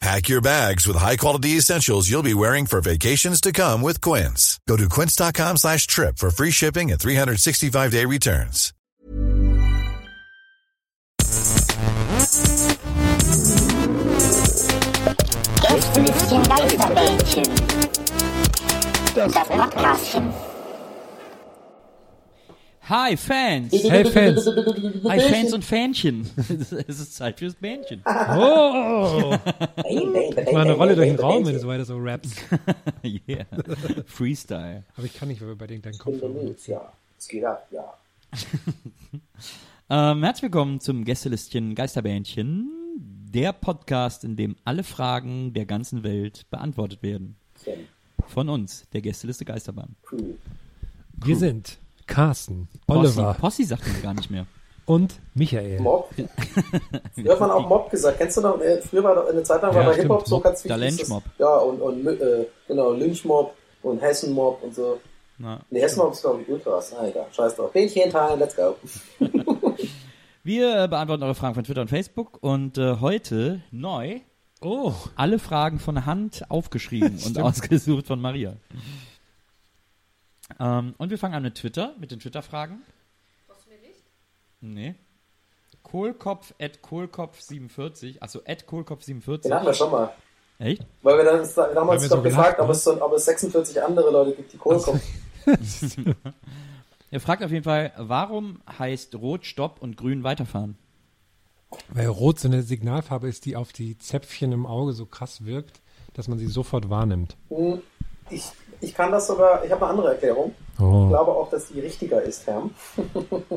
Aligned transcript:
Pack 0.00 0.28
your 0.28 0.42
bags 0.42 0.86
with 0.86 0.96
high-quality 0.96 1.56
essentials 1.56 2.08
you'll 2.08 2.22
be 2.22 2.34
wearing 2.34 2.66
for 2.66 2.80
vacations 2.80 3.40
to 3.40 3.52
come 3.52 3.80
with 3.82 4.00
Quince. 4.00 4.60
Go 4.68 4.76
to 4.76 4.88
quince.com 4.88 5.56
slash 5.56 5.86
trip 5.86 6.18
for 6.18 6.30
free 6.30 6.50
shipping 6.50 6.90
and 6.92 7.00
365-day 7.00 8.04
returns. 8.04 8.72
Gästelistchen 15.62 16.42
Geisterbällchen. 16.42 17.44
Das 19.14 19.32
Podcastchen. 19.32 20.55
Hi 22.88 23.16
Fans! 23.16 23.72
Hey 23.72 24.04
Fans. 24.04 24.46
Hi 24.46 25.18
Fans 25.18 25.52
und 25.52 25.64
Fähnchen! 25.64 26.30
es 26.36 27.00
ist 27.00 27.16
Zeit 27.16 27.36
fürs 27.40 27.56
Bähnchen. 27.56 28.00
Oh! 28.06 29.36
Ich 29.88 30.52
mache 30.52 30.60
eine 30.60 30.74
Rolle 30.74 30.94
durch 30.94 31.08
den 31.08 31.18
Raum, 31.18 31.44
wenn 31.44 31.54
du 31.54 31.58
so 31.58 31.66
weiter 31.66 31.84
so 31.84 31.96
rappst. 31.96 32.44
yeah. 33.02 33.44
Freestyle. 34.06 34.84
Aber 34.96 35.04
ich 35.04 35.14
kann 35.14 35.26
nicht, 35.26 35.40
weil 35.40 35.48
wir 35.48 35.56
bei 35.56 35.66
den 35.66 35.82
deinen 35.82 35.98
benutzen. 35.98 36.70
Ja, 36.70 36.92
es 37.18 37.26
geht 37.26 37.44
ab, 37.44 37.66
ja. 37.72 37.92
Ähm, 39.88 40.24
herzlich 40.24 40.42
willkommen 40.44 40.80
zum 40.80 41.04
Gästelistchen 41.04 41.76
Geisterbähnchen, 41.76 42.70
der 43.32 43.52
Podcast, 43.52 44.24
in 44.24 44.34
dem 44.34 44.56
alle 44.64 44.82
Fragen 44.82 45.52
der 45.52 45.64
ganzen 45.64 46.02
Welt 46.02 46.48
beantwortet 46.50 47.04
werden. 47.04 47.36
Von 48.26 48.48
uns, 48.48 48.88
der 48.92 49.00
Gästeliste 49.00 49.44
Geisterbahn. 49.44 49.94
Wir 51.14 51.36
sind 51.36 51.78
Carsten, 52.06 52.68
Possi, 52.86 52.98
Oliver 53.20 53.34
Possi 53.34 53.64
sagt 53.64 53.86
man 53.86 54.02
gar 54.02 54.14
nicht 54.14 54.30
mehr. 54.30 54.46
und 54.86 55.20
Michael. 55.34 55.80
Mob. 55.80 56.08
Früher 57.14 57.32
hat 57.32 57.40
man 57.40 57.50
auch 57.50 57.68
Mob 57.68 57.90
gesagt. 57.90 58.18
Kennst 58.18 58.36
du 58.36 58.40
noch? 58.42 58.60
äh, 58.60 58.80
Früher 58.82 59.02
war 59.04 59.14
doch 59.16 59.28
eine 59.28 59.42
Zeit 59.42 59.60
lang 59.62 59.74
war 59.74 59.82
Ja, 59.82 59.88
bei. 59.90 59.96
Hip-Hop 59.96 60.26
so 60.26 60.40
ganz 60.40 60.62
Der 60.62 60.78
wichtig. 60.80 60.98
Lynchmob. 60.98 61.24
das- 61.24 61.32
Ja, 61.38 61.56
und, 61.56 61.80
und 61.80 62.06
äh, 62.06 62.46
genau, 62.68 62.92
Lynchmob 62.92 63.54
und 63.82 64.00
Hessenmob 64.00 64.62
und 64.62 64.74
so. 64.74 65.00
Na. 65.38 65.60
Ne, 65.70 65.80
Hessenmob 65.80 66.12
ist 66.12 66.22
glaube 66.22 66.42
ich 66.42 66.48
Ultras. 66.48 66.94
Ah, 66.94 67.06
egal. 67.08 67.26
Scheiß 67.32 67.56
drauf. 67.56 67.72
Bähnchen 67.72 68.10
time, 68.10 68.36
let's 68.38 68.54
go. 68.56 68.76
Wir 70.44 70.84
äh, 70.84 70.88
beantworten 70.88 71.24
eure 71.24 71.34
Fragen 71.34 71.54
von 71.56 71.64
Twitter 71.64 71.80
und 71.80 71.88
Facebook 71.88 72.38
und 72.40 72.78
äh, 72.78 72.96
heute 73.00 73.62
neu 73.70 74.20
Oh, 74.62 74.94
alle 75.16 75.38
Fragen 75.38 75.78
von 75.78 76.06
Hand 76.06 76.50
aufgeschrieben 76.50 77.18
und 77.26 77.38
ausgesucht 77.38 78.06
von 78.06 78.20
Maria. 78.20 78.54
Ähm, 80.60 80.94
und 80.98 81.10
wir 81.10 81.18
fangen 81.18 81.34
an 81.34 81.42
mit 81.42 81.56
Twitter, 81.56 81.94
mit 81.98 82.10
den 82.10 82.20
Twitter-Fragen. 82.20 82.82
Brauchst 83.46 83.66
du 83.66 83.70
mir 83.70 83.78
nicht? 83.80 84.02
Nee. 84.60 84.94
Kohlkopf 85.82 86.54
at 86.60 86.80
Kohlkopf47, 86.82 88.18
also 88.20 88.40
at 88.46 88.62
Den 88.62 88.68
hatten 88.68 88.86
wir 88.86 88.92
Kohlkopf47. 88.94 89.74
schon 89.74 89.90
mal. 89.90 90.12
Echt? 90.58 90.86
Weil 91.02 91.18
wir 91.18 91.24
dann 91.24 91.74
damals 91.74 92.02
wir 92.02 92.08
doch 92.08 92.16
so 92.16 92.22
gefragt, 92.22 92.60
ob 92.60 92.70
es, 92.70 92.82
so, 92.84 93.00
ob 93.02 93.12
es 93.12 93.24
46 93.26 93.82
andere 93.82 94.10
Leute 94.10 94.32
gibt, 94.34 94.52
die 94.52 94.56
Kohl 94.56 94.80
kommen. 94.80 95.00
Er 97.10 97.20
fragt 97.20 97.44
auf 97.44 97.50
jeden 97.52 97.64
Fall, 97.64 97.92
warum 97.98 98.60
heißt 98.78 99.14
Rot 99.16 99.46
Stopp 99.46 99.80
und 99.80 99.96
Grün 99.96 100.24
weiterfahren? 100.24 100.76
weil 101.88 102.06
Rot 102.06 102.38
so 102.38 102.48
eine 102.48 102.62
Signalfarbe 102.62 103.28
ist, 103.28 103.44
die 103.44 103.54
auf 103.56 103.72
die 103.72 103.98
Zäpfchen 103.98 104.52
im 104.52 104.66
Auge 104.66 104.92
so 104.92 105.04
krass 105.04 105.44
wirkt, 105.44 105.80
dass 106.14 106.26
man 106.28 106.38
sie 106.38 106.46
sofort 106.46 106.88
wahrnimmt. 106.90 107.36
Hm, 107.48 107.82
Ich, 108.30 108.50
ich 108.80 108.94
kann 108.94 109.10
das 109.12 109.26
sogar, 109.26 109.64
ich 109.64 109.70
habe 109.70 109.82
eine 109.82 109.90
andere 109.90 110.08
Erklärung. 110.12 110.54
Ich 110.74 110.80
Oh. 110.82 111.08
glaube 111.08 111.32
auch, 111.32 111.48
dass 111.48 111.68
die 111.68 111.80
richtiger 111.80 112.22
ist, 112.22 112.46
Herr. 112.46 112.68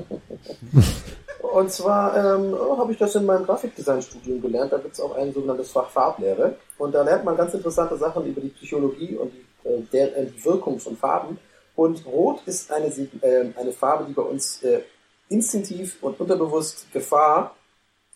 Und 1.42 1.72
zwar 1.72 2.16
ähm, 2.16 2.56
habe 2.78 2.92
ich 2.92 2.98
das 2.98 3.16
in 3.16 3.26
meinem 3.26 3.46
Grafikdesign-Studium 3.46 4.42
gelernt. 4.42 4.72
Da 4.72 4.78
gibt 4.78 4.94
es 4.94 5.02
auch 5.02 5.16
ein 5.16 5.34
sogenanntes 5.34 5.72
Fach 5.72 5.90
Farblehre. 5.90 6.56
Und 6.78 6.94
da 6.94 7.02
lernt 7.04 7.26
man 7.26 7.36
ganz 7.38 7.54
interessante 7.54 7.98
Sachen 7.98 8.26
über 8.26 8.42
die 8.42 8.50
Psychologie 8.50 9.16
und 9.18 9.32
die, 9.34 9.68
äh, 9.70 9.82
der, 9.92 10.18
äh, 10.18 10.26
die 10.28 10.46
Wirkung 10.46 10.80
von 10.80 10.96
Farben. 10.96 11.40
Und 11.76 12.06
Rot 12.06 12.42
ist 12.46 12.72
eine, 12.72 12.88
äh, 12.88 13.52
eine 13.58 13.72
Farbe, 13.72 14.06
die 14.06 14.14
bei 14.14 14.22
uns 14.22 14.62
äh, 14.64 14.82
instinktiv 15.30 15.98
und 16.02 16.20
unterbewusst 16.20 16.92
Gefahr 16.92 17.56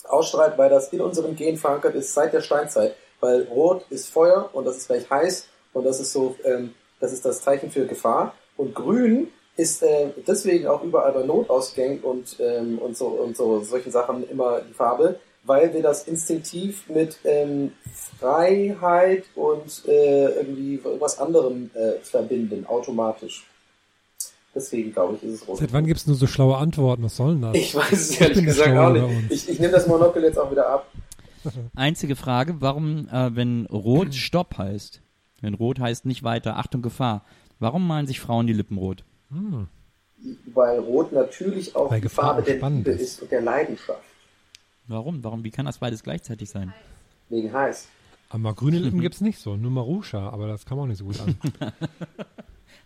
ausstrahlt, 0.06 0.58
weil 0.58 0.70
das 0.70 0.92
in 0.92 1.02
unserem 1.02 1.36
Gen 1.36 1.58
verankert 1.58 1.96
ist 1.96 2.14
seit 2.14 2.34
der 2.34 2.42
Steinzeit. 2.42 2.96
Weil 3.22 3.44
Rot 3.44 3.86
ist 3.90 4.10
Feuer 4.10 4.50
und 4.54 4.66
das 4.66 4.78
ist 4.78 4.88
gleich 4.88 5.10
heiß 5.10 5.48
und 5.74 5.86
das 5.86 6.00
ist 6.02 6.12
so, 6.12 6.36
ähm, 6.44 6.74
das 7.04 7.12
ist 7.12 7.26
das 7.26 7.42
Zeichen 7.42 7.70
für 7.70 7.86
Gefahr. 7.86 8.34
Und 8.56 8.74
Grün 8.74 9.28
ist 9.58 9.84
äh, 9.84 10.08
deswegen 10.26 10.68
auch 10.68 10.82
überall 10.84 11.12
bei 11.12 11.24
Notausgängen 11.24 12.00
und, 12.00 12.38
ähm, 12.40 12.80
und, 12.80 12.96
so, 12.96 13.08
und 13.08 13.36
so 13.36 13.62
solchen 13.62 13.92
Sachen 13.92 14.28
immer 14.30 14.62
die 14.62 14.74
Farbe, 14.74 15.20
weil 15.44 15.74
wir 15.74 15.82
das 15.82 16.08
instinktiv 16.08 16.86
mit 16.88 17.18
ähm, 17.26 17.74
Freiheit 18.20 19.26
und 19.36 19.84
äh, 19.86 20.28
irgendwie 20.30 20.76
irgendwas 20.76 21.20
anderem 21.20 21.72
äh, 21.74 22.00
verbinden, 22.02 22.66
automatisch. 22.66 23.46
Deswegen 24.56 24.94
glaube 24.94 25.18
ich, 25.18 25.24
ist 25.24 25.42
es 25.42 25.48
rot. 25.48 25.58
Seit 25.58 25.74
wann 25.74 25.86
gibt 25.86 26.00
es 26.00 26.08
nur 26.08 26.16
so 26.16 26.26
schlaue 26.26 26.56
Antworten? 26.56 27.04
Was 27.04 27.18
soll 27.18 27.34
denn 27.34 27.42
das? 27.42 27.56
Ich 27.56 27.76
weiß 27.76 27.92
es 27.92 28.22
ehrlich 28.22 28.46
gesagt 28.46 28.78
auch 28.78 28.92
nicht. 28.94 29.30
Ich, 29.30 29.50
ich 29.50 29.60
nehme 29.60 29.74
das 29.74 29.88
Monokel 29.88 30.24
jetzt 30.24 30.40
auch 30.40 30.50
wieder 30.50 30.70
ab. 30.70 30.88
Einzige 31.76 32.16
Frage, 32.16 32.56
warum, 32.60 33.10
äh, 33.10 33.36
wenn 33.36 33.66
Rot 33.66 34.16
Stopp 34.16 34.58
heißt, 34.58 35.03
wenn 35.44 35.54
Rot 35.54 35.80
heißt 35.80 36.06
nicht 36.06 36.24
weiter, 36.24 36.58
Achtung 36.58 36.82
Gefahr, 36.82 37.24
warum 37.60 37.86
malen 37.86 38.08
sich 38.08 38.20
Frauen 38.20 38.48
die 38.48 38.54
Lippen 38.54 38.78
rot? 38.78 39.04
Weil 40.54 40.80
Rot 40.80 41.12
natürlich 41.12 41.76
auch 41.76 41.92
Weil 41.92 42.00
die 42.00 42.04
Gefahr 42.04 42.36
Farbe 42.36 42.44
der 42.44 42.70
Liebe 42.70 42.92
ist. 42.92 43.02
ist 43.02 43.22
und 43.22 43.32
der 43.32 43.42
Leidenschaft. 43.42 44.02
Warum? 44.88 45.24
Warum? 45.24 45.44
Wie 45.44 45.52
kann 45.52 45.66
das 45.66 45.78
beides 45.78 46.02
gleichzeitig 46.04 46.50
sein? 46.50 46.74
Wegen 47.30 47.52
heiß. 47.54 47.88
Aber 48.30 48.54
grüne. 48.54 48.80
Lippen 48.80 49.02
gibt's 49.02 49.22
nicht 49.22 49.40
so, 49.40 49.56
nur 49.56 49.72
Marusha, 49.72 50.30
aber 50.30 50.48
das 50.48 50.66
kam 50.66 50.80
auch 50.80 50.86
nicht 50.88 50.98
so 50.98 51.06
gut 51.06 51.20
an. 51.20 51.36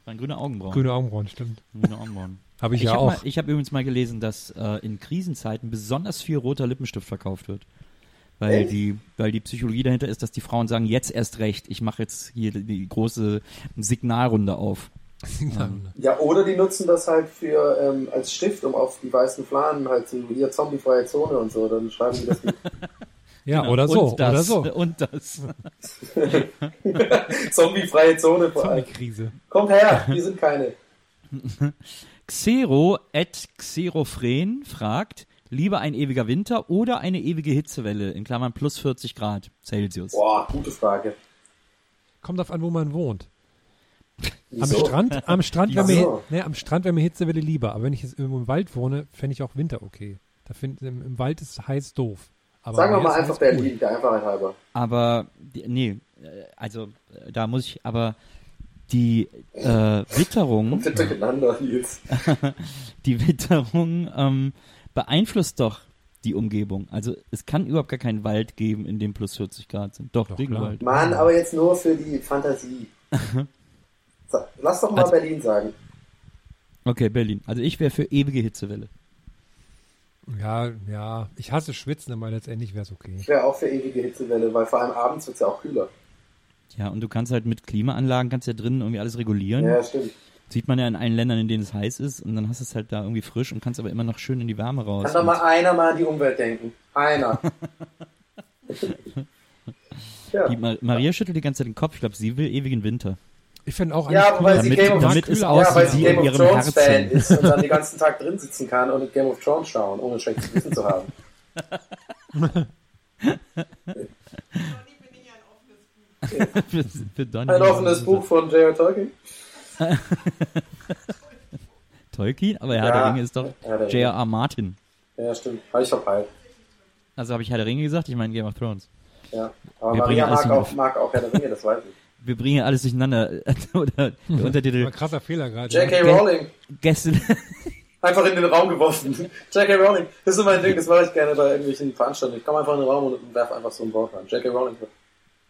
Dann 0.05 0.17
grüne 0.17 0.37
Augenbrauen. 0.37 0.73
Grüne 0.73 0.93
Augenbrauen, 0.93 1.27
stimmt. 1.27 1.61
Grüne 1.79 1.97
Augenbrauen. 1.97 2.39
Habe 2.61 2.75
ich, 2.75 2.81
Ich 2.81 2.85
ja 2.85 2.93
habe 2.93 3.01
auch. 3.01 3.23
hab 3.25 3.47
übrigens 3.47 3.71
mal 3.71 3.83
gelesen, 3.83 4.19
dass 4.19 4.51
äh, 4.51 4.79
in 4.85 4.99
Krisenzeiten 4.99 5.69
besonders 5.69 6.21
viel 6.21 6.37
roter 6.37 6.65
Lippenstift 6.65 7.07
verkauft 7.07 7.47
wird. 7.49 7.65
Weil 8.39 8.65
die, 8.65 8.97
weil 9.17 9.31
die 9.31 9.39
Psychologie 9.39 9.81
dahinter 9.83 10.07
ist, 10.07 10.21
dass 10.21 10.31
die 10.31 10.41
Frauen 10.41 10.67
sagen, 10.67 10.85
jetzt 10.85 11.11
erst 11.11 11.39
recht, 11.39 11.65
ich 11.69 11.81
mache 11.81 12.03
jetzt 12.03 12.31
hier 12.35 12.51
die, 12.51 12.87
große 12.87 13.41
Signalrunde 13.75 14.55
auf. 14.55 14.91
Ja, 15.95 16.19
oder 16.19 16.43
die 16.43 16.55
nutzen 16.55 16.85
das 16.85 17.07
halt 17.07 17.27
für 17.27 17.77
ähm, 17.81 18.07
als 18.11 18.31
Stift, 18.31 18.63
um 18.63 18.75
auf 18.75 18.99
die 19.01 19.11
weißen 19.11 19.43
Fahnen 19.45 19.89
halt 19.89 20.07
so 20.07 20.23
hier 20.31 20.51
zombiefreie 20.51 21.07
Zone 21.07 21.39
und 21.39 21.51
so. 21.51 21.67
Dann 21.67 21.89
schreiben 21.89 22.19
die 22.19 22.27
das 22.27 22.43
mit 22.43 22.55
ja, 23.45 23.61
Genau. 23.61 23.73
oder 23.73 23.87
so, 23.87 24.01
und 24.01 24.19
das, 24.19 24.29
oder 24.29 24.43
so. 24.43 24.73
Und 24.73 25.01
das. 25.01 25.41
zombiefreie 27.51 28.17
Zone 28.17 28.51
vor 28.51 28.65
allem. 28.65 28.83
Zombie-Krise. 28.85 29.31
Kommt 29.49 29.71
her, 29.71 30.05
wir 30.07 30.23
sind 30.23 30.37
keine. 30.37 30.73
Xero 32.27 32.99
at 33.13 33.47
Xerophren 33.57 34.63
fragt, 34.65 35.27
lieber 35.49 35.79
ein 35.79 35.93
ewiger 35.93 36.27
Winter 36.27 36.69
oder 36.69 36.99
eine 36.99 37.19
ewige 37.21 37.51
Hitzewelle, 37.51 38.11
in 38.11 38.23
Klammern 38.23 38.53
plus 38.53 38.77
40 38.79 39.15
Grad 39.15 39.51
Celsius. 39.63 40.11
Boah, 40.11 40.47
gute 40.51 40.71
Frage. 40.71 41.13
Kommt 42.21 42.39
auf 42.39 42.51
an, 42.51 42.61
wo 42.61 42.69
man 42.69 42.93
wohnt. 42.93 43.29
Am 44.19 44.29
Wieso? 44.49 44.79
Strand, 44.85 45.27
am 45.27 45.41
Strand 45.41 45.75
wäre 45.75 45.85
mir, 45.85 46.21
ne, 46.29 46.43
am 46.45 46.53
Strand 46.53 46.85
wäre 46.85 46.93
mir 46.93 47.01
Hitzewelle 47.01 47.39
lieber, 47.41 47.73
aber 47.73 47.83
wenn 47.83 47.93
ich 47.93 48.01
jetzt 48.01 48.17
irgendwo 48.17 48.39
im 48.39 48.47
Wald 48.47 48.75
wohne, 48.75 49.05
fände 49.11 49.33
ich 49.33 49.43
auch 49.43 49.55
Winter 49.55 49.83
okay. 49.83 50.17
Da 50.45 50.53
find, 50.53 50.81
im, 50.81 51.01
Im 51.01 51.19
Wald 51.19 51.41
ist 51.41 51.67
heiß 51.67 51.93
doof. 51.93 52.31
Aber 52.63 52.77
Sagen 52.77 52.95
wir 52.95 53.01
mal 53.01 53.11
einfach 53.13 53.35
heiß 53.35 53.41
cool. 53.41 53.57
Berlin, 53.57 53.79
der 53.79 53.95
Einfachheit 53.95 54.23
halber. 54.23 54.55
Aber, 54.73 55.27
die- 55.37 55.67
nee, 55.67 55.97
äh, 56.21 56.27
also, 56.55 56.87
äh, 57.13 57.31
da 57.31 57.45
muss 57.47 57.65
ich, 57.65 57.85
aber 57.85 58.15
die 58.91 59.27
äh, 59.53 60.03
Witterung, 60.15 60.71
Bitte 60.79 60.91
durcheinander, 60.93 61.57
Nils. 61.59 61.99
die 63.05 63.27
Witterung 63.27 64.09
ähm, 64.15 64.53
beeinflusst 64.97 65.59
doch 65.59 65.81
die 66.23 66.33
Umgebung. 66.33 66.87
Also 66.89 67.15
es 67.29 67.45
kann 67.45 67.67
überhaupt 67.67 67.89
gar 67.89 67.99
keinen 67.99 68.23
Wald 68.23 68.57
geben, 68.57 68.87
in 68.87 68.97
dem 68.97 69.13
plus 69.13 69.37
40 69.37 69.67
Grad 69.67 69.93
sind. 69.93 70.15
Doch, 70.15 70.27
Doch, 70.27 70.39
Regenwald. 70.39 70.81
Mann, 70.81 71.13
aber 71.13 71.31
jetzt 71.35 71.53
nur 71.53 71.75
für 71.75 71.95
die 71.95 72.17
Fantasie. 72.17 72.87
So, 74.29 74.39
lass 74.61 74.81
doch 74.81 74.91
mal 74.91 75.03
Also- 75.03 75.11
Berlin 75.11 75.41
sagen. 75.41 75.73
Okay, 76.83 77.07
Berlin. 77.07 77.39
Also 77.45 77.61
ich 77.61 77.79
wäre 77.79 77.91
für 77.91 78.03
ewige 78.03 78.41
Hitzewelle. 78.41 78.89
Ja, 80.41 80.71
ja. 80.89 81.29
Ich 81.37 81.53
hasse 81.53 81.73
Schwitzen, 81.73 82.11
aber 82.11 82.29
letztendlich 82.29 82.73
wäre 82.73 82.81
es 82.83 82.91
okay. 82.91 83.15
Ich 83.17 83.29
wäre 83.29 83.45
auch 83.45 83.55
für 83.55 83.69
ewige 83.69 84.01
Hitzewelle, 84.01 84.53
weil 84.53 84.65
vor 84.65 84.81
allem 84.81 84.91
abends 84.91 85.27
wird 85.27 85.35
es 85.35 85.39
ja 85.39 85.47
auch 85.47 85.61
kühler. 85.61 85.87
Ja, 86.75 86.89
und 86.89 86.99
du 86.99 87.07
kannst 87.07 87.31
halt 87.31 87.45
mit 87.45 87.65
Klimaanlagen, 87.65 88.29
kannst 88.29 88.47
ja 88.47 88.53
drinnen 88.53 88.81
irgendwie 88.81 88.99
alles 88.99 89.17
regulieren. 89.17 89.63
Ja, 89.63 89.81
stimmt. 89.81 90.11
Sieht 90.49 90.67
man 90.67 90.79
ja 90.79 90.87
in 90.87 90.95
allen 90.95 91.13
Ländern, 91.15 91.39
in 91.39 91.47
denen 91.49 91.63
es 91.63 91.73
heiß 91.73 91.99
ist 91.99 92.21
und 92.21 92.35
dann 92.35 92.47
hast 92.47 92.61
du 92.61 92.63
es 92.63 92.73
halt 92.73 92.91
da 92.91 93.01
irgendwie 93.01 93.21
frisch 93.21 93.51
und 93.51 93.61
kannst 93.61 93.79
aber 93.81 93.89
immer 93.89 94.05
noch 94.05 94.17
schön 94.17 94.39
in 94.39 94.47
die 94.47 94.57
Wärme 94.57 94.85
raus. 94.85 95.03
Kann 95.03 95.13
doch 95.13 95.23
mal 95.25 95.41
einer 95.41 95.73
mal 95.73 95.91
an 95.91 95.97
die 95.97 96.03
Umwelt 96.05 96.39
denken. 96.39 96.71
Einer. 96.93 97.39
ja. 100.31 100.47
Die 100.47 100.55
Ma 100.57 100.75
Maria 100.81 101.11
schüttelt 101.11 101.35
die 101.35 101.41
ganze 101.41 101.59
Zeit 101.59 101.67
den 101.67 101.75
Kopf. 101.75 101.95
Ich 101.95 101.99
glaube, 101.99 102.15
sie 102.15 102.37
will 102.37 102.47
ewigen 102.47 102.83
Winter. 102.83 103.17
Ich 103.65 103.75
finde 103.75 103.95
auch 103.95 104.09
Ja, 104.09 104.35
aber 104.35 104.45
weil 104.45 104.61
sie 104.63 104.69
Damit- 104.69 104.87
Game 104.87 104.97
of, 104.97 105.01
damit 105.03 105.27
es 105.27 105.41
ja, 105.41 105.49
aussieht 105.49 105.75
weil 105.75 105.87
sie 105.89 106.01
Game 106.03 106.13
in 106.13 106.19
of 106.19 106.25
ihrem 106.25 106.35
Thrones 106.37 106.73
Fan 106.73 107.11
ist 107.11 107.31
und 107.31 107.43
dann 107.43 107.59
den 107.59 107.69
ganzen 107.77 107.99
Tag 107.99 108.19
drin 108.19 108.39
sitzen 108.39 108.69
kann 108.69 108.89
und 108.89 109.13
Game 109.13 109.25
of 109.27 109.43
Thrones 109.43 109.67
schauen, 109.67 109.99
ohne 109.99 110.17
schlechtes 110.19 110.55
Wissen 110.55 110.71
zu 110.73 110.85
haben. 110.85 111.11
für, 116.69 116.83
für 117.15 117.25
Donny. 117.25 117.51
Ein 117.51 117.61
offenes 117.61 118.03
Buch 118.03 118.23
von 118.23 118.49
J.R. 118.49 118.75
Tolkien. 118.75 119.11
Tolkien, 122.15 122.57
aber 122.57 122.75
Herr 122.75 122.85
Ja. 122.85 122.91
der 122.91 123.05
Ringe 123.13 123.21
ist 123.21 123.35
doch 123.35 123.53
J.R.R. 123.89 124.25
Martin. 124.25 124.75
Ja, 125.17 125.33
stimmt. 125.35 125.61
Habe 125.71 125.83
ich 125.83 125.89
verpeilt. 125.89 126.27
Also 127.15 127.33
habe 127.33 127.43
ich 127.43 127.49
Herr 127.49 127.57
der 127.57 127.65
Ringe 127.65 127.83
gesagt, 127.83 128.09
ich 128.09 128.15
meine 128.15 128.33
Game 128.33 128.45
of 128.45 128.53
Thrones. 128.53 128.87
Ja. 129.31 129.51
Aber 129.79 129.93
Wir 129.93 129.99
Maria 129.99 130.27
mag 130.27 130.49
auch, 130.49 130.71
mag 130.73 130.97
auch 130.97 131.13
Herr 131.13 131.21
der 131.21 131.33
Ringe, 131.33 131.49
das 131.49 131.63
weiß 131.63 131.79
ich. 131.87 131.93
Wir 132.25 132.35
bringen 132.35 132.63
alles 132.63 132.81
durcheinander. 132.81 133.31
Oder 133.73 134.11
der 134.27 134.45
Untertitel 134.45 134.85
Ein 134.85 134.91
krasser 134.91 135.19
Fehler 135.19 135.49
gerade. 135.49 135.73
J.K. 135.73 136.01
Rowling. 136.01 136.47
Gäste. 136.81 137.11
Einfach 138.01 138.25
in 138.25 138.35
den 138.35 138.45
Raum 138.45 138.69
geworfen. 138.69 139.13
J.K. 139.51 139.75
Rowling. 139.75 140.05
Das 140.25 140.33
ist 140.33 140.37
so 140.37 140.43
mein 140.43 140.61
Ding, 140.61 140.75
das 140.75 140.87
mache 140.87 141.05
ich 141.05 141.13
gerne 141.13 141.35
bei 141.35 141.51
irgendwelchen 141.51 141.93
Veranstaltungen. 141.93 142.39
Ich 142.39 142.45
komme 142.45 142.59
einfach 142.59 142.73
in 142.73 142.79
den 142.81 142.89
Raum 142.89 143.13
und 143.13 143.33
werfe 143.33 143.55
einfach 143.55 143.71
so 143.71 143.83
ein 143.83 143.93
Wort 143.93 144.13
rein. 144.13 144.25
J.K. 144.27 144.49
Rowling. 144.49 144.75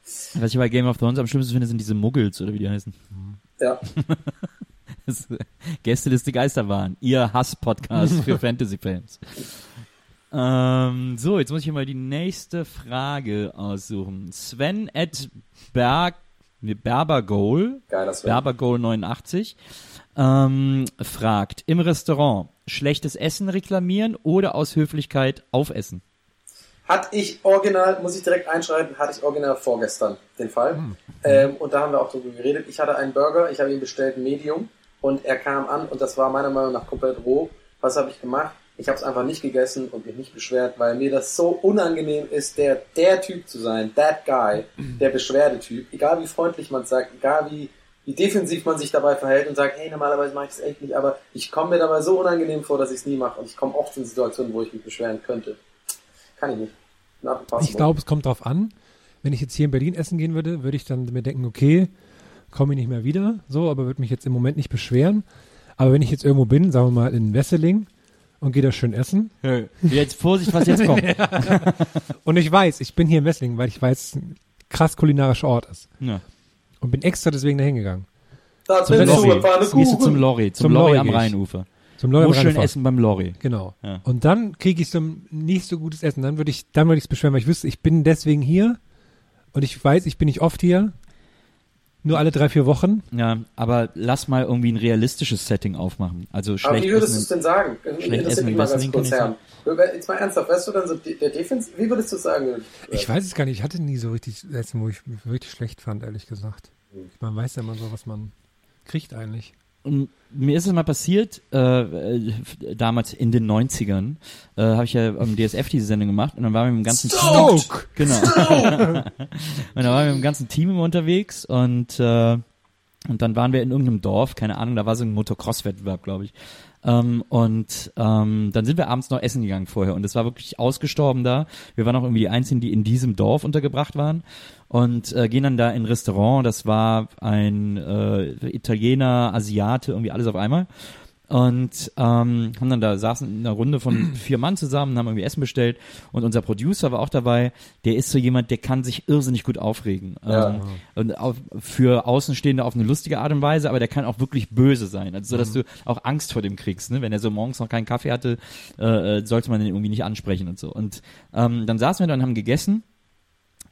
Was 0.03 0.51
ich 0.51 0.57
bei 0.57 0.69
Game 0.69 0.87
of 0.87 0.97
Thrones 0.97 1.19
am 1.19 1.27
schlimmsten 1.27 1.51
finde, 1.53 1.67
sind 1.67 1.77
diese 1.79 1.93
Muggels 1.93 2.39
oder 2.41 2.53
wie 2.53 2.59
die 2.59 2.69
heißen. 2.69 2.93
Ja. 3.59 3.79
Gästeliste 5.83 6.31
Geisterbahn, 6.31 6.97
ihr 6.99 7.31
Hass-Podcast 7.31 8.23
für 8.23 8.37
Fantasy-Fans. 8.39 9.19
Ähm, 10.31 11.17
so, 11.17 11.39
jetzt 11.39 11.51
muss 11.51 11.59
ich 11.59 11.65
hier 11.65 11.73
mal 11.73 11.85
die 11.85 11.93
nächste 11.93 12.65
Frage 12.65 13.53
aussuchen. 13.55 14.31
Sven 14.31 14.91
at 14.93 15.29
Berg, 15.71 16.15
Berbergoal. 16.61 17.81
Berbergoal 18.23 18.79
89, 18.79 19.55
ähm, 20.17 20.85
fragt, 21.01 21.63
im 21.67 21.79
Restaurant 21.79 22.49
schlechtes 22.67 23.15
Essen 23.15 23.47
reklamieren 23.49 24.15
oder 24.15 24.55
aus 24.55 24.75
Höflichkeit 24.75 25.45
aufessen? 25.51 26.01
Hatte 26.87 27.09
ich 27.11 27.39
original, 27.43 27.99
muss 28.01 28.15
ich 28.15 28.23
direkt 28.23 28.47
einschreiten, 28.47 28.97
hatte 28.97 29.13
ich 29.17 29.23
original 29.23 29.55
vorgestern 29.55 30.17
den 30.39 30.49
Fall. 30.49 30.75
Ähm, 31.23 31.55
und 31.57 31.73
da 31.73 31.81
haben 31.81 31.91
wir 31.91 32.01
auch 32.01 32.11
drüber 32.11 32.29
geredet. 32.29 32.65
Ich 32.69 32.79
hatte 32.79 32.95
einen 32.95 33.13
Burger, 33.13 33.51
ich 33.51 33.59
habe 33.59 33.73
ihn 33.73 33.79
bestellt 33.79 34.17
Medium 34.17 34.69
und 35.01 35.25
er 35.25 35.37
kam 35.37 35.67
an 35.67 35.87
und 35.87 36.01
das 36.01 36.17
war 36.17 36.29
meiner 36.29 36.49
Meinung 36.49 36.71
nach 36.71 36.87
komplett 36.87 37.17
roh. 37.25 37.49
Was 37.81 37.97
habe 37.97 38.09
ich 38.09 38.21
gemacht? 38.21 38.55
Ich 38.77 38.87
habe 38.87 38.97
es 38.97 39.03
einfach 39.03 39.23
nicht 39.23 39.41
gegessen 39.41 39.89
und 39.89 40.05
mich 40.05 40.15
nicht 40.15 40.33
beschwert, 40.33 40.75
weil 40.77 40.95
mir 40.95 41.09
das 41.09 41.35
so 41.35 41.49
unangenehm 41.49 42.27
ist, 42.29 42.57
der, 42.59 42.83
der 42.95 43.21
Typ 43.21 43.47
zu 43.47 43.57
sein, 43.57 43.93
that 43.95 44.23
guy, 44.25 44.65
der 44.77 45.09
Beschwerdetyp. 45.09 45.91
Egal 45.91 46.21
wie 46.21 46.27
freundlich 46.27 46.69
man 46.69 46.83
es 46.83 46.89
sagt, 46.89 47.11
egal 47.17 47.47
wie, 47.49 47.69
wie 48.05 48.13
defensiv 48.13 48.65
man 48.65 48.77
sich 48.77 48.91
dabei 48.91 49.15
verhält 49.15 49.47
und 49.47 49.55
sagt, 49.55 49.77
hey, 49.77 49.89
normalerweise 49.89 50.33
mache 50.35 50.45
ich 50.45 50.51
es 50.51 50.59
echt 50.59 50.81
nicht, 50.81 50.95
aber 50.95 51.17
ich 51.33 51.51
komme 51.51 51.71
mir 51.71 51.79
dabei 51.79 52.01
so 52.01 52.19
unangenehm 52.19 52.63
vor, 52.63 52.77
dass 52.77 52.91
ich 52.91 52.97
es 52.97 53.05
nie 53.07 53.17
mache 53.17 53.39
und 53.39 53.47
ich 53.47 53.57
komme 53.57 53.75
oft 53.75 53.97
in 53.97 54.05
Situationen, 54.05 54.53
wo 54.53 54.61
ich 54.61 54.71
mich 54.71 54.83
beschweren 54.83 55.23
könnte. 55.23 55.57
Kann 56.39 56.51
ich 56.53 56.57
nicht. 56.57 56.71
Ich 57.61 57.75
glaube, 57.75 57.97
es 57.99 58.05
kommt 58.05 58.25
drauf 58.25 58.45
an. 58.45 58.69
Wenn 59.23 59.33
ich 59.33 59.41
jetzt 59.41 59.55
hier 59.55 59.65
in 59.65 59.71
Berlin 59.71 59.95
essen 59.95 60.17
gehen 60.17 60.33
würde, 60.35 60.63
würde 60.63 60.77
ich 60.77 60.85
dann 60.85 61.05
mir 61.05 61.21
denken, 61.23 61.45
okay, 61.45 61.87
komme 62.51 62.73
ich 62.73 62.79
nicht 62.79 62.87
mehr 62.89 63.03
wieder, 63.03 63.39
so, 63.49 63.69
aber 63.69 63.85
würde 63.85 63.99
mich 64.01 64.09
jetzt 64.09 64.25
im 64.25 64.31
Moment 64.31 64.55
nicht 64.57 64.69
beschweren. 64.69 65.23
Aber 65.75 65.91
wenn 65.91 66.01
ich 66.01 66.11
jetzt 66.11 66.23
irgendwo 66.23 66.45
bin, 66.45 66.71
sagen 66.71 66.87
wir 66.87 66.91
mal 66.91 67.13
in 67.13 67.33
Wesseling 67.33 67.87
und 68.39 68.51
gehe 68.51 68.61
da 68.61 68.71
schön 68.71 68.93
essen 68.93 69.31
Jetzt 69.81 70.19
Vorsicht, 70.19 70.53
was 70.53 70.67
jetzt 70.67 70.85
kommt. 70.85 71.03
und 72.23 72.37
ich 72.37 72.51
weiß, 72.51 72.79
ich 72.81 72.93
bin 72.95 73.07
hier 73.07 73.19
in 73.19 73.25
Wesseling, 73.25 73.57
weil 73.57 73.67
ich 73.67 73.81
weiß, 73.81 73.99
es 73.99 74.15
ein 74.15 74.35
krass 74.69 74.95
kulinarischer 74.95 75.47
Ort 75.47 75.65
ist 75.69 75.89
Ja. 75.99 76.21
und 76.79 76.91
bin 76.91 77.01
extra 77.01 77.31
deswegen 77.31 77.57
dahin 77.57 77.75
gegangen. 77.75 78.05
Da 78.67 78.83
Zum 78.83 78.97
Lorry. 78.97 79.41
gehst 79.75 79.93
du 79.93 79.97
zum. 79.97 80.15
Lorry, 80.17 80.51
zum, 80.51 80.65
Zum 80.65 80.73
Lorry, 80.73 80.97
am. 80.97 81.09
Rheinufer. 81.09 81.65
Zum 81.97 82.11
Wo 82.13 82.33
schön 82.33 82.55
essen 82.55 82.83
beim 82.83 82.99
Lorry. 82.99 83.33
Genau. 83.39 83.75
Ja. 83.81 84.01
Und 84.03 84.23
dann 84.23 84.57
kriege 84.57 84.81
ich 84.81 84.89
so 84.89 84.99
ein 84.99 85.27
nicht 85.31 85.67
so 85.67 85.79
gutes 85.79 86.03
Essen. 86.03 86.21
Dann 86.21 86.37
würde 86.37 86.51
ich, 86.51 86.71
dann 86.71 86.87
würde 86.87 86.97
ich 86.97 87.05
es 87.05 87.07
beschweren, 87.07 87.33
weil 87.33 87.41
ich 87.41 87.47
wüsste, 87.47 87.67
ich 87.67 87.81
bin 87.81 88.03
deswegen 88.03 88.41
hier 88.41 88.77
und 89.53 89.63
ich 89.63 89.83
weiß, 89.83 90.05
ich 90.05 90.17
bin 90.17 90.27
nicht 90.27 90.41
oft 90.41 90.61
hier. 90.61 90.93
Nur 92.03 92.19
alle 92.19 92.31
drei, 92.31 92.47
vier 92.47 92.65
Wochen. 92.65 93.03
Ja, 93.11 93.39
aber 93.55 93.89
lass 93.95 94.27
mal 94.27 94.43
irgendwie 94.43 94.71
ein 94.71 94.77
realistisches 94.77 95.45
Setting 95.47 95.75
aufmachen. 95.75 96.27
Also 96.31 96.51
Aber 96.51 96.59
schlecht 96.59 96.85
wie 96.85 96.91
würdest 96.91 97.15
du 97.15 97.19
es 97.19 97.27
denn 97.27 97.41
sagen? 97.41 97.77
schlecht 97.99 98.27
essen 98.27 98.57
Wrestling 98.57 98.91
kurz, 98.91 99.09
kann 99.09 99.35
Herrn. 99.65 99.77
Jetzt 99.93 100.07
mal 100.07 100.15
ernsthaft, 100.15 100.47
wärst 100.47 100.67
du 100.67 100.71
dann 100.71 100.87
so 100.87 100.95
der 100.95 101.29
Defense, 101.31 101.71
wie 101.75 101.89
würdest 101.89 102.11
du 102.11 102.15
es 102.15 102.23
sagen? 102.23 102.61
Ich 102.91 103.09
weiß 103.09 103.25
es 103.25 103.35
gar 103.35 103.43
nicht. 103.43 103.57
Ich 103.57 103.63
hatte 103.63 103.81
nie 103.81 103.97
so 103.97 104.11
richtig 104.11 104.45
Essen, 104.53 104.79
wo 104.79 104.87
ich 104.87 105.05
mich 105.05 105.19
richtig 105.25 105.51
schlecht 105.51 105.81
fand, 105.81 106.03
ehrlich 106.03 106.27
gesagt. 106.27 106.71
Man 107.19 107.35
weiß 107.35 107.55
ja 107.55 107.63
immer 107.63 107.75
so, 107.75 107.91
was 107.91 108.05
man 108.05 108.31
kriegt 108.85 109.13
eigentlich. 109.13 109.53
Und 109.87 110.09
mir 110.31 110.57
ist 110.57 110.67
es 110.67 110.73
mal 110.73 110.83
passiert, 110.83 111.41
äh, 111.51 111.81
äh, 111.81 112.33
damals 112.75 113.13
in 113.13 113.31
den 113.31 113.49
90ern, 113.49 114.15
äh, 114.55 114.61
habe 114.61 114.83
ich 114.83 114.93
ja 114.93 115.15
am 115.17 115.35
DSF 115.35 115.69
diese 115.69 115.85
Sendung 115.85 116.09
gemacht 116.09 116.33
und 116.35 116.43
dann 116.43 116.53
waren 116.53 116.67
wir 116.67 116.71
mit 116.73 116.81
dem 116.81 116.85
ganzen 116.85 117.09
Team. 117.09 117.61
Genau. 117.95 118.15
und 118.15 119.83
dann 119.83 119.85
waren 119.85 120.05
wir 120.05 120.13
mit 120.13 120.21
dem 120.21 120.21
ganzen 120.21 120.47
Team 120.47 120.69
immer 120.69 120.83
unterwegs 120.83 121.45
und 121.45 121.99
äh, 121.99 122.37
und 123.07 123.21
dann 123.21 123.35
waren 123.37 123.53
wir 123.53 123.61
in 123.61 123.71
irgendeinem 123.71 124.01
Dorf, 124.01 124.35
keine 124.35 124.57
Ahnung, 124.57 124.75
da 124.75 124.85
war 124.85 124.95
so 124.97 125.05
ein 125.05 125.13
Motocross-Wettbewerb, 125.13 126.03
glaube 126.03 126.25
ich. 126.25 126.33
Ähm, 126.83 127.23
und 127.29 127.91
ähm, 127.97 128.51
dann 128.53 128.65
sind 128.65 128.77
wir 128.77 128.87
abends 128.87 129.09
noch 129.09 129.21
essen 129.21 129.41
gegangen 129.41 129.67
vorher 129.67 129.95
und 129.95 130.05
es 130.05 130.15
war 130.15 130.25
wirklich 130.25 130.59
ausgestorben 130.59 131.23
da. 131.23 131.47
Wir 131.75 131.85
waren 131.85 131.95
auch 131.95 132.03
irgendwie 132.03 132.21
die 132.21 132.29
Einzigen, 132.29 132.61
die 132.61 132.71
in 132.71 132.83
diesem 132.83 133.15
Dorf 133.15 133.43
untergebracht 133.43 133.95
waren 133.95 134.23
und 134.67 135.13
äh, 135.13 135.27
gehen 135.27 135.43
dann 135.43 135.57
da 135.57 135.71
in 135.71 135.83
ein 135.83 135.85
Restaurant. 135.85 136.45
Das 136.45 136.65
war 136.65 137.09
ein 137.19 137.77
äh, 137.77 138.47
Italiener, 138.47 139.31
Asiate, 139.33 139.91
irgendwie 139.91 140.11
alles 140.11 140.27
auf 140.27 140.35
einmal. 140.35 140.67
Und 141.29 141.91
ähm, 141.97 142.53
haben 142.59 142.69
dann 142.69 142.79
da 142.79 142.97
saßen 142.97 143.27
in 143.27 143.39
einer 143.45 143.51
Runde 143.51 143.79
von 143.79 144.13
vier 144.15 144.37
Mann 144.37 144.55
zusammen, 144.55 144.97
haben 144.97 145.07
irgendwie 145.07 145.23
Essen 145.23 145.41
bestellt 145.41 145.77
und 146.13 146.23
unser 146.23 146.41
Producer 146.41 146.91
war 146.91 146.99
auch 146.99 147.09
dabei. 147.09 147.51
Der 147.83 147.95
ist 147.95 148.11
so 148.11 148.17
jemand, 148.17 148.49
der 148.49 148.59
kann 148.59 148.83
sich 148.85 149.09
irrsinnig 149.09 149.43
gut 149.43 149.57
aufregen. 149.57 150.15
Ja. 150.25 150.55
Ähm, 150.55 150.61
und 150.95 151.17
auf, 151.17 151.35
für 151.59 152.07
Außenstehende 152.07 152.63
auf 152.63 152.75
eine 152.75 152.85
lustige 152.85 153.19
Art 153.19 153.33
und 153.33 153.41
Weise, 153.41 153.69
aber 153.69 153.79
der 153.79 153.89
kann 153.89 154.05
auch 154.05 154.19
wirklich 154.19 154.49
böse 154.49 154.87
sein. 154.87 155.15
Also 155.15 155.31
so, 155.31 155.37
dass 155.37 155.51
du 155.51 155.63
auch 155.83 156.05
Angst 156.05 156.31
vor 156.31 156.41
dem 156.41 156.55
kriegst. 156.55 156.91
Ne? 156.91 157.01
Wenn 157.01 157.11
er 157.11 157.19
so 157.19 157.29
morgens 157.29 157.59
noch 157.59 157.67
keinen 157.67 157.85
Kaffee 157.85 158.11
hatte, 158.11 158.37
äh, 158.79 159.17
äh, 159.17 159.25
sollte 159.25 159.49
man 159.49 159.59
den 159.59 159.67
irgendwie 159.67 159.89
nicht 159.89 160.05
ansprechen 160.05 160.47
und 160.47 160.57
so. 160.57 160.71
Und 160.71 161.01
ähm, 161.33 161.65
dann 161.65 161.77
saßen 161.77 162.03
wir 162.03 162.07
da 162.07 162.13
und 162.13 162.21
haben 162.21 162.35
gegessen. 162.35 162.83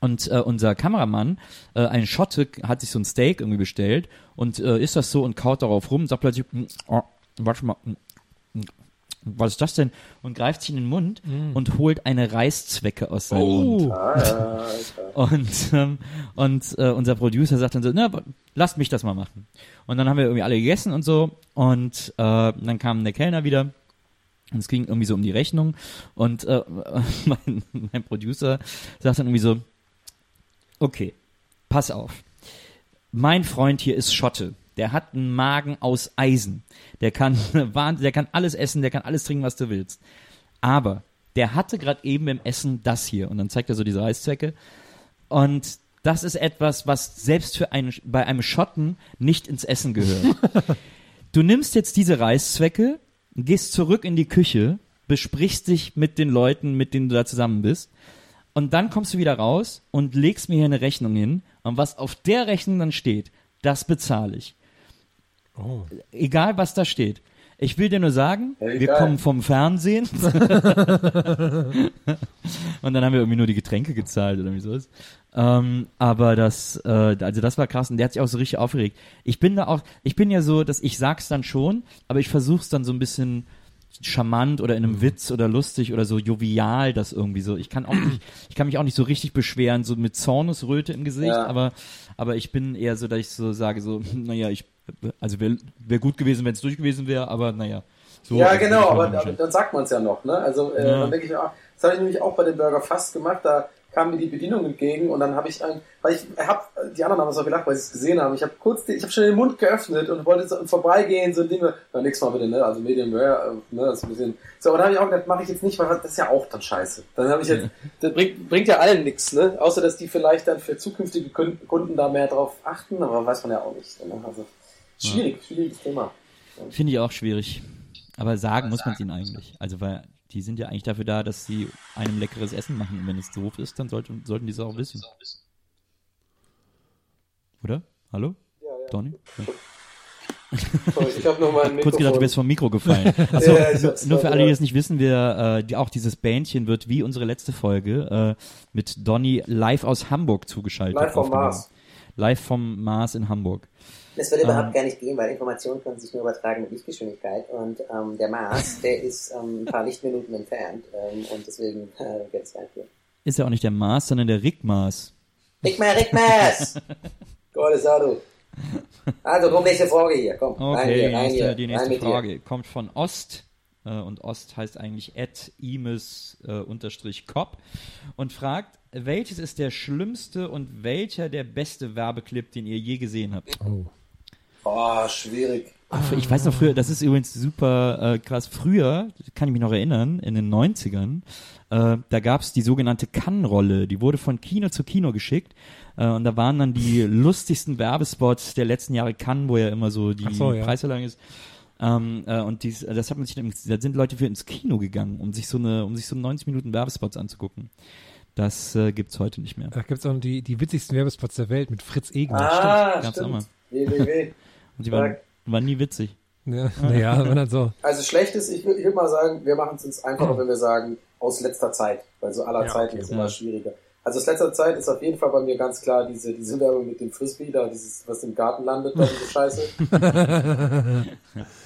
Und 0.01 0.29
äh, 0.29 0.39
unser 0.39 0.75
Kameramann, 0.75 1.39
äh, 1.73 1.85
ein 1.85 2.05
Schotte, 2.05 2.49
hat 2.63 2.81
sich 2.81 2.89
so 2.89 2.99
ein 2.99 3.05
Steak 3.05 3.39
irgendwie 3.39 3.57
bestellt 3.57 4.09
und 4.35 4.59
äh, 4.59 4.77
isst 4.77 4.97
das 4.97 5.09
so 5.09 5.23
und 5.23 5.35
kaut 5.35 5.61
darauf 5.61 5.89
rum 5.89 6.01
und 6.01 6.07
sagt 6.07 6.21
plötzlich, 6.21 6.45
"Mm, 6.51 6.63
oh, 6.87 7.01
warte 7.39 7.65
mal, 7.65 7.75
mm, 7.83 7.91
mm, 8.53 8.65
was 9.25 9.53
ist 9.53 9.61
das 9.61 9.73
denn? 9.73 9.91
Und 10.21 10.35
greift 10.35 10.61
sich 10.61 10.69
in 10.69 10.75
den 10.75 10.85
Mund 10.85 11.21
und 11.55 11.77
holt 11.79 12.05
eine 12.05 12.31
Reißzwecke 12.31 13.09
aus 13.09 13.29
seinem 13.29 13.47
Mund. 13.47 13.91
Ah. 13.91 14.67
Und, 15.15 15.49
ähm, 15.73 15.97
und 16.35 16.75
äh, 16.77 16.89
unser 16.89 17.15
Producer 17.15 17.57
sagt 17.57 17.73
dann 17.73 17.81
so, 17.83 17.91
na, 17.91 18.11
lasst 18.53 18.77
mich 18.77 18.89
das 18.89 19.03
mal 19.03 19.15
machen. 19.15 19.47
Und 19.87 19.97
dann 19.97 20.07
haben 20.07 20.17
wir 20.17 20.25
irgendwie 20.25 20.43
alle 20.43 20.55
gegessen 20.55 20.93
und 20.93 21.01
so. 21.01 21.31
Und 21.55 22.13
äh, 22.17 22.21
dann 22.53 22.77
kam 22.77 23.03
der 23.03 23.13
Kellner 23.13 23.43
wieder. 23.43 23.73
Und 24.51 24.59
es 24.59 24.67
ging 24.67 24.85
irgendwie 24.85 25.05
so 25.05 25.15
um 25.15 25.23
die 25.23 25.31
Rechnung. 25.31 25.75
Und 26.13 26.43
äh, 26.43 26.61
mein, 27.25 27.63
mein 27.71 28.03
Producer 28.03 28.59
sagt 28.99 29.17
dann 29.17 29.25
irgendwie 29.25 29.39
so, 29.39 29.57
okay, 30.79 31.13
pass 31.67 31.89
auf. 31.89 32.23
Mein 33.11 33.43
Freund 33.43 33.81
hier 33.81 33.95
ist 33.95 34.13
Schotte. 34.13 34.53
Der 34.77 34.91
hat 34.91 35.13
einen 35.13 35.33
Magen 35.33 35.77
aus 35.79 36.11
Eisen. 36.15 36.63
Der 37.01 37.11
kann, 37.11 37.37
der 37.53 38.11
kann 38.11 38.27
alles 38.31 38.53
essen, 38.53 38.81
der 38.81 38.91
kann 38.91 39.03
alles 39.03 39.23
trinken, 39.23 39.43
was 39.43 39.55
du 39.55 39.69
willst. 39.69 40.01
Aber 40.61 41.03
der 41.35 41.55
hatte 41.55 41.77
gerade 41.77 42.03
eben 42.03 42.27
im 42.27 42.39
Essen 42.43 42.81
das 42.83 43.05
hier. 43.05 43.29
Und 43.29 43.37
dann 43.37 43.49
zeigt 43.49 43.69
er 43.69 43.75
so 43.75 43.83
diese 43.83 44.01
Reißzwecke. 44.01 44.53
Und 45.27 45.79
das 46.03 46.23
ist 46.23 46.35
etwas, 46.35 46.85
was 46.85 47.15
selbst 47.15 47.57
für 47.57 47.71
einen, 47.71 47.93
bei 48.03 48.25
einem 48.25 48.41
Schotten 48.41 48.97
nicht 49.17 49.47
ins 49.47 49.63
Essen 49.63 49.93
gehört. 49.93 50.37
du 51.31 51.41
nimmst 51.41 51.73
jetzt 51.75 51.97
diese 51.97 52.19
Reiszwecke, 52.19 52.99
gehst 53.35 53.73
zurück 53.73 54.05
in 54.05 54.15
die 54.15 54.27
Küche, 54.27 54.79
besprichst 55.07 55.67
dich 55.67 55.95
mit 55.95 56.17
den 56.19 56.29
Leuten, 56.29 56.75
mit 56.75 56.93
denen 56.93 57.09
du 57.09 57.15
da 57.15 57.25
zusammen 57.25 57.61
bist, 57.63 57.91
und 58.53 58.73
dann 58.73 58.89
kommst 58.89 59.13
du 59.13 59.17
wieder 59.17 59.33
raus 59.33 59.85
und 59.91 60.15
legst 60.15 60.47
mir 60.47 60.55
hier 60.55 60.65
eine 60.65 60.79
Rechnung 60.81 61.15
hin, 61.15 61.43
und 61.63 61.77
was 61.77 61.97
auf 61.97 62.15
der 62.15 62.47
Rechnung 62.47 62.79
dann 62.79 62.91
steht, 62.91 63.31
das 63.61 63.85
bezahle 63.85 64.37
ich. 64.37 64.55
Oh. 65.57 65.81
Egal, 66.11 66.57
was 66.57 66.73
da 66.73 66.83
steht. 66.85 67.21
Ich 67.57 67.77
will 67.77 67.87
dir 67.87 67.99
nur 68.01 68.11
sagen, 68.11 68.57
Ja, 68.59 68.67
wir 68.79 68.87
kommen 68.89 69.17
vom 69.17 69.41
Fernsehen. 69.41 70.09
und 72.81 72.93
dann 72.93 73.03
haben 73.05 73.13
wir 73.13 73.19
irgendwie 73.21 73.37
nur 73.37 73.47
die 73.47 73.53
Getränke 73.53 73.93
gezahlt 73.93 74.39
oder 74.39 74.53
wie 74.53 74.59
sowas. 74.59 74.89
Ähm, 75.33 75.87
aber 75.97 76.35
das, 76.35 76.75
äh, 76.85 77.15
also 77.19 77.41
das 77.41 77.57
war 77.57 77.67
krass 77.67 77.89
und 77.91 77.97
der 77.97 78.05
hat 78.05 78.13
sich 78.13 78.21
auch 78.21 78.27
so 78.27 78.37
richtig 78.37 78.57
aufgeregt. 78.59 78.97
Ich 79.23 79.39
bin 79.39 79.55
da 79.55 79.67
auch, 79.67 79.81
ich 80.03 80.15
bin 80.15 80.31
ja 80.31 80.41
so, 80.41 80.63
dass 80.63 80.81
ich 80.81 80.97
sag's 80.97 81.27
dann 81.27 81.43
schon, 81.43 81.83
aber 82.07 82.19
ich 82.19 82.27
versuch's 82.29 82.69
dann 82.69 82.83
so 82.83 82.91
ein 82.93 82.99
bisschen 82.99 83.45
charmant 84.01 84.59
oder 84.59 84.75
in 84.75 84.83
Mhm. 84.83 84.89
einem 84.89 85.01
Witz 85.01 85.31
oder 85.31 85.47
lustig 85.47 85.93
oder 85.93 86.03
so 86.03 86.19
jovial 86.19 86.91
das 86.91 87.13
irgendwie 87.13 87.39
so. 87.41 87.55
Ich 87.55 87.69
kann 87.69 87.85
auch 87.85 87.93
nicht, 87.95 88.21
ich 88.49 88.55
kann 88.55 88.67
mich 88.67 88.77
auch 88.77 88.83
nicht 88.83 88.95
so 88.95 89.03
richtig 89.03 89.31
beschweren, 89.31 89.83
so 89.85 89.95
mit 89.95 90.15
Zornesröte 90.17 90.91
im 90.91 91.05
Gesicht, 91.05 91.27
Ja. 91.29 91.45
aber, 91.47 91.71
aber 92.17 92.35
ich 92.35 92.51
bin 92.51 92.75
eher 92.75 92.97
so, 92.97 93.07
dass 93.07 93.19
ich 93.19 93.29
so 93.29 93.53
sage, 93.53 93.81
so, 93.81 94.01
naja, 94.13 94.49
ich, 94.49 94.65
also 95.19 95.39
wäre 95.39 95.57
wär 95.79 95.99
gut 95.99 96.17
gewesen, 96.17 96.45
wenn 96.45 96.53
es 96.53 96.61
durch 96.61 96.77
gewesen 96.77 97.07
wäre, 97.07 97.27
aber 97.27 97.51
naja. 97.51 97.83
So 98.23 98.35
ja, 98.35 98.55
genau, 98.55 98.89
aber 98.89 99.03
halt 99.03 99.13
wahrscheinlich. 99.13 99.37
dann 99.37 99.51
sagt 99.51 99.73
man 99.73 99.83
es 99.83 99.89
ja 99.91 99.99
noch, 99.99 100.23
ne? 100.23 100.35
Also 100.37 100.73
äh, 100.73 100.87
Ja. 100.87 100.99
dann 101.01 101.11
denke 101.11 101.25
ich 101.25 101.31
mir, 101.31 101.39
ah, 101.39 101.53
das 101.75 101.83
habe 101.83 101.93
ich 101.93 101.99
nämlich 101.99 102.21
auch 102.21 102.35
bei 102.35 102.43
dem 102.43 102.57
Burger 102.57 102.81
fast 102.81 103.13
gemacht, 103.13 103.39
da 103.43 103.69
kam 103.91 104.11
mir 104.11 104.17
die 104.17 104.25
Bedienung 104.25 104.65
entgegen 104.65 105.09
und 105.09 105.21
dann 105.21 105.35
habe 105.35 105.47
ich 105.47 105.63
ein, 105.63 105.79
weil 106.01 106.15
ich 106.15 106.25
hab, 106.45 106.69
die 106.97 107.03
anderen 107.03 107.21
haben 107.21 107.29
es 107.29 107.37
auch 107.37 107.45
gelacht, 107.45 107.65
weil 107.65 107.75
sie 107.75 107.81
es 107.81 107.91
gesehen 107.93 108.19
haben. 108.21 108.35
Ich 108.35 108.43
habe 108.43 108.51
kurz, 108.59 108.83
die, 108.83 108.93
ich 108.93 109.03
habe 109.03 109.11
schon 109.13 109.23
den 109.23 109.35
Mund 109.35 109.57
geöffnet 109.57 110.09
und 110.09 110.25
wollte 110.25 110.47
so 110.49 110.65
vorbeigehen, 110.65 111.33
so 111.33 111.43
ein 111.43 111.49
Ding, 111.49 111.61
na 111.93 112.01
nächstes 112.01 112.27
Mal 112.27 112.33
bitte, 112.33 112.49
ne? 112.49 112.65
Also 112.65 112.81
Medium 112.81 113.15
Rare, 113.15 113.53
äh, 113.71 113.75
ne? 113.75 113.85
Das 113.85 113.99
ist 113.99 114.03
ein 114.03 114.09
bisschen. 114.09 114.37
So, 114.59 114.69
aber 114.69 114.79
da 114.79 114.83
habe 114.85 114.93
ich 114.95 114.99
auch 114.99 115.09
gedacht, 115.09 115.27
mache 115.27 115.43
ich 115.43 115.49
jetzt 115.49 115.63
nicht, 115.63 115.79
weil 115.79 115.87
das 115.87 116.03
ist 116.03 116.17
ja 116.17 116.29
auch 116.29 116.45
dann 116.49 116.61
scheiße. 116.61 117.03
Dann 117.15 117.29
habe 117.29 117.41
ich 117.43 117.47
jetzt, 117.47 117.69
das 118.01 118.13
bringt, 118.13 118.49
bringt 118.49 118.67
ja 118.67 118.79
allen 118.79 119.05
nichts, 119.05 119.31
ne? 119.31 119.55
Außer 119.59 119.79
dass 119.81 119.95
die 119.95 120.09
vielleicht 120.09 120.47
dann 120.49 120.59
für 120.59 120.75
zukünftige 120.77 121.29
Kunden 121.29 121.65
Kunden 121.65 121.95
da 121.95 122.09
mehr 122.09 122.27
drauf 122.27 122.55
achten, 122.65 123.01
aber 123.01 123.25
weiß 123.25 123.43
man 123.43 123.51
ja 123.53 123.61
auch 123.61 123.75
nicht. 123.75 124.05
Ne? 124.05 124.13
Also 124.27 124.45
schwierig, 124.97 125.43
schwieriges 125.43 125.79
Thema. 125.79 126.11
Finde 126.69 126.91
ich 126.93 126.99
auch 126.99 127.11
schwierig. 127.11 127.61
Aber 128.17 128.37
sagen 128.37 128.69
muss 128.69 128.85
man 128.85 128.93
es 128.93 128.99
ihnen 128.99 129.11
eigentlich. 129.11 129.53
Also, 129.59 129.81
weil 129.81 130.03
die 130.31 130.41
sind 130.41 130.59
ja 130.59 130.67
eigentlich 130.67 130.83
dafür 130.83 131.05
da, 131.05 131.23
dass 131.23 131.45
sie 131.45 131.67
einem 131.95 132.19
leckeres 132.19 132.53
Essen 132.53 132.77
machen. 132.77 132.99
Und 132.99 133.07
wenn 133.07 133.17
es 133.17 133.31
doof 133.31 133.59
ist, 133.59 133.77
dann 133.79 133.89
sollte, 133.89 134.13
sollten 134.23 134.45
die 134.45 134.51
es 134.51 134.59
auch 134.59 134.77
wissen. 134.77 135.01
Oder? 137.63 137.81
Hallo? 138.11 138.35
Donny? 138.91 139.13
Ja. 139.37 139.45
Sorry, 140.93 141.07
ich 141.17 141.25
habe 141.25 141.41
noch 141.41 141.51
mal 141.51 141.65
ein 141.65 141.79
Kurz 141.81 141.97
gedacht, 141.97 142.15
du 142.15 142.21
wärst 142.21 142.35
vom 142.35 142.47
Mikro 142.47 142.69
gefallen. 142.69 143.13
Achso, 143.31 143.51
Ja, 143.57 143.93
nur, 144.05 144.19
für 144.19 144.29
alle, 144.29 144.45
die 144.45 144.51
es 144.51 144.59
nicht 144.59 144.73
wissen, 144.73 144.99
wir, 144.99 145.57
äh, 145.59 145.63
die, 145.63 145.75
auch 145.75 145.89
dieses 145.89 146.15
Bändchen 146.15 146.67
wird 146.67 146.87
wie 146.87 147.03
unsere 147.03 147.25
letzte 147.25 147.51
Folge 147.51 148.35
äh, 148.37 148.43
mit 148.73 149.07
Donny 149.07 149.43
live 149.45 149.83
aus 149.83 150.11
Hamburg 150.11 150.47
zugeschaltet. 150.47 150.95
Live 150.95 151.13
vom. 151.13 151.29
Mars. 151.29 151.69
Live 152.15 152.39
vom 152.39 152.81
Mars 152.81 153.15
in 153.15 153.27
Hamburg. 153.27 153.67
Das 154.15 154.31
würde 154.31 154.43
überhaupt 154.43 154.67
Ähm. 154.67 154.73
gar 154.73 154.83
nicht 154.83 154.99
gehen, 154.99 155.17
weil 155.17 155.31
Informationen 155.31 155.83
können 155.83 155.99
sich 155.99 156.13
nur 156.13 156.23
übertragen 156.23 156.61
mit 156.61 156.71
Lichtgeschwindigkeit 156.71 157.49
und 157.49 157.79
ähm, 157.91 158.17
der 158.17 158.29
Mars, 158.29 158.81
der 158.83 159.01
ist 159.03 159.31
ähm, 159.31 159.61
ein 159.61 159.65
paar 159.65 159.83
Lichtminuten 159.83 160.33
entfernt 160.33 160.85
ähm, 160.93 161.25
und 161.33 161.45
deswegen 161.45 161.91
äh, 161.99 162.29
geht 162.31 162.43
es 162.43 162.53
gar 162.53 162.61
nicht. 162.61 162.71
Ist 163.23 163.39
ja 163.39 163.45
auch 163.45 163.49
nicht 163.49 163.63
der 163.63 163.71
Mars, 163.71 164.07
sondern 164.07 164.27
der 164.27 164.43
Rick 164.43 164.63
Mars. 164.63 165.11
Rickmar, 165.63 165.95
Rickmars! 165.95 166.75
Gott, 167.53 167.85
Ado. 167.85 168.21
Also 169.23 169.49
komm, 169.49 169.63
nächste 169.63 169.87
Frage 169.87 170.15
hier, 170.15 170.37
komm, 170.37 170.53
rein 170.53 170.79
Okay, 170.83 170.95
hier, 170.95 171.05
rein 171.05 171.23
nächste, 171.23 171.43
hier, 171.43 171.55
die 171.55 171.63
rein 171.63 171.71
nächste 171.71 171.89
mit 171.89 172.01
dir. 172.01 172.05
Frage 172.05 172.39
kommt 172.39 172.67
von 172.67 172.89
Ost. 172.93 173.43
Äh, 173.83 173.99
und 173.99 174.23
Ost 174.23 174.57
heißt 174.57 174.79
eigentlich 174.79 175.17
at 175.17 175.51
imes 175.59 176.37
äh, 176.47 176.59
unterstrich 176.59 177.27
cop 177.27 177.57
und 178.15 178.31
fragt, 178.31 178.79
welches 178.91 179.39
ist 179.39 179.59
der 179.59 179.71
schlimmste 179.71 180.49
und 180.49 180.83
welcher 180.83 181.27
der 181.29 181.43
beste 181.43 181.95
Werbeclip, 181.95 182.51
den 182.51 182.65
ihr 182.65 182.77
je 182.77 182.97
gesehen 182.97 183.35
habt? 183.35 183.59
Oh. 183.65 183.85
Oh, 184.65 185.07
schwierig. 185.07 185.71
Ach, 185.89 186.11
ich 186.11 186.29
weiß 186.29 186.45
noch 186.45 186.53
früher, 186.53 186.73
das 186.73 186.89
ist 186.89 187.01
übrigens 187.01 187.33
super 187.33 188.15
äh, 188.15 188.19
krass. 188.19 188.47
Früher, 188.47 189.09
kann 189.35 189.47
ich 189.47 189.53
mich 189.53 189.61
noch 189.61 189.71
erinnern, 189.71 190.19
in 190.19 190.33
den 190.33 190.51
90ern, 190.53 191.21
äh, 191.69 191.97
da 192.09 192.19
gab's 192.19 192.51
die 192.51 192.63
sogenannte 192.63 193.07
Kann-Rolle. 193.07 193.87
Die 193.87 194.01
wurde 194.01 194.17
von 194.17 194.41
Kino 194.41 194.69
zu 194.69 194.83
Kino 194.83 195.11
geschickt. 195.11 195.53
Äh, 195.97 196.07
und 196.07 196.23
da 196.23 196.35
waren 196.35 196.59
dann 196.59 196.73
die 196.73 197.01
lustigsten 197.09 197.77
Werbespots 197.77 198.55
der 198.55 198.65
letzten 198.65 198.95
Jahre 198.95 199.13
Cannes, 199.13 199.47
wo 199.49 199.57
ja 199.57 199.69
immer 199.69 199.91
so 199.91 200.13
die 200.13 200.33
so, 200.33 200.51
ja. 200.51 200.65
Preisverleihung 200.65 201.05
ist. 201.05 201.19
Ähm, 201.79 202.23
äh, 202.25 202.39
und 202.39 202.63
dies, 202.63 202.85
das 202.87 203.11
hat 203.11 203.17
man 203.17 203.27
sich, 203.27 203.35
da 203.35 203.79
sind 203.79 203.95
Leute 203.95 204.17
für 204.17 204.25
ins 204.25 204.45
Kino 204.45 204.77
gegangen, 204.79 205.19
um 205.19 205.33
sich 205.33 205.47
so 205.47 205.57
eine, 205.57 205.85
um 205.85 205.95
sich 205.95 206.07
so 206.07 206.15
90 206.15 206.47
Minuten 206.47 206.73
Werbespots 206.73 207.17
anzugucken. 207.17 207.69
Das 208.33 208.75
äh, 208.75 208.91
gibt's 208.91 209.19
heute 209.19 209.41
nicht 209.41 209.57
mehr. 209.57 209.69
Da 209.69 209.81
gibt 209.81 209.99
es 209.99 210.05
auch 210.05 210.19
die, 210.19 210.41
die 210.41 210.59
witzigsten 210.59 210.95
Werbespots 210.95 211.35
der 211.35 211.49
Welt 211.49 211.69
mit 211.69 211.81
Fritz 211.81 212.11
Egner. 212.11 212.41
Ah, 212.41 213.01
gab's 213.01 213.19
auch 213.19 213.29
mal. 213.29 213.41
stimmt. 213.41 213.91
WWW. 213.91 214.31
Und 214.77 214.85
die 214.85 214.91
waren, 214.91 215.15
waren 215.45 215.65
nie 215.65 215.79
witzig. 215.79 216.15
Ja, 216.45 216.69
naja, 216.81 217.25
wenn 217.25 217.35
dann 217.35 217.49
so. 217.49 217.71
Also 217.81 218.03
schlecht 218.03 218.35
ist, 218.35 218.49
ich 218.49 218.65
würde 218.65 218.83
würd 218.83 218.93
mal 218.95 219.09
sagen, 219.09 219.45
wir 219.45 219.55
machen 219.55 219.77
es 219.77 219.85
uns 219.85 220.03
einfacher, 220.03 220.37
wenn 220.37 220.47
wir 220.47 220.55
sagen, 220.57 220.97
aus 221.19 221.41
letzter 221.41 221.71
Zeit. 221.71 222.01
Weil 222.19 222.33
so 222.33 222.43
aller 222.43 222.65
Ja, 222.65 222.71
Zeiten 222.71 222.93
okay. 222.95 223.01
ist 223.03 223.09
immer 223.11 223.23
Ja. 223.23 223.29
schwieriger. 223.29 223.71
Also 224.03 224.19
aus 224.19 224.27
letzter 224.27 224.53
Zeit 224.53 224.77
ist 224.77 224.87
auf 224.87 225.01
jeden 225.01 225.17
Fall 225.17 225.31
bei 225.31 225.39
mir 225.39 225.57
ganz 225.57 225.81
klar 225.81 226.05
diese, 226.05 226.31
diese 226.31 226.59
Werbung 226.59 226.85
mit 226.87 226.99
dem 226.99 227.11
Frisbee, 227.11 227.49
da 227.49 227.67
dieses, 227.67 228.03
was 228.07 228.23
im 228.23 228.35
Garten 228.35 228.63
landet, 228.63 228.93
da 228.95 229.03
diese 229.03 229.31
Scheiße. 229.31 229.61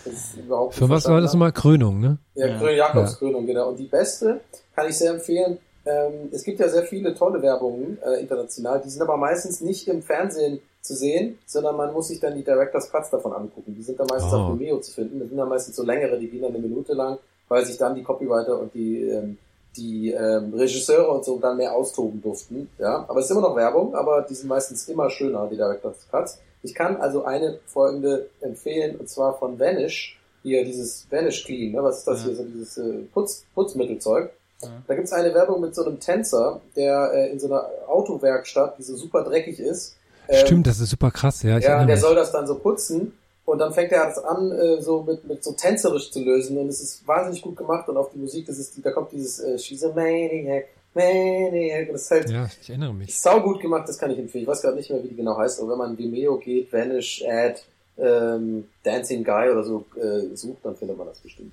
das 0.05 0.13
ist 0.13 0.37
überhaupt 0.37 0.75
Für 0.75 0.89
was 0.89 1.05
war 1.07 1.21
das 1.21 1.33
nochmal? 1.33 1.51
Krönung, 1.51 1.99
ne? 1.99 2.17
Ja, 2.35 2.47
Ja. 2.47 2.57
Grün 2.57 2.77
Jakobskrönung, 2.77 3.45
genau. 3.45 3.69
Und 3.69 3.77
die 3.77 3.87
beste 3.87 4.39
kann 4.75 4.87
ich 4.87 4.97
sehr 4.97 5.11
empfehlen. 5.11 5.57
Ähm, 5.85 6.29
es 6.31 6.43
gibt 6.43 6.59
ja 6.59 6.69
sehr 6.69 6.83
viele 6.83 7.13
tolle 7.15 7.41
Werbungen 7.41 7.97
äh, 8.05 8.19
international, 8.21 8.81
die 8.83 8.89
sind 8.89 9.01
aber 9.01 9.17
meistens 9.17 9.61
nicht 9.61 9.87
im 9.87 10.01
Fernsehen 10.01 10.59
zu 10.81 10.95
sehen, 10.95 11.37
sondern 11.45 11.75
man 11.75 11.93
muss 11.93 12.07
sich 12.07 12.19
dann 12.19 12.35
die 12.35 12.43
Directors 12.43 12.89
Cuts 12.91 13.09
davon 13.09 13.33
angucken. 13.33 13.75
Die 13.77 13.83
sind 13.83 13.99
dann 13.99 14.07
meistens 14.07 14.33
Oh. 14.33 14.37
auf 14.37 14.59
Vimeo 14.59 14.79
zu 14.79 14.91
finden. 14.91 15.19
Das 15.19 15.27
sind 15.29 15.37
dann 15.37 15.49
meistens 15.49 15.75
so 15.75 15.83
längere, 15.83 16.17
die 16.17 16.27
gehen 16.29 16.41
dann 16.41 16.51
eine 16.55 16.59
Minute 16.65 16.93
lang, 16.93 17.17
weil 17.47 17.65
sich 17.65 17.77
dann 17.77 17.95
die 17.95 18.03
Copywriter 18.03 18.59
und 18.59 18.73
die, 18.73 19.03
ähm, 19.03 19.37
die 19.75 20.11
ähm, 20.11 20.53
Regisseure 20.53 21.09
und 21.11 21.25
so 21.25 21.37
dann 21.37 21.57
mehr 21.57 21.75
austoben 21.75 22.21
durften. 22.21 22.69
Ja, 22.79 23.05
aber 23.07 23.19
es 23.19 23.25
ist 23.25 23.31
immer 23.31 23.41
noch 23.41 23.55
Werbung, 23.55 23.93
aber 23.93 24.25
die 24.27 24.33
sind 24.33 24.47
meistens 24.47 24.87
immer 24.89 25.09
schöner, 25.09 25.47
die 25.51 25.57
Directors 25.57 26.07
Cuts. 26.09 26.39
Ich 26.63 26.73
kann 26.75 26.97
also 26.97 27.23
eine 27.23 27.59
folgende 27.67 28.29
empfehlen, 28.41 28.97
und 28.97 29.07
zwar 29.09 29.37
von 29.37 29.59
Vanish, 29.59 30.19
hier 30.43 30.63
dieses 30.65 31.05
Vanish 31.09 31.45
Clean, 31.45 31.71
ne? 31.73 31.83
was 31.83 31.99
ist 31.99 32.07
das 32.07 32.21
Ja. 32.21 32.27
hier, 32.27 32.35
so 32.37 32.43
dieses 32.43 32.77
äh, 32.77 32.99
Putz, 33.13 33.43
Putzmittelzeug. 33.53 34.31
Da 34.87 34.93
gibt's 34.95 35.13
eine 35.13 35.33
Werbung 35.33 35.61
mit 35.61 35.73
so 35.73 35.85
einem 35.85 36.01
Tänzer, 36.01 36.59
der 36.75 37.11
äh, 37.13 37.31
in 37.31 37.39
so 37.39 37.47
einer 37.47 37.65
Autowerkstatt, 37.87 38.77
die 38.77 38.83
so 38.83 38.95
super 38.97 39.23
dreckig 39.23 39.59
ist. 39.59 39.95
Ähm, 40.29 40.45
Stimmt, 40.45 40.67
das 40.67 40.79
ist 40.79 40.91
super 40.91 41.11
krass, 41.11 41.43
ja. 41.43 41.57
Ich 41.57 41.65
ja, 41.65 41.77
der 41.83 41.95
mich. 41.95 42.01
soll 42.01 42.15
das 42.15 42.31
dann 42.31 42.45
so 42.45 42.55
putzen 42.55 43.13
und 43.45 43.57
dann 43.57 43.73
fängt 43.73 43.91
er 43.91 44.05
das 44.05 44.19
an, 44.19 44.51
äh, 44.51 44.81
so 44.81 45.01
mit, 45.01 45.27
mit 45.27 45.43
so 45.43 45.53
tänzerisch 45.53 46.11
zu 46.11 46.23
lösen 46.23 46.57
und 46.57 46.69
es 46.69 46.81
ist 46.81 47.07
wahnsinnig 47.07 47.41
gut 47.41 47.57
gemacht 47.57 47.89
und 47.89 47.97
auf 47.97 48.11
die 48.11 48.19
Musik, 48.19 48.45
das 48.45 48.59
ist 48.59 48.77
die, 48.77 48.81
da 48.81 48.91
kommt 48.91 49.11
dieses 49.11 49.39
äh, 49.39 49.57
She's 49.57 49.83
a 49.83 49.89
Maniac, 49.89 50.67
Maniac 50.93 51.87
und 51.87 51.93
das 51.93 52.03
ist 52.03 52.11
halt 52.11 52.29
ja, 52.29 52.47
ich 52.61 52.69
erinnere 52.69 52.93
mich. 52.93 53.19
sau 53.19 53.41
gut 53.41 53.59
gemacht, 53.59 53.89
das 53.89 53.97
kann 53.97 54.11
ich 54.11 54.19
empfehlen. 54.19 54.43
Ich 54.43 54.47
weiß 54.47 54.61
gerade 54.61 54.77
nicht 54.77 54.91
mehr, 54.91 55.03
wie 55.03 55.07
die 55.07 55.15
genau 55.15 55.35
heißt, 55.37 55.59
aber 55.59 55.71
wenn 55.71 55.77
man 55.79 55.97
Vimeo 55.97 56.37
geht, 56.37 56.71
Vanish, 56.71 57.23
Ad, 57.27 57.59
ähm, 57.97 58.67
Dancing 58.83 59.23
Guy 59.23 59.49
oder 59.49 59.63
so 59.63 59.85
äh, 59.95 60.35
sucht, 60.35 60.63
dann 60.63 60.75
findet 60.75 60.97
man 60.97 61.07
das 61.07 61.19
bestimmt. 61.19 61.51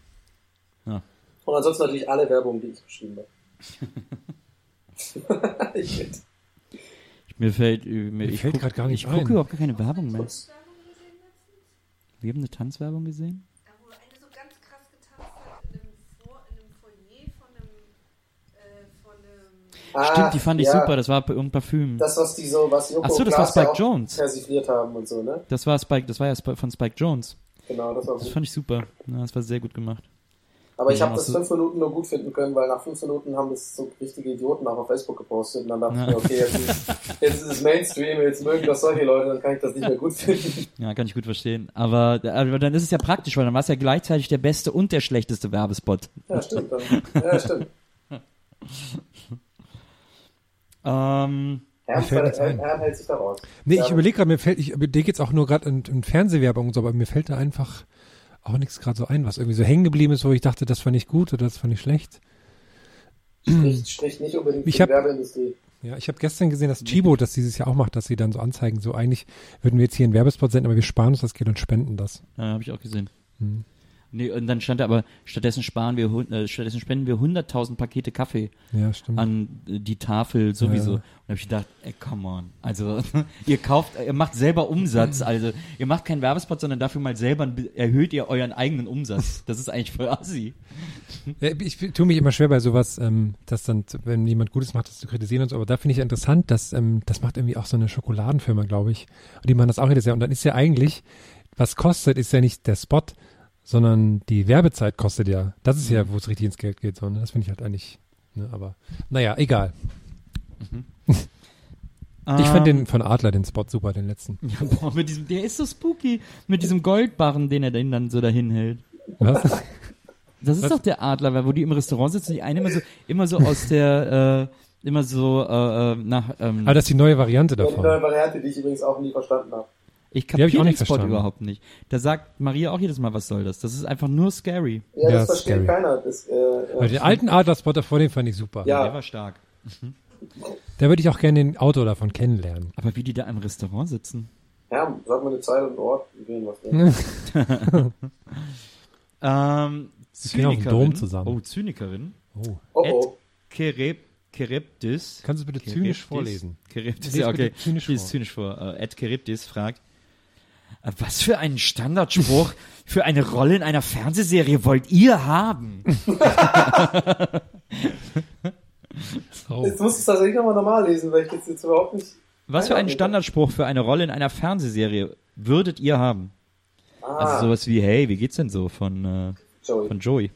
Ja. 0.84 1.02
Und 1.46 1.54
ansonsten 1.54 1.84
natürlich 1.84 2.08
alle 2.08 2.28
Werbungen, 2.28 2.60
die 2.60 2.68
ich 2.68 2.82
beschrieben 2.82 3.16
habe. 3.16 3.28
ich 5.74 5.96
find, 5.96 6.22
Mir 7.38 7.52
fällt, 7.52 7.84
äh, 7.86 8.10
mir, 8.10 8.24
ich 8.26 8.40
fällt 8.40 8.58
grad 8.60 8.74
gar 8.74 8.88
nicht 8.88 9.04
Ich 9.04 9.06
gucke 9.10 9.20
ein. 9.20 9.26
überhaupt 9.30 9.50
gar 9.50 9.58
keine 9.58 9.78
Werbung 9.78 10.10
mehr. 10.10 10.26
Wir 12.20 12.30
haben 12.32 12.38
eine 12.38 12.48
Tanzwerbung 12.48 13.04
gesehen? 13.04 13.46
Da 13.64 13.72
wo 13.82 13.88
eine 13.90 13.98
so 14.18 14.26
ganz 14.34 14.54
krass 14.60 14.88
getanzt 14.90 15.32
hat 15.44 15.62
in 15.72 15.80
einem, 15.80 15.92
Vor 16.24 16.40
in 16.50 16.56
einem 16.58 16.70
Foyer 16.80 17.32
von 17.38 17.48
einem, 17.54 18.86
von 19.02 19.12
einem 20.02 20.12
Stimmt, 20.14 20.34
die 20.34 20.38
fand 20.38 20.60
ich 20.62 20.68
Ah, 20.70 20.72
ja, 20.74 20.80
super. 20.80 20.96
Das 20.96 21.08
war 21.08 21.28
irgendein 21.28 21.50
Parfüm. 21.50 21.98
Das, 21.98 22.14
Das, 22.14 22.24
was 22.24 22.34
die 22.36 22.46
so, 22.48 22.70
was 22.70 22.90
Joko 22.90 23.02
Ach 23.04 23.10
so, 23.10 23.24
das 23.24 23.36
war 23.36 23.46
Spike 23.46 23.70
auch 23.70 23.78
Jones. 23.78 24.16
persifliert 24.16 24.68
haben 24.68 24.96
und 24.96 25.06
so, 25.06 25.22
ne? 25.22 25.44
war 25.66 25.78
Spike, 25.78 26.06
das 26.06 26.18
war 26.18 26.28
ja 26.28 26.34
von 26.34 26.70
Spike 26.70 26.94
Jones. 26.96 27.36
Genau, 27.68 27.92
das 27.94 28.06
war 28.06 28.14
Das 28.14 28.24
gut. 28.24 28.32
fand 28.32 28.46
ich 28.46 28.52
super. 28.52 28.86
Ja, 29.06 29.18
das 29.20 29.34
war 29.34 29.42
sehr 29.42 29.60
gut 29.60 29.74
gemacht. 29.74 30.04
Aber 30.78 30.92
ich 30.92 30.98
Ja, 30.98 31.06
habe 31.06 31.16
das 31.16 31.26
so- 31.26 31.32
fünf 31.32 31.48
Minuten 31.50 31.78
nur 31.78 31.90
gut 31.90 32.06
finden 32.06 32.32
können, 32.34 32.54
weil 32.54 32.68
nach 32.68 32.82
fünf 32.82 33.00
Minuten 33.00 33.34
haben 33.34 33.48
das 33.50 33.74
so 33.74 33.90
richtige 33.98 34.30
Idioten 34.32 34.66
auch 34.66 34.76
auf 34.76 34.86
Facebook 34.88 35.16
gepostet 35.16 35.62
und 35.62 35.68
dann 35.68 35.80
dachte 35.80 35.96
Ja. 35.96 36.02
ich 36.04 36.08
mir, 36.10 36.16
okay, 36.18 36.36
jetzt 36.38 36.58
ist, 36.58 36.88
jetzt 37.22 37.34
ist 37.42 37.50
es 37.50 37.62
Mainstream, 37.62 38.20
jetzt 38.20 38.44
mögen 38.44 38.66
das 38.66 38.82
solche 38.82 39.04
Leute, 39.04 39.28
dann 39.28 39.40
kann 39.40 39.54
ich 39.54 39.60
das 39.62 39.74
nicht 39.74 39.88
mehr 39.88 39.96
gut 39.96 40.12
finden. 40.12 40.66
Ja, 40.76 40.92
kann 40.92 41.06
ich 41.06 41.14
gut 41.14 41.24
verstehen. 41.24 41.70
Aber, 41.72 42.20
aber 42.22 42.58
dann 42.58 42.74
ist 42.74 42.82
es 42.82 42.90
ja 42.90 42.98
praktisch, 42.98 43.36
weil 43.38 43.46
dann 43.46 43.54
war 43.54 43.60
es 43.60 43.68
ja 43.68 43.74
gleichzeitig 43.74 44.28
der 44.28 44.36
beste 44.38 44.70
und 44.70 44.92
der 44.92 45.00
schlechteste 45.00 45.50
Werbespot. 45.50 46.10
Ja, 46.28 46.42
stimmt. 46.42 46.70
Dann, 46.70 47.22
ja, 47.22 47.38
stimmt. 47.40 47.66
Ähm, 50.84 51.62
ein. 51.86 52.02
Herrn 52.04 52.80
hält 52.80 52.96
sich 52.96 53.06
da 53.06 53.16
raus. 53.16 53.38
Nee, 53.64 53.76
Ja, 53.76 53.84
ich 53.86 53.90
überlege 53.90 54.16
gerade, 54.16 54.28
mir 54.28 54.38
fällt, 54.38 54.58
ich 54.58 54.70
überlege 54.70 55.06
jetzt 55.06 55.20
auch 55.20 55.32
nur 55.32 55.46
gerade 55.46 55.68
in, 55.68 55.82
in 55.88 56.02
Fernsehwerbung 56.02 56.68
und 56.68 56.74
so, 56.74 56.80
aber 56.80 56.92
mir 56.92 57.06
fällt 57.06 57.28
da 57.28 57.36
einfach 57.36 57.84
auch 58.48 58.58
nichts 58.58 58.80
gerade 58.80 58.96
so 58.98 59.06
ein, 59.06 59.24
was 59.24 59.38
irgendwie 59.38 59.54
so 59.56 59.64
hängen 59.64 59.84
geblieben 59.84 60.12
ist, 60.12 60.24
wo 60.24 60.32
ich 60.32 60.40
dachte, 60.40 60.64
das 60.66 60.80
fand 60.80 60.96
ich 60.96 61.06
gut 61.06 61.32
oder 61.32 61.44
das 61.44 61.58
fand 61.58 61.72
ich 61.72 61.80
schlecht. 61.80 62.20
Spricht, 63.48 63.88
spricht 63.88 64.20
nicht 64.20 64.34
unbedingt 64.36 64.66
Ich 64.66 64.74
für 64.76 64.78
die 64.78 64.82
hab- 64.82 64.88
Werbeindustrie. 64.90 65.54
Ja, 65.82 65.96
ich 65.96 66.08
habe 66.08 66.18
gestern 66.18 66.50
gesehen, 66.50 66.68
dass 66.68 66.82
Chibo 66.82 67.14
das 67.16 67.32
dieses 67.34 67.58
Jahr 67.58 67.68
auch 67.68 67.74
macht, 67.74 67.94
dass 67.94 68.06
sie 68.06 68.16
dann 68.16 68.32
so 68.32 68.40
anzeigen, 68.40 68.80
so 68.80 68.94
eigentlich 68.94 69.26
würden 69.62 69.78
wir 69.78 69.84
jetzt 69.84 69.94
hier 69.94 70.04
einen 70.04 70.14
Werbespot 70.14 70.50
senden, 70.50 70.66
aber 70.66 70.74
wir 70.74 70.82
sparen 70.82 71.08
uns 71.10 71.20
das 71.20 71.34
Geld 71.34 71.48
und 71.48 71.58
spenden 71.58 71.96
das. 71.96 72.22
Ja, 72.38 72.44
habe 72.44 72.62
ich 72.62 72.72
auch 72.72 72.80
gesehen. 72.80 73.08
Hm. 73.38 73.64
Nee, 74.12 74.30
und 74.30 74.46
dann 74.46 74.60
stand 74.60 74.80
da 74.80 74.84
aber, 74.84 75.04
stattdessen 75.24 75.62
sparen 75.62 75.96
wir, 75.96 76.06
äh, 76.30 76.48
stattdessen 76.48 76.80
spenden 76.80 77.06
wir 77.06 77.16
100.000 77.16 77.76
Pakete 77.76 78.12
Kaffee 78.12 78.50
Ja, 78.72 78.92
stimmt. 78.92 79.18
an 79.18 79.48
äh, 79.68 79.78
die 79.80 79.96
Tafel 79.96 80.54
sowieso. 80.54 80.92
Ja. 80.92 80.96
Und 80.96 81.02
da 81.02 81.32
habe 81.32 81.34
ich 81.34 81.42
gedacht, 81.42 81.66
ey, 81.82 81.92
come 81.98 82.28
on. 82.28 82.50
Also, 82.62 83.02
ihr 83.46 83.58
kauft, 83.58 83.92
ihr 84.04 84.12
macht 84.12 84.34
selber 84.34 84.70
Umsatz. 84.70 85.22
Also, 85.22 85.52
ihr 85.78 85.86
macht 85.86 86.04
keinen 86.04 86.22
Werbespot, 86.22 86.60
sondern 86.60 86.78
dafür 86.78 87.00
mal 87.00 87.16
selber 87.16 87.52
erhöht 87.74 88.12
ihr 88.12 88.28
euren 88.28 88.52
eigenen 88.52 88.86
Umsatz. 88.86 89.44
Das 89.46 89.58
ist 89.58 89.68
eigentlich 89.68 89.92
voll 89.92 90.08
assi. 90.08 90.54
Ja, 91.40 91.50
ich 91.58 91.76
tue 91.76 92.06
mich 92.06 92.16
immer 92.16 92.32
schwer 92.32 92.48
bei 92.48 92.60
sowas, 92.60 92.98
ähm, 92.98 93.34
dass 93.46 93.64
dann, 93.64 93.84
wenn 94.04 94.26
jemand 94.26 94.52
Gutes 94.52 94.72
macht, 94.72 94.88
das 94.88 94.98
zu 94.98 95.06
kritisieren 95.08 95.42
und 95.42 95.48
so. 95.48 95.56
Aber 95.56 95.66
da 95.66 95.76
finde 95.76 95.92
ich 95.92 95.98
interessant, 95.98 96.50
dass 96.50 96.72
ähm, 96.72 97.00
das 97.06 97.22
macht 97.22 97.36
irgendwie 97.36 97.56
auch 97.56 97.66
so 97.66 97.76
eine 97.76 97.88
Schokoladenfirma, 97.88 98.62
glaube 98.62 98.92
ich. 98.92 99.06
Und 99.42 99.50
die 99.50 99.54
machen 99.54 99.68
das 99.68 99.78
auch 99.80 99.88
jedes 99.88 100.04
Jahr. 100.04 100.14
Und 100.14 100.20
dann 100.20 100.30
ist 100.30 100.44
ja 100.44 100.54
eigentlich, 100.54 101.02
was 101.56 101.74
kostet, 101.74 102.18
ist 102.18 102.32
ja 102.32 102.40
nicht 102.40 102.66
der 102.66 102.76
Spot, 102.76 103.02
sondern 103.66 104.20
die 104.28 104.46
Werbezeit 104.46 104.96
kostet 104.96 105.26
ja. 105.26 105.52
Das 105.64 105.76
ist 105.76 105.90
ja, 105.90 106.08
wo 106.08 106.16
es 106.16 106.28
richtig 106.28 106.46
ins 106.46 106.56
Geld 106.56 106.80
geht. 106.80 106.96
So, 106.96 107.10
ne? 107.10 107.18
Das 107.20 107.32
finde 107.32 107.44
ich 107.44 107.48
halt 107.48 107.60
eigentlich, 107.62 107.98
ne? 108.34 108.48
aber 108.52 108.76
naja, 109.10 109.34
egal. 109.36 109.72
Ich 112.40 112.46
fand 112.48 112.66
den 112.66 112.86
von 112.86 113.02
Adler, 113.02 113.30
den 113.30 113.44
Spot 113.44 113.64
super, 113.68 113.92
den 113.92 114.08
letzten. 114.08 114.36
Ja, 114.42 114.66
boah, 114.66 114.92
mit 114.92 115.08
diesem, 115.08 115.28
der 115.28 115.44
ist 115.44 115.58
so 115.58 115.64
spooky. 115.64 116.20
Mit 116.48 116.60
diesem 116.64 116.82
Goldbarren, 116.82 117.48
den 117.48 117.62
er 117.62 117.70
den 117.70 117.92
dann 117.92 118.10
so 118.10 118.20
dahin 118.20 118.50
hält. 118.50 118.78
Was? 119.20 119.42
Das 120.40 120.56
ist 120.56 120.64
Was? 120.64 120.70
doch 120.70 120.80
der 120.80 121.00
Adler, 121.00 121.32
weil 121.34 121.46
wo 121.46 121.52
die 121.52 121.62
im 121.62 121.70
Restaurant 121.70 122.10
sitzen, 122.12 122.32
die 122.32 122.42
eine 122.42 122.58
immer 122.58 122.70
so, 122.70 122.80
immer 123.06 123.26
so 123.28 123.36
aus 123.38 123.68
der, 123.68 124.50
äh, 124.82 124.88
immer 124.88 125.04
so, 125.04 125.46
äh, 125.48 125.92
äh, 125.92 125.96
nach, 125.96 126.34
ähm, 126.40 126.62
Aber 126.64 126.74
das 126.74 126.84
ist 126.84 126.88
die 126.90 126.94
neue 126.94 127.16
Variante 127.16 127.54
Ja, 127.54 127.64
die 127.64 127.70
davon. 127.70 127.84
neue 127.84 128.02
Variante, 128.02 128.40
die 128.40 128.48
ich 128.48 128.56
übrigens 128.56 128.82
auch 128.82 129.00
nie 129.00 129.12
verstanden 129.12 129.52
habe. 129.52 129.68
Ich 130.16 130.26
kapiere 130.26 130.48
auch 130.48 130.52
den 130.52 130.64
nicht 130.64 130.76
Spot 130.78 130.86
verstanden. 130.86 131.12
überhaupt 131.12 131.40
nicht. 131.40 131.62
Da 131.88 131.98
sagt 131.98 132.40
Maria 132.40 132.70
auch 132.70 132.80
jedes 132.80 132.98
Mal, 132.98 133.12
was 133.14 133.28
soll 133.28 133.44
das? 133.44 133.58
Das 133.60 133.74
ist 133.74 133.84
einfach 133.84 134.08
nur 134.08 134.30
scary. 134.30 134.82
Ja, 134.94 135.02
Ja, 135.10 135.10
das 135.16 135.26
versteht 135.26 135.54
scary. 135.54 135.66
keiner. 135.66 135.96
Das, 135.98 136.26
äh, 136.28 136.32
Weil 136.32 136.88
den 136.88 136.98
alten 136.98 137.28
Adler-Spot 137.28 137.72
davor, 137.72 137.98
den 137.98 138.10
fand 138.10 138.28
ich 138.28 138.36
super. 138.36 138.64
Ja. 138.66 138.84
Der 138.84 138.94
war 138.94 139.02
stark. 139.02 139.34
Da 140.78 140.88
würde 140.88 141.00
ich 141.00 141.08
auch 141.08 141.18
gerne 141.18 141.38
den 141.40 141.56
Autor 141.58 141.84
davon 141.84 142.12
kennenlernen. 142.12 142.72
Aber 142.76 142.94
wie 142.96 143.02
die 143.02 143.12
da 143.14 143.24
im 143.24 143.38
Restaurant 143.38 143.88
sitzen. 143.88 144.28
ja, 144.70 144.98
sag 145.06 145.22
mal 145.24 145.30
eine 145.30 145.40
Zeit 145.40 145.62
und 145.62 145.78
Ort. 145.78 146.06
Wir 146.14 146.24
gehen 146.24 146.46
was 146.46 146.60
denn. 146.62 147.92
Ähm, 149.22 149.90
Zynikerin. 150.12 150.64
Dom 150.70 150.94
zusammen. 150.94 151.28
Oh, 151.28 151.40
Zynikerin. 151.40 152.14
Oh. 152.34 152.56
Oh, 152.74 152.84
Ed 152.84 152.92
oh. 152.92 153.18
Kerep, 153.48 153.98
Kereptis. 154.32 155.22
Kannst 155.24 155.42
du 155.42 155.46
bitte 155.50 155.64
zynisch 155.64 156.04
vorlesen? 156.04 156.58
Kereptis, 156.68 157.14
ja, 157.16 157.28
okay. 157.28 157.52
zynisch 157.56 157.86
vor. 157.86 157.96
zynisch 157.96 158.32
vor. 158.32 158.60
Äh, 158.76 158.82
Ed 158.82 158.96
Kereptis 158.96 159.46
fragt, 159.46 159.78
äh, 159.78 159.82
was 160.98 161.22
für 161.22 161.38
einen 161.38 161.58
Standardspruch 161.58 162.52
für 162.84 163.04
eine 163.04 163.28
Rolle 163.28 163.56
in 163.56 163.62
einer 163.62 163.82
Fernsehserie 163.82 164.64
wollt 164.64 164.90
ihr 164.90 165.26
haben? 165.26 165.82
Jetzt 169.64 169.80
muss 169.80 169.92
ich 169.92 169.96
das 169.98 170.04
tatsächlich 170.04 170.36
nochmal 170.36 170.54
normal 170.54 170.88
lesen, 170.88 171.12
weil 171.12 171.26
ich 171.26 171.32
jetzt, 171.32 171.48
jetzt 171.48 171.64
überhaupt 171.64 171.94
nicht. 171.94 172.06
Was 172.46 172.68
für 172.68 172.76
einen 172.76 172.88
Standardspruch 172.88 173.50
für 173.50 173.66
eine 173.66 173.80
Rolle 173.80 174.04
in 174.04 174.10
einer 174.10 174.30
Fernsehserie 174.30 175.16
würdet 175.34 175.80
ihr 175.80 175.98
haben? 175.98 176.30
Ah, 177.02 177.16
Also 177.16 177.46
sowas 177.46 177.66
wie, 177.66 177.80
hey, 177.82 178.08
wie 178.08 178.16
geht's 178.16 178.36
denn 178.36 178.48
so 178.48 178.68
von, 178.68 179.04
äh, 179.04 179.34
Joey. 179.64 179.88
von 179.88 179.98
Joey? 179.98 180.30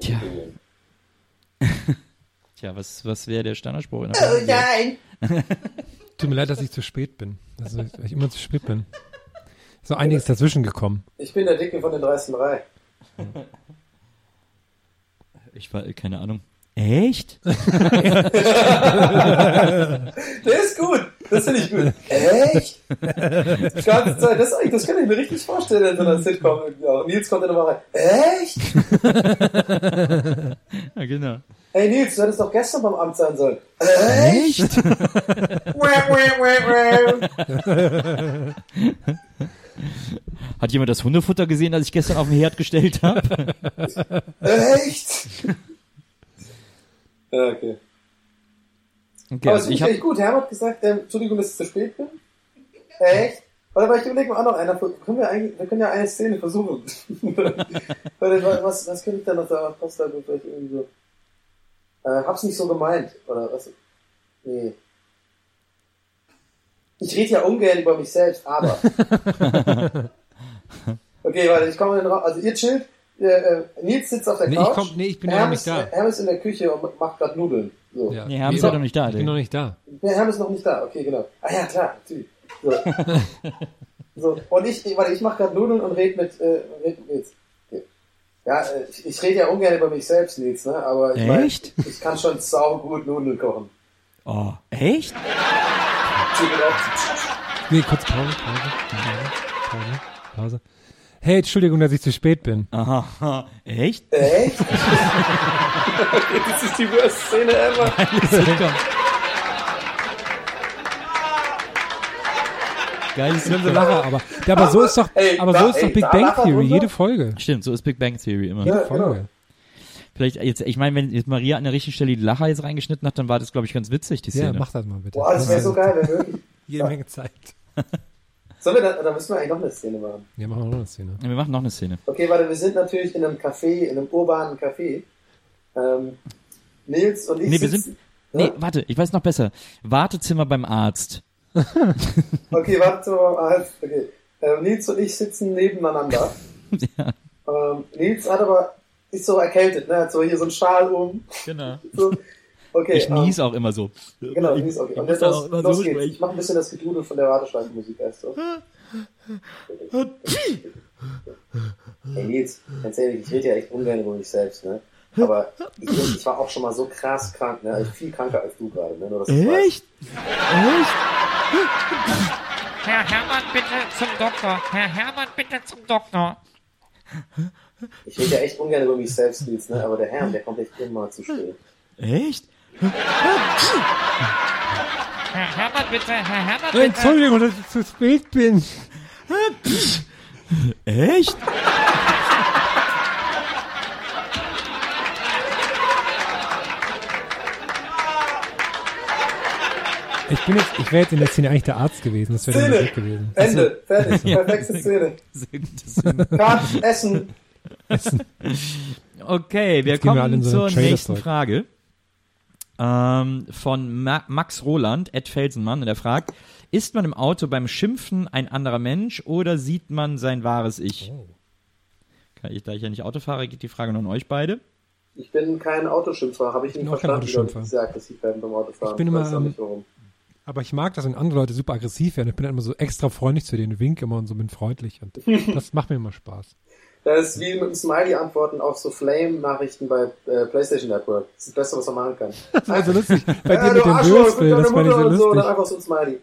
Tja. 0.00 0.20
Tja, 2.56 2.74
was, 2.76 3.04
was 3.04 3.26
wäre 3.28 3.44
der 3.44 3.54
Standardspruch 3.54 4.02
in 4.04 4.10
einer 4.12 4.18
Oh, 4.18 4.44
Fernsehserie? 4.44 4.98
nein! 5.20 5.44
Tut 6.22 6.30
mir 6.30 6.36
leid, 6.36 6.50
dass 6.50 6.60
ich 6.60 6.70
zu 6.70 6.82
spät 6.82 7.18
bin. 7.18 7.36
Also, 7.60 7.78
weil 7.78 7.90
ich 8.04 8.12
immer 8.12 8.30
zu 8.30 8.38
spät 8.38 8.64
bin. 8.64 8.86
Ist 9.82 9.90
noch 9.90 9.98
einiges 9.98 10.24
dazwischen 10.24 10.62
gekommen. 10.62 11.02
Ich 11.18 11.34
bin 11.34 11.46
der 11.46 11.56
Dicke 11.56 11.80
von 11.80 11.90
den 11.90 12.00
13.3. 12.00 12.60
Ich 15.52 15.74
war, 15.74 15.82
keine 15.94 16.20
Ahnung. 16.20 16.38
Echt? 16.76 17.40
Der 17.44 17.52
ist 20.44 20.78
gut. 20.78 21.08
Das 21.28 21.44
finde 21.44 21.58
ich 21.58 21.70
gut. 21.72 21.92
Echt? 22.08 22.78
Die 22.88 23.82
ganze 23.82 24.18
Zeit. 24.18 24.38
Das, 24.38 24.54
das 24.70 24.86
kann 24.86 24.98
ich 24.98 25.08
mir 25.08 25.16
richtig 25.16 25.42
vorstellen 25.42 25.86
in 25.86 25.96
so 25.96 26.02
einer 26.02 26.22
Sitcom. 26.22 26.60
Ja, 26.80 27.02
Nils 27.04 27.28
kommt 27.28 27.42
dann 27.42 27.50
immer 27.50 27.66
rein. 27.66 27.78
Echt? 27.92 28.58
Ja, 30.94 31.04
genau. 31.04 31.38
Hey 31.72 31.88
Nils, 31.88 32.16
du 32.16 32.22
hättest 32.22 32.40
doch 32.40 32.52
gestern 32.52 32.82
beim 32.82 32.94
Amt 32.94 33.16
sein 33.16 33.36
sollen. 33.36 33.56
Echt? 33.78 34.76
Wäh, 34.76 36.38
wäh. 36.38 38.54
Hat 40.60 40.72
jemand 40.72 40.90
das 40.90 41.02
Hundefutter 41.02 41.46
gesehen, 41.46 41.72
das 41.72 41.82
ich 41.82 41.92
gestern 41.92 42.18
auf 42.18 42.28
den 42.28 42.38
Herd 42.38 42.56
gestellt 42.56 43.00
habe? 43.02 43.22
Echt? 44.40 45.28
Ja, 47.30 47.48
okay. 47.48 47.76
Okay, 49.30 49.48
Aber 49.48 49.52
also 49.56 49.64
es 49.64 49.70
ich 49.70 49.80
ist 49.80 49.88
echt 49.88 49.92
habe 49.92 49.98
gut. 50.08 50.18
Herr 50.18 50.36
hat 50.36 50.50
gesagt, 50.50 50.84
ähm, 50.84 50.98
Entschuldigung, 51.00 51.38
dass 51.38 51.50
ich 51.50 51.56
zu 51.56 51.64
spät 51.64 51.96
bin. 51.96 52.06
Echt? 52.98 53.42
Warte 53.72 53.88
mal, 53.88 53.98
ich 53.98 54.04
überlege 54.04 54.28
mal 54.30 54.40
auch 54.40 54.52
noch 54.52 54.58
einer. 54.58 54.74
Können 54.74 55.18
wir, 55.18 55.30
eigentlich, 55.30 55.58
wir 55.58 55.66
können 55.66 55.80
ja 55.80 55.90
eine 55.90 56.06
Szene 56.06 56.38
versuchen. 56.38 56.82
Was, 58.20 58.86
was 58.86 59.02
könnte 59.02 59.20
ich 59.20 59.24
da 59.24 59.34
noch 59.34 59.48
sagen? 59.48 59.74
Was 59.80 59.96
da 59.96 60.04
vielleicht 60.08 60.44
irgendwie 60.44 60.74
so. 60.76 60.86
Äh, 62.04 62.10
hab's 62.26 62.42
nicht 62.42 62.56
so 62.56 62.66
gemeint. 62.68 63.10
Oder 63.26 63.52
was? 63.52 63.68
Nee. 64.44 64.72
Ich 66.98 67.16
rede 67.16 67.30
ja 67.30 67.42
ungern 67.42 67.78
über 67.78 67.96
mich 67.98 68.10
selbst, 68.12 68.46
aber. 68.46 68.78
okay, 71.22 71.48
warte, 71.48 71.68
ich 71.68 71.76
komme 71.76 71.98
in 71.98 72.04
den 72.04 72.12
Raum. 72.12 72.22
Also 72.22 72.40
ihr 72.40 72.54
chillt. 72.54 72.86
Ihr, 73.18 73.30
äh, 73.30 73.62
Nils 73.82 74.10
sitzt 74.10 74.28
auf 74.28 74.38
der 74.38 74.48
Nee, 74.48 74.54
ich 74.56 74.60
Couch. 74.62 74.74
komm- 74.74 74.90
nee, 74.96 75.06
ich 75.06 75.20
bin 75.20 75.30
ja 75.30 75.36
noch 75.36 75.42
Hermes, 75.42 75.66
nicht 75.66 75.76
da. 75.78 75.86
Hermes 75.96 76.18
in 76.20 76.26
der 76.26 76.40
Küche 76.40 76.72
und 76.72 76.98
macht 76.98 77.18
gerade 77.18 77.38
Nudeln. 77.38 77.70
So. 77.94 78.10
Ja. 78.12 78.24
Nee, 78.26 78.36
Hermes 78.38 78.56
ist 78.56 78.62
ja 78.64 78.72
noch 78.72 78.78
nicht 78.80 78.96
da, 78.96 79.08
Ich 79.10 79.16
bin 79.16 79.26
noch 79.26 79.34
nicht 79.34 79.52
da. 79.54 79.76
Der 79.86 80.14
Herm 80.16 80.28
ist 80.28 80.38
noch 80.38 80.48
nicht 80.48 80.64
da, 80.66 80.82
okay, 80.84 81.04
genau. 81.04 81.28
Ah 81.40 81.52
ja, 81.52 81.66
klar, 81.66 81.96
natürlich. 82.02 82.26
So. 82.62 82.72
so. 84.16 84.38
Und 84.48 84.66
ich, 84.66 84.84
ich- 84.86 84.96
warte, 84.96 85.12
ich 85.12 85.20
mache 85.20 85.36
gerade 85.38 85.54
Nudeln 85.54 85.80
und 85.82 85.92
rede 85.92 86.20
mit, 86.20 86.40
äh, 86.40 86.62
red 86.84 86.98
mit 86.98 87.08
Nils. 87.08 87.32
Ja, 88.44 88.64
ich, 88.90 89.06
ich 89.06 89.22
rede 89.22 89.38
ja 89.40 89.46
ungern 89.48 89.74
über 89.76 89.88
mich 89.88 90.06
selbst, 90.06 90.38
Nils, 90.38 90.64
ne? 90.66 90.74
Aber 90.74 91.14
ich 91.14 91.24
mein, 91.26 91.44
Echt? 91.44 91.72
ich 91.86 92.00
kann 92.00 92.18
schon 92.18 92.40
sau 92.40 92.78
gut 92.78 93.06
Nudeln 93.06 93.38
kochen. 93.38 93.70
Oh, 94.24 94.52
echt? 94.70 95.14
Out. 95.14 95.22
Nee, 97.70 97.82
kurz 97.82 98.04
Pause, 98.04 98.36
Pause, 98.36 98.72
Pause, 98.90 99.30
Pause, 99.70 100.00
Pause. 100.36 100.60
Hey, 101.20 101.36
Entschuldigung, 101.36 101.78
dass 101.78 101.92
ich 101.92 102.02
zu 102.02 102.10
spät 102.10 102.42
bin. 102.42 102.66
Aha, 102.72 103.46
echt? 103.64 104.12
Echt? 104.12 104.60
okay, 104.60 104.66
das 106.50 106.62
ist 106.64 106.78
die 106.78 106.90
worst 106.90 107.18
Szene 107.28 107.52
ever. 107.56 107.92
Geiles 113.16 113.46
Ich 113.46 113.52
bin 113.52 113.62
so 113.62 113.68
lache, 113.70 114.04
aber, 114.04 114.20
ja, 114.46 114.56
aber 114.56 114.70
so 114.70 114.82
ist 114.82 114.96
doch, 114.96 115.08
Ey, 115.14 115.38
aber 115.38 115.52
da- 115.52 115.60
so 115.64 115.68
ist 115.68 115.76
doch 115.76 115.82
ey, 115.88 115.92
Big 115.92 116.02
da 116.02 116.08
Bang 116.10 116.34
Theory, 116.34 116.50
runter. 116.52 116.74
jede 116.74 116.88
Folge. 116.88 117.34
Stimmt, 117.38 117.64
so 117.64 117.72
ist 117.72 117.82
Big 117.82 117.98
Bang 117.98 118.16
Theory 118.16 118.48
immer. 118.48 118.64
Ja, 118.66 118.78
Folge. 118.80 119.04
genau. 119.04 119.24
Vielleicht 120.14 120.36
jetzt, 120.36 120.60
ich 120.60 120.76
meine, 120.76 120.94
wenn 120.96 121.10
jetzt 121.10 121.26
Maria 121.26 121.56
an 121.56 121.64
der 121.64 121.72
richtigen 121.72 121.94
Stelle 121.94 122.14
die 122.16 122.22
Lacher 122.22 122.46
jetzt 122.48 122.62
reingeschnitten 122.62 123.06
hat, 123.06 123.18
dann 123.18 123.28
war 123.28 123.38
das, 123.38 123.52
glaube 123.52 123.66
ich, 123.66 123.72
ganz 123.72 123.90
witzig, 123.90 124.20
die 124.22 124.30
Ja, 124.30 124.46
Szene. 124.48 124.58
mach 124.58 124.70
das 124.72 124.84
mal 124.84 124.98
bitte. 124.98 125.18
Boah, 125.18 125.32
das 125.34 125.48
wäre 125.48 125.60
so 125.60 125.72
geil, 125.72 125.94
wenn 126.00 126.08
wirklich. 126.08 126.36
Jede 126.66 126.84
Menge 126.84 127.06
Zeit. 127.06 127.30
Sollen 128.60 128.76
wir 128.76 128.82
da, 128.82 129.02
da 129.02 129.12
müssen 129.12 129.30
wir 129.30 129.38
eigentlich 129.38 129.48
noch 129.50 129.56
eine 129.62 129.70
Szene 129.70 129.98
machen. 129.98 130.26
Ja, 130.36 130.46
machen 130.48 130.62
wir 130.62 130.66
noch 130.68 130.76
eine 130.76 130.86
Szene. 130.86 131.12
Ja, 131.22 131.28
wir 131.28 131.34
machen 131.36 131.50
noch 131.50 131.58
eine 131.60 131.70
Szene. 131.70 131.98
Okay, 132.06 132.28
warte, 132.28 132.48
wir 132.48 132.54
sind 132.56 132.74
natürlich 132.76 133.14
in 133.14 133.24
einem 133.24 133.36
Café, 133.38 133.86
in 133.88 133.98
einem 133.98 134.06
urbanen 134.10 134.56
Café. 134.58 135.02
Ähm, 135.74 136.18
Nils 136.86 137.28
und 137.28 137.40
ich 137.40 137.48
Nee, 137.50 137.60
wir 137.60 137.68
sind, 137.68 137.96
nee, 138.32 138.52
warte, 138.58 138.84
ich 138.86 138.96
weiß 138.96 139.12
noch 139.12 139.20
besser. 139.22 139.50
Wartezimmer 139.82 140.46
beim 140.46 140.64
Arzt. 140.64 141.22
Okay, 142.50 142.78
warte 142.80 143.10
mal. 143.10 143.36
ah, 143.36 143.64
Okay. 143.82 144.08
Ähm, 144.40 144.62
Nils 144.64 144.88
und 144.88 144.98
ich 144.98 145.16
sitzen 145.16 145.54
nebeneinander. 145.54 146.32
ja, 146.98 147.12
Ähm, 147.46 147.84
Nils 147.96 148.28
hat 148.28 148.40
aber, 148.40 148.74
ist 149.10 149.26
so 149.26 149.38
erkältet, 149.38 149.86
ne? 149.88 149.96
Hat 149.98 150.12
so 150.12 150.22
hier 150.22 150.36
so 150.36 150.44
einen 150.44 150.50
Schal 150.50 150.90
um. 150.92 151.24
genau. 151.44 151.78
So. 151.92 152.12
Okay, 152.74 152.96
Ich 152.96 153.08
nies 153.10 153.38
auch 153.38 153.52
immer 153.52 153.70
so. 153.70 153.90
Ähm, 154.22 154.34
genau, 154.34 154.56
Nils, 154.56 154.78
okay. 154.78 154.94
Und 154.98 155.06
muss 155.06 155.10
jetzt 155.12 155.20
los, 155.22 155.36
auch 155.36 155.46
immer 155.46 155.62
los 155.62 155.76
so 155.76 155.82
geht's. 155.82 156.04
Ich 156.06 156.20
mach 156.20 156.30
ein 156.30 156.36
bisschen 156.36 156.54
das 156.56 156.70
Gedudel 156.70 157.04
von 157.04 157.16
der 157.18 157.28
Warteschleife-Musik 157.28 158.00
erst 158.00 158.22
so. 158.22 158.34
Hey 162.14 162.24
Nils, 162.24 162.60
ganz 162.82 162.98
ehrlich, 162.98 163.26
ich 163.26 163.32
rede 163.32 163.48
ja 163.48 163.54
echt 163.56 163.70
ungern 163.70 164.00
über 164.00 164.14
mich 164.14 164.28
selbst, 164.28 164.64
ne? 164.64 164.80
Aber 165.16 165.52
ich, 165.78 166.16
ich 166.16 166.26
war 166.26 166.38
auch 166.38 166.48
schon 166.48 166.62
mal 166.62 166.72
so 166.72 166.86
krass 166.86 167.32
krank, 167.34 167.62
ne? 167.62 167.74
Also 167.74 167.90
viel 167.90 168.10
kranker 168.10 168.40
als 168.40 168.56
du 168.56 168.70
gerade, 168.70 168.96
ne? 168.98 169.08
Echt? 169.28 169.84
Echt? 169.84 169.84
Herr 172.84 173.08
Hermann, 173.08 173.42
bitte 173.52 173.66
zum 173.98 174.08
Doktor. 174.18 174.60
Herr 174.72 174.88
Hermann, 174.88 175.28
bitte 175.36 175.60
zum 175.64 175.86
Doktor. 175.86 176.36
Ich 178.06 178.18
rede 178.18 178.34
ja 178.36 178.40
echt 178.40 178.58
ungern 178.58 178.82
über 178.84 178.96
mich 178.96 179.14
selbst, 179.14 179.46
Nils, 179.46 179.68
ne? 179.68 179.84
Aber 179.84 179.96
der 179.96 180.08
Herr, 180.08 180.26
der 180.28 180.42
kommt 180.42 180.58
echt 180.58 180.70
immer 180.78 181.10
zu 181.10 181.22
spät. 181.22 181.56
Echt? 181.98 182.46
Herr 185.32 185.56
Hermann, 185.56 185.84
bitte. 185.90 186.12
Herr 186.12 186.24
Hermann, 186.24 186.70
bitte. 186.72 186.84
Entschuldigung, 186.84 187.40
dass 187.40 187.52
ich 187.58 187.68
zu 187.68 187.84
spät 187.84 188.30
bin. 188.30 188.64
Echt? 190.84 191.36
Ich 200.32 200.46
bin 200.46 200.56
jetzt, 200.56 200.78
ich 200.78 200.92
wäre 200.92 201.02
jetzt 201.02 201.12
in 201.12 201.18
der 201.18 201.28
Szene 201.28 201.50
eigentlich 201.50 201.64
der 201.64 201.76
Arzt 201.76 202.02
gewesen. 202.02 202.32
Das 202.32 202.46
wäre 202.46 202.58
der! 202.58 202.80
Musik 202.80 202.94
gewesen. 202.94 203.30
Ende, 203.34 203.82
fertig, 203.86 204.22
perfekte 204.22 204.78
Szene. 204.78 205.16
Cut, 206.26 206.82
Essen. 206.82 207.28
Okay, 209.24 209.84
wir 209.84 209.92
Jetzt 209.92 210.04
wir 210.04 210.12
kommen 210.12 210.32
in 210.32 210.42
so 210.42 210.68
zur 210.68 210.80
nächsten. 210.80 211.16
Frage. 211.16 211.66
Ähm, 212.78 213.46
von 213.50 214.02
Ma 214.02 214.24
Max 214.26 214.64
Roland, 214.64 215.12
Ed 215.14 215.28
Felsenmann, 215.28 215.82
und 215.82 215.88
er 215.88 215.96
fragt, 215.96 216.32
ist 216.70 216.94
man 216.94 217.04
im 217.04 217.12
Auto 217.12 217.46
beim 217.46 217.68
Schimpfen 217.68 218.26
ein 218.26 218.48
anderer 218.48 218.78
Mensch 218.78 219.22
oder 219.26 219.58
sieht 219.58 219.90
man 219.90 220.16
sein 220.16 220.42
wahres 220.42 220.78
Ich? 220.78 221.12
Oh. 221.14 221.26
Kann 222.40 222.52
ich, 222.52 222.62
da 222.62 222.72
ich 222.72 222.82
ja 222.82 222.88
nicht 222.88 223.02
Auto 223.02 223.20
fahre, 223.20 223.46
geht 223.46 223.62
die 223.62 223.68
Frage 223.68 223.92
nur 223.92 224.00
an 224.00 224.06
euch 224.06 224.26
beide. 224.26 224.60
Ich 225.14 225.30
bin 225.30 225.58
kein 225.58 225.86
Autoschimpfer, 225.86 226.54
habe 226.54 226.66
ich 226.66 226.88
auch 226.88 226.98
kein 226.98 227.10
verstanden, 227.10 227.60
wie 227.60 227.66
sehr 227.66 227.82
aggressiv 227.82 228.22
werden 228.22 228.40
beim 228.40 228.54
Autofahren. 228.54 228.92
Ich 228.92 228.96
bin 228.96 229.06
immer, 229.08 229.20
weiß 229.20 229.34
auch 229.34 229.40
nicht 229.40 229.58
warum. 229.58 229.84
Aber 230.44 230.60
ich 230.60 230.72
mag 230.72 230.94
das, 230.94 231.04
wenn 231.04 231.14
andere 231.14 231.40
Leute 231.40 231.52
super 231.52 231.74
aggressiv 231.74 232.16
werden. 232.16 232.28
Ich 232.30 232.34
bin 232.34 232.44
dann 232.44 232.54
immer 232.54 232.62
so 232.62 232.74
extra 232.74 233.08
freundlich 233.08 233.44
zu 233.44 233.56
denen, 233.56 233.78
wink 233.78 234.02
immer 234.02 234.16
und 234.16 234.26
so 234.26 234.34
bin 234.34 234.48
freundlich. 234.48 235.00
Und 235.02 235.20
das 235.56 235.72
macht 235.72 235.90
mir 235.90 235.96
immer 235.96 236.12
Spaß. 236.12 236.56
Das 237.04 237.30
ist 237.30 237.40
wie 237.40 237.54
mit 237.54 237.62
einem 237.64 237.74
Smiley 237.74 238.14
antworten 238.14 238.60
auf 238.60 238.78
so 238.78 238.90
Flame-Nachrichten 238.90 239.88
bei 239.88 240.04
äh, 240.26 240.46
PlayStation 240.46 240.90
Network. 240.90 241.26
Das 241.34 241.46
ist 241.46 241.48
das 241.48 241.54
Beste, 241.54 241.76
was 241.78 241.86
man 241.86 241.94
machen 241.96 242.16
kann. 242.18 242.32
Das 242.52 242.68
war 242.68 242.84
so 242.84 242.92
lustig. 242.92 243.24
Bei 243.44 243.54
Ja, 243.54 243.74
dir 243.74 243.80
du 243.82 243.88
mit 243.88 244.04
dem 244.04 244.10
Würstel, 244.12 244.50
das 244.50 244.70
fand 244.70 244.86
ich 244.86 244.92
so 244.92 244.98
Mutter 244.98 245.06
und 245.08 245.16
so, 245.16 245.34
dann 245.34 245.34
lustig. 245.36 245.50
einfach 245.50 245.66
so 245.66 245.74
ein 245.76 245.82
Smiley. 245.82 246.20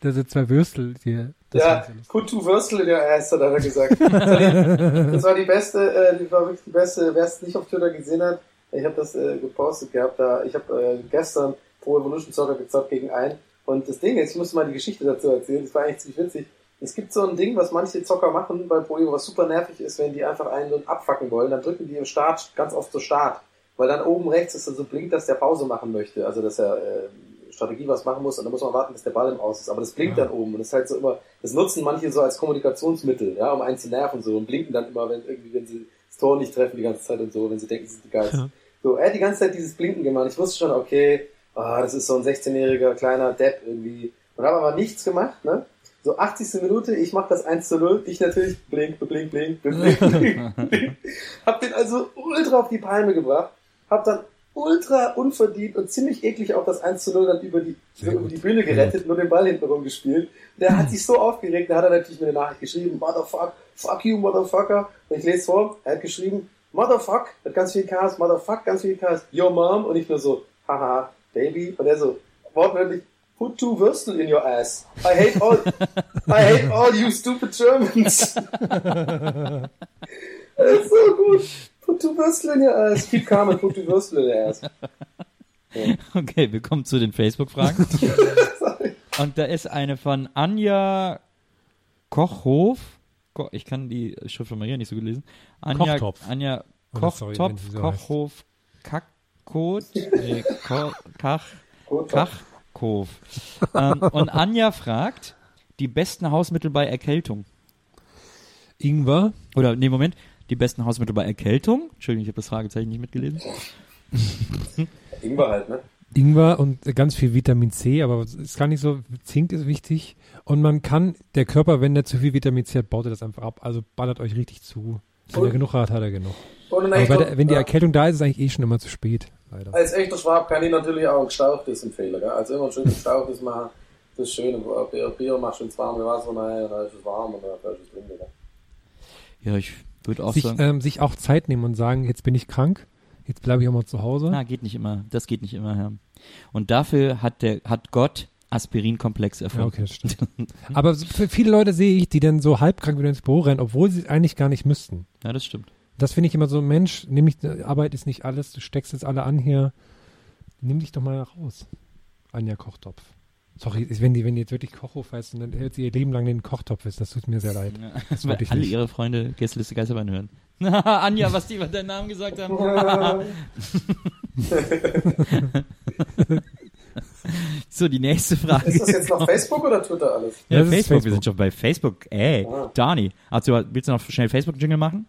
Da 0.00 0.10
sind 0.10 0.30
zwei 0.30 0.48
Würstel 0.48 0.94
hier. 1.04 1.32
Das 1.50 1.62
ja, 1.62 1.86
lustig. 2.10 2.30
two 2.30 2.44
Würstel 2.44 2.80
in 2.80 2.88
your 2.90 3.00
ass, 3.00 3.30
hat 3.30 3.40
er 3.40 3.54
gesagt. 3.60 4.00
Das 4.00 4.10
war 4.10 4.36
die, 4.38 5.12
das 5.12 5.22
war 5.22 5.34
die 5.36 5.44
beste, 5.44 5.94
äh, 5.94 6.18
die 6.18 6.30
war 6.32 6.40
wirklich 6.40 6.62
die 6.64 6.70
beste, 6.70 7.14
wer 7.14 7.24
es 7.24 7.42
nicht 7.42 7.56
auf 7.56 7.68
Twitter 7.68 7.90
gesehen 7.90 8.22
hat, 8.22 8.40
ich 8.72 8.84
habe 8.84 8.94
das 8.96 9.14
äh, 9.14 9.36
gepostet 9.38 9.92
gehabt, 9.92 10.18
da, 10.18 10.42
ich 10.42 10.54
habe 10.54 10.82
äh, 10.82 10.98
gestern 11.10 11.54
Pro 11.82 11.98
Evolution 11.98 12.32
Soccer 12.32 12.54
gezockt 12.54 12.90
gegen 12.90 13.10
einen 13.10 13.38
und 13.66 13.88
das 13.88 13.98
Ding 14.00 14.16
ist, 14.18 14.30
ich 14.32 14.36
muss 14.36 14.52
mal 14.52 14.66
die 14.66 14.72
Geschichte 14.72 15.04
dazu 15.04 15.30
erzählen, 15.30 15.62
das 15.64 15.74
war 15.74 15.82
eigentlich 15.82 15.98
ziemlich 15.98 16.18
witzig. 16.18 16.46
Es 16.80 16.94
gibt 16.94 17.12
so 17.12 17.28
ein 17.28 17.36
Ding, 17.36 17.54
was 17.56 17.70
manche 17.70 18.02
Zocker 18.02 18.32
machen 18.32 18.66
bei 18.66 18.80
Pro 18.80 18.98
Evo, 18.98 19.12
was 19.12 19.24
super 19.24 19.46
nervig 19.46 19.80
ist, 19.80 19.98
wenn 20.00 20.12
die 20.12 20.24
einfach 20.24 20.46
einen 20.46 20.68
so 20.70 20.82
abfacken 20.86 21.30
wollen, 21.30 21.50
dann 21.50 21.62
drücken 21.62 21.86
die 21.86 21.96
im 21.96 22.04
Start 22.04 22.50
ganz 22.56 22.74
oft 22.74 22.90
so 22.90 22.98
Start, 22.98 23.40
weil 23.76 23.86
dann 23.86 24.02
oben 24.04 24.28
rechts 24.28 24.56
ist 24.56 24.66
dann 24.66 24.74
so 24.74 24.82
blinkt, 24.84 25.12
dass 25.12 25.26
der 25.26 25.34
Pause 25.34 25.64
machen 25.64 25.92
möchte, 25.92 26.26
also 26.26 26.42
dass 26.42 26.58
er 26.58 26.76
äh, 26.78 27.52
Strategie 27.52 27.86
was 27.86 28.04
machen 28.04 28.22
muss 28.24 28.38
und 28.38 28.44
dann 28.46 28.50
muss 28.50 28.62
man 28.62 28.72
warten, 28.72 28.94
bis 28.94 29.04
der 29.04 29.10
Ball 29.12 29.30
im 29.30 29.38
Aus 29.38 29.60
ist. 29.60 29.68
Aber 29.68 29.80
das 29.80 29.92
blinkt 29.92 30.18
Ja. 30.18 30.24
dann 30.24 30.32
oben 30.34 30.54
und 30.54 30.58
das 30.58 30.68
ist 30.68 30.72
halt 30.72 30.88
so 30.88 30.96
immer, 30.96 31.18
das 31.42 31.52
nutzen 31.52 31.84
manche 31.84 32.10
so 32.10 32.20
als 32.22 32.36
Kommunikationsmittel, 32.38 33.36
ja, 33.36 33.52
um 33.52 33.60
einen 33.62 33.78
zu 33.78 33.88
nerven 33.88 34.20
so 34.22 34.36
und 34.36 34.46
blinken 34.46 34.72
dann 34.72 34.88
immer, 34.88 35.08
wenn 35.08 35.22
irgendwie, 35.24 35.54
wenn 35.54 35.66
sie 35.66 35.86
das 36.08 36.18
Tor 36.18 36.36
nicht 36.38 36.52
treffen 36.54 36.76
die 36.76 36.82
ganze 36.82 37.02
Zeit 37.02 37.20
und 37.20 37.32
so, 37.32 37.48
wenn 37.48 37.58
sie 37.60 37.66
denken, 37.68 37.86
sie 37.86 37.94
sind 37.94 38.04
die 38.06 38.10
Geist. 38.10 38.34
So, 38.82 38.96
er 38.96 39.06
hat 39.06 39.14
die 39.14 39.20
ganze 39.20 39.40
Zeit 39.40 39.54
dieses 39.54 39.74
Blinken 39.74 40.02
gemacht. 40.02 40.26
Ich 40.32 40.38
wusste 40.38 40.58
schon, 40.58 40.72
okay, 40.72 41.28
ah, 41.54 41.80
das 41.80 41.94
ist 41.94 42.06
so 42.06 42.16
ein 42.16 42.22
16-jähriger 42.22 42.94
kleiner 42.94 43.32
Depp 43.32 43.62
irgendwie. 43.66 44.12
Und 44.36 44.44
habe 44.44 44.58
aber 44.58 44.74
nichts 44.74 45.04
gemacht, 45.04 45.44
ne? 45.44 45.66
So 46.04 46.18
80. 46.18 46.62
Minute, 46.62 46.96
ich 46.96 47.12
mach 47.12 47.28
das 47.28 47.44
1 47.44 47.68
zu 47.68 47.78
0, 47.78 48.02
ich 48.06 48.18
natürlich 48.18 48.58
blink, 48.64 48.98
blink, 48.98 49.30
blink, 49.30 49.62
blink, 49.62 50.00
blink, 50.00 50.56
blink. 50.56 50.96
Hab 51.46 51.60
den 51.60 51.72
also 51.74 52.10
ultra 52.16 52.58
auf 52.58 52.68
die 52.68 52.78
Palme 52.78 53.14
gebracht, 53.14 53.52
hab 53.88 54.04
dann 54.04 54.20
ultra 54.54 55.12
unverdient 55.12 55.76
und 55.76 55.90
ziemlich 55.90 56.24
eklig 56.24 56.54
auch 56.54 56.64
das 56.64 56.82
1 56.82 57.04
zu 57.04 57.12
0 57.12 57.26
dann 57.26 57.40
über 57.40 57.60
die, 57.60 57.76
über 58.00 58.28
die 58.28 58.36
Bühne 58.36 58.64
gerettet, 58.64 59.06
nur 59.06 59.16
den 59.16 59.28
Ball 59.28 59.46
hinten 59.46 59.64
rumgespielt. 59.64 60.28
Der 60.56 60.76
hat 60.76 60.90
sich 60.90 61.04
so 61.04 61.16
aufgeregt, 61.18 61.70
da 61.70 61.76
hat 61.76 61.84
er 61.84 61.90
natürlich 61.90 62.20
mir 62.20 62.28
eine 62.28 62.38
Nachricht 62.38 62.60
geschrieben, 62.60 62.98
Motherfuck, 62.98 63.52
fuck 63.76 64.04
you, 64.04 64.18
Motherfucker. 64.18 64.88
Und 65.08 65.18
ich 65.18 65.24
lese 65.24 65.44
vor, 65.44 65.78
er 65.84 65.94
hat 65.94 66.02
geschrieben, 66.02 66.50
Motherfuck, 66.72 67.28
mit 67.44 67.54
ganz 67.54 67.72
viel 67.72 67.86
Ks, 67.86 68.18
Motherfuck, 68.18 68.64
ganz 68.64 68.82
viel 68.82 68.96
Ks, 68.96 69.24
your 69.32 69.50
mom, 69.50 69.84
und 69.84 69.96
ich 69.96 70.08
nur 70.08 70.18
so, 70.18 70.44
haha, 70.66 71.10
baby, 71.32 71.74
und 71.76 71.86
er 71.86 71.98
so, 71.98 72.18
wortwörtlich, 72.54 73.02
put 73.38 73.58
two 73.58 73.78
Würstel 73.78 74.20
in 74.20 74.32
your 74.32 74.44
ass. 74.44 74.86
I 75.04 75.08
hate 75.16 75.40
all, 75.42 75.58
I 76.28 76.42
hate 76.44 76.70
all 76.72 76.94
you 76.94 77.10
stupid 77.10 77.52
Germans. 77.56 78.34
das 80.56 80.80
ist 80.80 80.90
so 80.90 81.16
gut. 81.16 81.42
Put 81.80 82.00
two 82.00 82.16
Würstel 82.16 82.54
in 82.56 82.62
your 82.62 82.74
ass. 82.76 83.08
Keep 83.10 83.26
calm 83.26 83.48
and 83.50 83.60
put 83.60 83.74
two 83.74 83.86
Würstel 83.86 84.18
in 84.24 84.24
your 84.30 84.48
ass. 84.48 84.60
Okay, 86.14 86.52
wir 86.52 86.60
kommen 86.60 86.84
zu 86.84 86.98
den 86.98 87.12
Facebook-Fragen. 87.14 87.86
Und 89.18 89.38
da 89.38 89.44
ist 89.44 89.66
eine 89.70 89.96
von 89.96 90.28
Anja 90.34 91.18
Kochhof. 92.10 92.78
Ko- 93.32 93.48
Ich 93.52 93.64
kann 93.64 93.88
die 93.88 94.14
Schrift 94.26 94.50
von 94.50 94.58
Maria 94.58 94.76
nicht 94.76 94.88
so 94.90 94.96
gut 94.96 95.04
lesen. 95.04 95.24
Anja, 95.62 95.92
Kochtopf. 95.98 96.20
Anja 96.28 96.64
sorry, 96.92 97.36
Kochtopf, 97.36 97.60
sie 97.62 97.70
so 97.70 97.80
Kochhof, 97.80 98.44
Kackkot, 99.52 99.84
nee, 99.94 100.42
Ko 100.66 100.92
Kach, 101.18 101.44
Gut, 101.86 102.08
Kachkof. 102.08 103.08
ähm, 103.74 104.00
und 104.12 104.30
Anja 104.30 104.72
fragt, 104.72 105.36
die 105.78 105.88
besten 105.88 106.30
Hausmittel 106.30 106.70
bei 106.70 106.86
Erkältung. 106.86 107.44
Ingwer. 108.78 109.32
Oder, 109.54 109.76
nee, 109.76 109.90
Moment, 109.90 110.16
die 110.48 110.56
besten 110.56 110.84
Hausmittel 110.84 111.14
bei 111.14 111.24
Erkältung. 111.24 111.90
Entschuldigung, 111.94 112.22
ich 112.22 112.28
habe 112.28 112.36
das 112.36 112.48
Fragezeichen 112.48 112.88
nicht 112.88 113.00
mitgelesen. 113.00 113.40
Ingwer 115.22 115.48
halt, 115.48 115.68
ne? 115.68 115.80
Ingwer 116.14 116.58
und 116.58 116.82
ganz 116.94 117.14
viel 117.14 117.32
Vitamin 117.32 117.70
C, 117.70 118.02
aber 118.02 118.20
es 118.20 118.34
ist 118.34 118.58
gar 118.58 118.66
nicht 118.66 118.80
so, 118.80 119.00
Zink 119.22 119.52
ist 119.52 119.66
wichtig. 119.66 120.16
Und 120.44 120.60
man 120.60 120.82
kann, 120.82 121.14
der 121.34 121.44
Körper, 121.44 121.80
wenn 121.80 121.94
der 121.94 122.04
zu 122.04 122.18
viel 122.18 122.32
Vitamin 122.34 122.64
C 122.64 122.78
hat, 122.78 122.90
baut 122.90 123.06
er 123.06 123.10
das 123.10 123.22
einfach 123.22 123.42
ab. 123.42 123.60
Also 123.62 123.82
ballert 123.96 124.20
euch 124.20 124.34
richtig 124.34 124.62
zu. 124.62 125.00
Wenn 125.32 125.44
er 125.44 125.50
genug 125.50 125.72
hat, 125.72 125.90
hat 125.90 126.02
er 126.02 126.10
genug. 126.10 126.34
Aber 126.70 127.16
der, 127.16 127.38
wenn 127.38 127.48
die. 127.48 127.54
Erkältung 127.54 127.92
da 127.92 128.06
ist, 128.06 128.14
ist 128.14 128.20
es 128.20 128.22
eigentlich 128.22 128.40
eh 128.40 128.48
schon 128.48 128.62
immer 128.62 128.78
zu 128.78 128.88
spät. 128.88 129.30
Leider. 129.52 129.74
Als 129.74 129.92
echter 129.92 130.16
Schwab 130.16 130.48
kann 130.48 130.62
ich 130.62 130.70
natürlich 130.70 131.06
auch 131.06 131.20
ein 131.20 131.26
gestauchtes 131.26 131.82
empfehlen. 131.84 132.18
Gell? 132.20 132.28
Also 132.30 132.54
immer 132.56 132.72
schön 132.72 132.84
gestauchtes 132.86 133.40
machen. 133.42 133.70
Das 134.16 134.28
ist 134.28 134.34
schön. 134.34 134.62
Bier, 134.90 135.10
Bier 135.10 135.38
machst 135.38 135.60
du 135.60 135.64
ins 135.64 135.78
warme 135.78 136.04
Wasser 136.04 136.28
rein, 136.36 136.68
dann 136.68 136.86
ist 136.86 136.94
es 136.98 137.04
warm 137.04 137.34
und 137.34 137.42
dann 137.42 137.50
kannst 137.62 137.78
du 137.80 137.84
es 137.84 137.90
trinken. 137.90 138.08
Gell? 138.18 139.52
Ja, 139.52 139.56
ich 139.58 139.72
würde 140.04 140.24
auch 140.24 140.32
Sich, 140.32 140.42
sagen. 140.44 140.58
ähm, 140.60 140.80
sich 140.80 141.00
auch 141.00 141.14
Zeit 141.14 141.48
nehmen 141.48 141.64
und 141.64 141.74
sagen, 141.74 142.04
jetzt 142.04 142.22
bin 142.24 142.34
ich 142.34 142.46
krank, 142.48 142.86
jetzt 143.26 143.42
bleibe 143.42 143.62
ich 143.62 143.68
auch 143.68 143.72
mal 143.72 143.84
zu 143.84 144.02
Hause. 144.02 144.28
Na, 144.30 144.42
geht 144.42 144.62
nicht 144.62 144.74
immer. 144.74 145.04
Das 145.10 145.26
geht 145.26 145.42
nicht 145.42 145.54
immer, 145.54 145.76
ja. 145.76 145.92
Und 146.52 146.70
dafür 146.70 147.22
hat 147.22 147.42
der, 147.42 147.60
hat 147.64 147.90
Gott 147.90 148.28
Aspirinkomplex 148.50 149.40
Ja, 149.40 149.46
erfunden. 149.46 149.68
okay, 149.68 149.80
das 149.82 149.94
stimmt. 149.94 150.18
Aber 150.74 150.94
viele 150.94 151.50
Leute 151.50 151.72
sehe 151.72 151.96
ich, 151.96 152.08
die 152.10 152.20
dann 152.20 152.40
so 152.40 152.60
halbkrank 152.60 152.98
wieder 152.98 153.08
ins 153.08 153.22
Büro 153.22 153.40
rennen, 153.40 153.60
obwohl 153.60 153.90
sie 153.90 154.00
es 154.00 154.06
eigentlich 154.06 154.36
gar 154.36 154.48
nicht 154.50 154.66
müssten. 154.66 155.06
Ja, 155.24 155.32
das 155.32 155.44
stimmt. 155.44 155.72
Das 155.98 156.12
finde 156.12 156.28
ich 156.28 156.34
immer 156.34 156.48
so, 156.48 156.60
Mensch, 156.62 157.06
nimm 157.08 157.28
Arbeit 157.64 157.94
ist 157.94 158.06
nicht 158.06 158.24
alles, 158.24 158.52
du 158.52 158.60
steckst 158.60 158.92
jetzt 158.92 159.04
alle 159.04 159.22
an 159.24 159.38
hier. 159.38 159.72
Nimm 160.60 160.78
dich 160.80 160.92
doch 160.92 161.02
mal 161.02 161.20
raus. 161.22 161.66
Anja 162.32 162.56
Kochtopf. 162.56 163.02
Sorry, 163.58 163.86
wenn 164.00 164.14
die, 164.14 164.24
wenn 164.24 164.34
die 164.34 164.40
jetzt 164.40 164.50
wirklich 164.52 164.72
Kochhof 164.72 165.12
heißt 165.12 165.34
und 165.34 165.40
dann 165.40 165.52
hört 165.54 165.74
sie 165.74 165.84
ihr 165.84 165.92
Leben 165.92 166.10
lang 166.12 166.24
den 166.24 166.42
Kochtopf 166.42 166.86
ist, 166.86 167.00
das 167.00 167.10
tut 167.10 167.28
mir 167.28 167.38
sehr 167.40 167.52
leid. 167.52 167.74
Ja, 167.80 167.92
Das 168.08 168.24
weil 168.24 168.30
wollte 168.30 168.44
ich 168.44 168.50
alle 168.50 168.60
nicht. 168.60 168.70
ihre 168.70 168.88
Freunde 168.88 169.32
Gästeliste 169.36 169.74
Geisterbahn 169.74 170.10
hören. 170.10 170.30
Anja, 170.60 171.30
was 171.32 171.46
die 171.48 171.56
über 171.56 171.66
deinen 171.66 171.86
Namen 171.86 172.08
gesagt 172.08 172.38
haben. 172.40 172.56
so, 177.68 177.88
die 177.88 177.98
nächste 177.98 178.36
Frage. 178.36 178.66
Ist 178.70 178.80
das 178.82 178.90
jetzt 178.90 179.10
noch 179.10 179.24
Facebook 179.26 179.64
oder 179.64 179.82
Twitter 179.82 180.14
alles? 180.14 180.44
ja, 180.48 180.58
Das 180.60 180.68
ist 180.68 180.74
Facebook, 180.74 180.90
wir 180.90 181.02
Facebook. 181.02 181.12
sind 181.12 181.24
schon 181.24 181.36
bei 181.36 181.50
Facebook. 181.50 182.06
Ey, 182.10 182.46
Ah. 182.46 182.70
Dani, 182.74 183.10
also, 183.30 183.62
willst 183.70 183.88
du 183.88 183.92
noch 183.92 184.00
schnell 184.00 184.28
Facebook-Jingle 184.28 184.76
machen? 184.78 185.06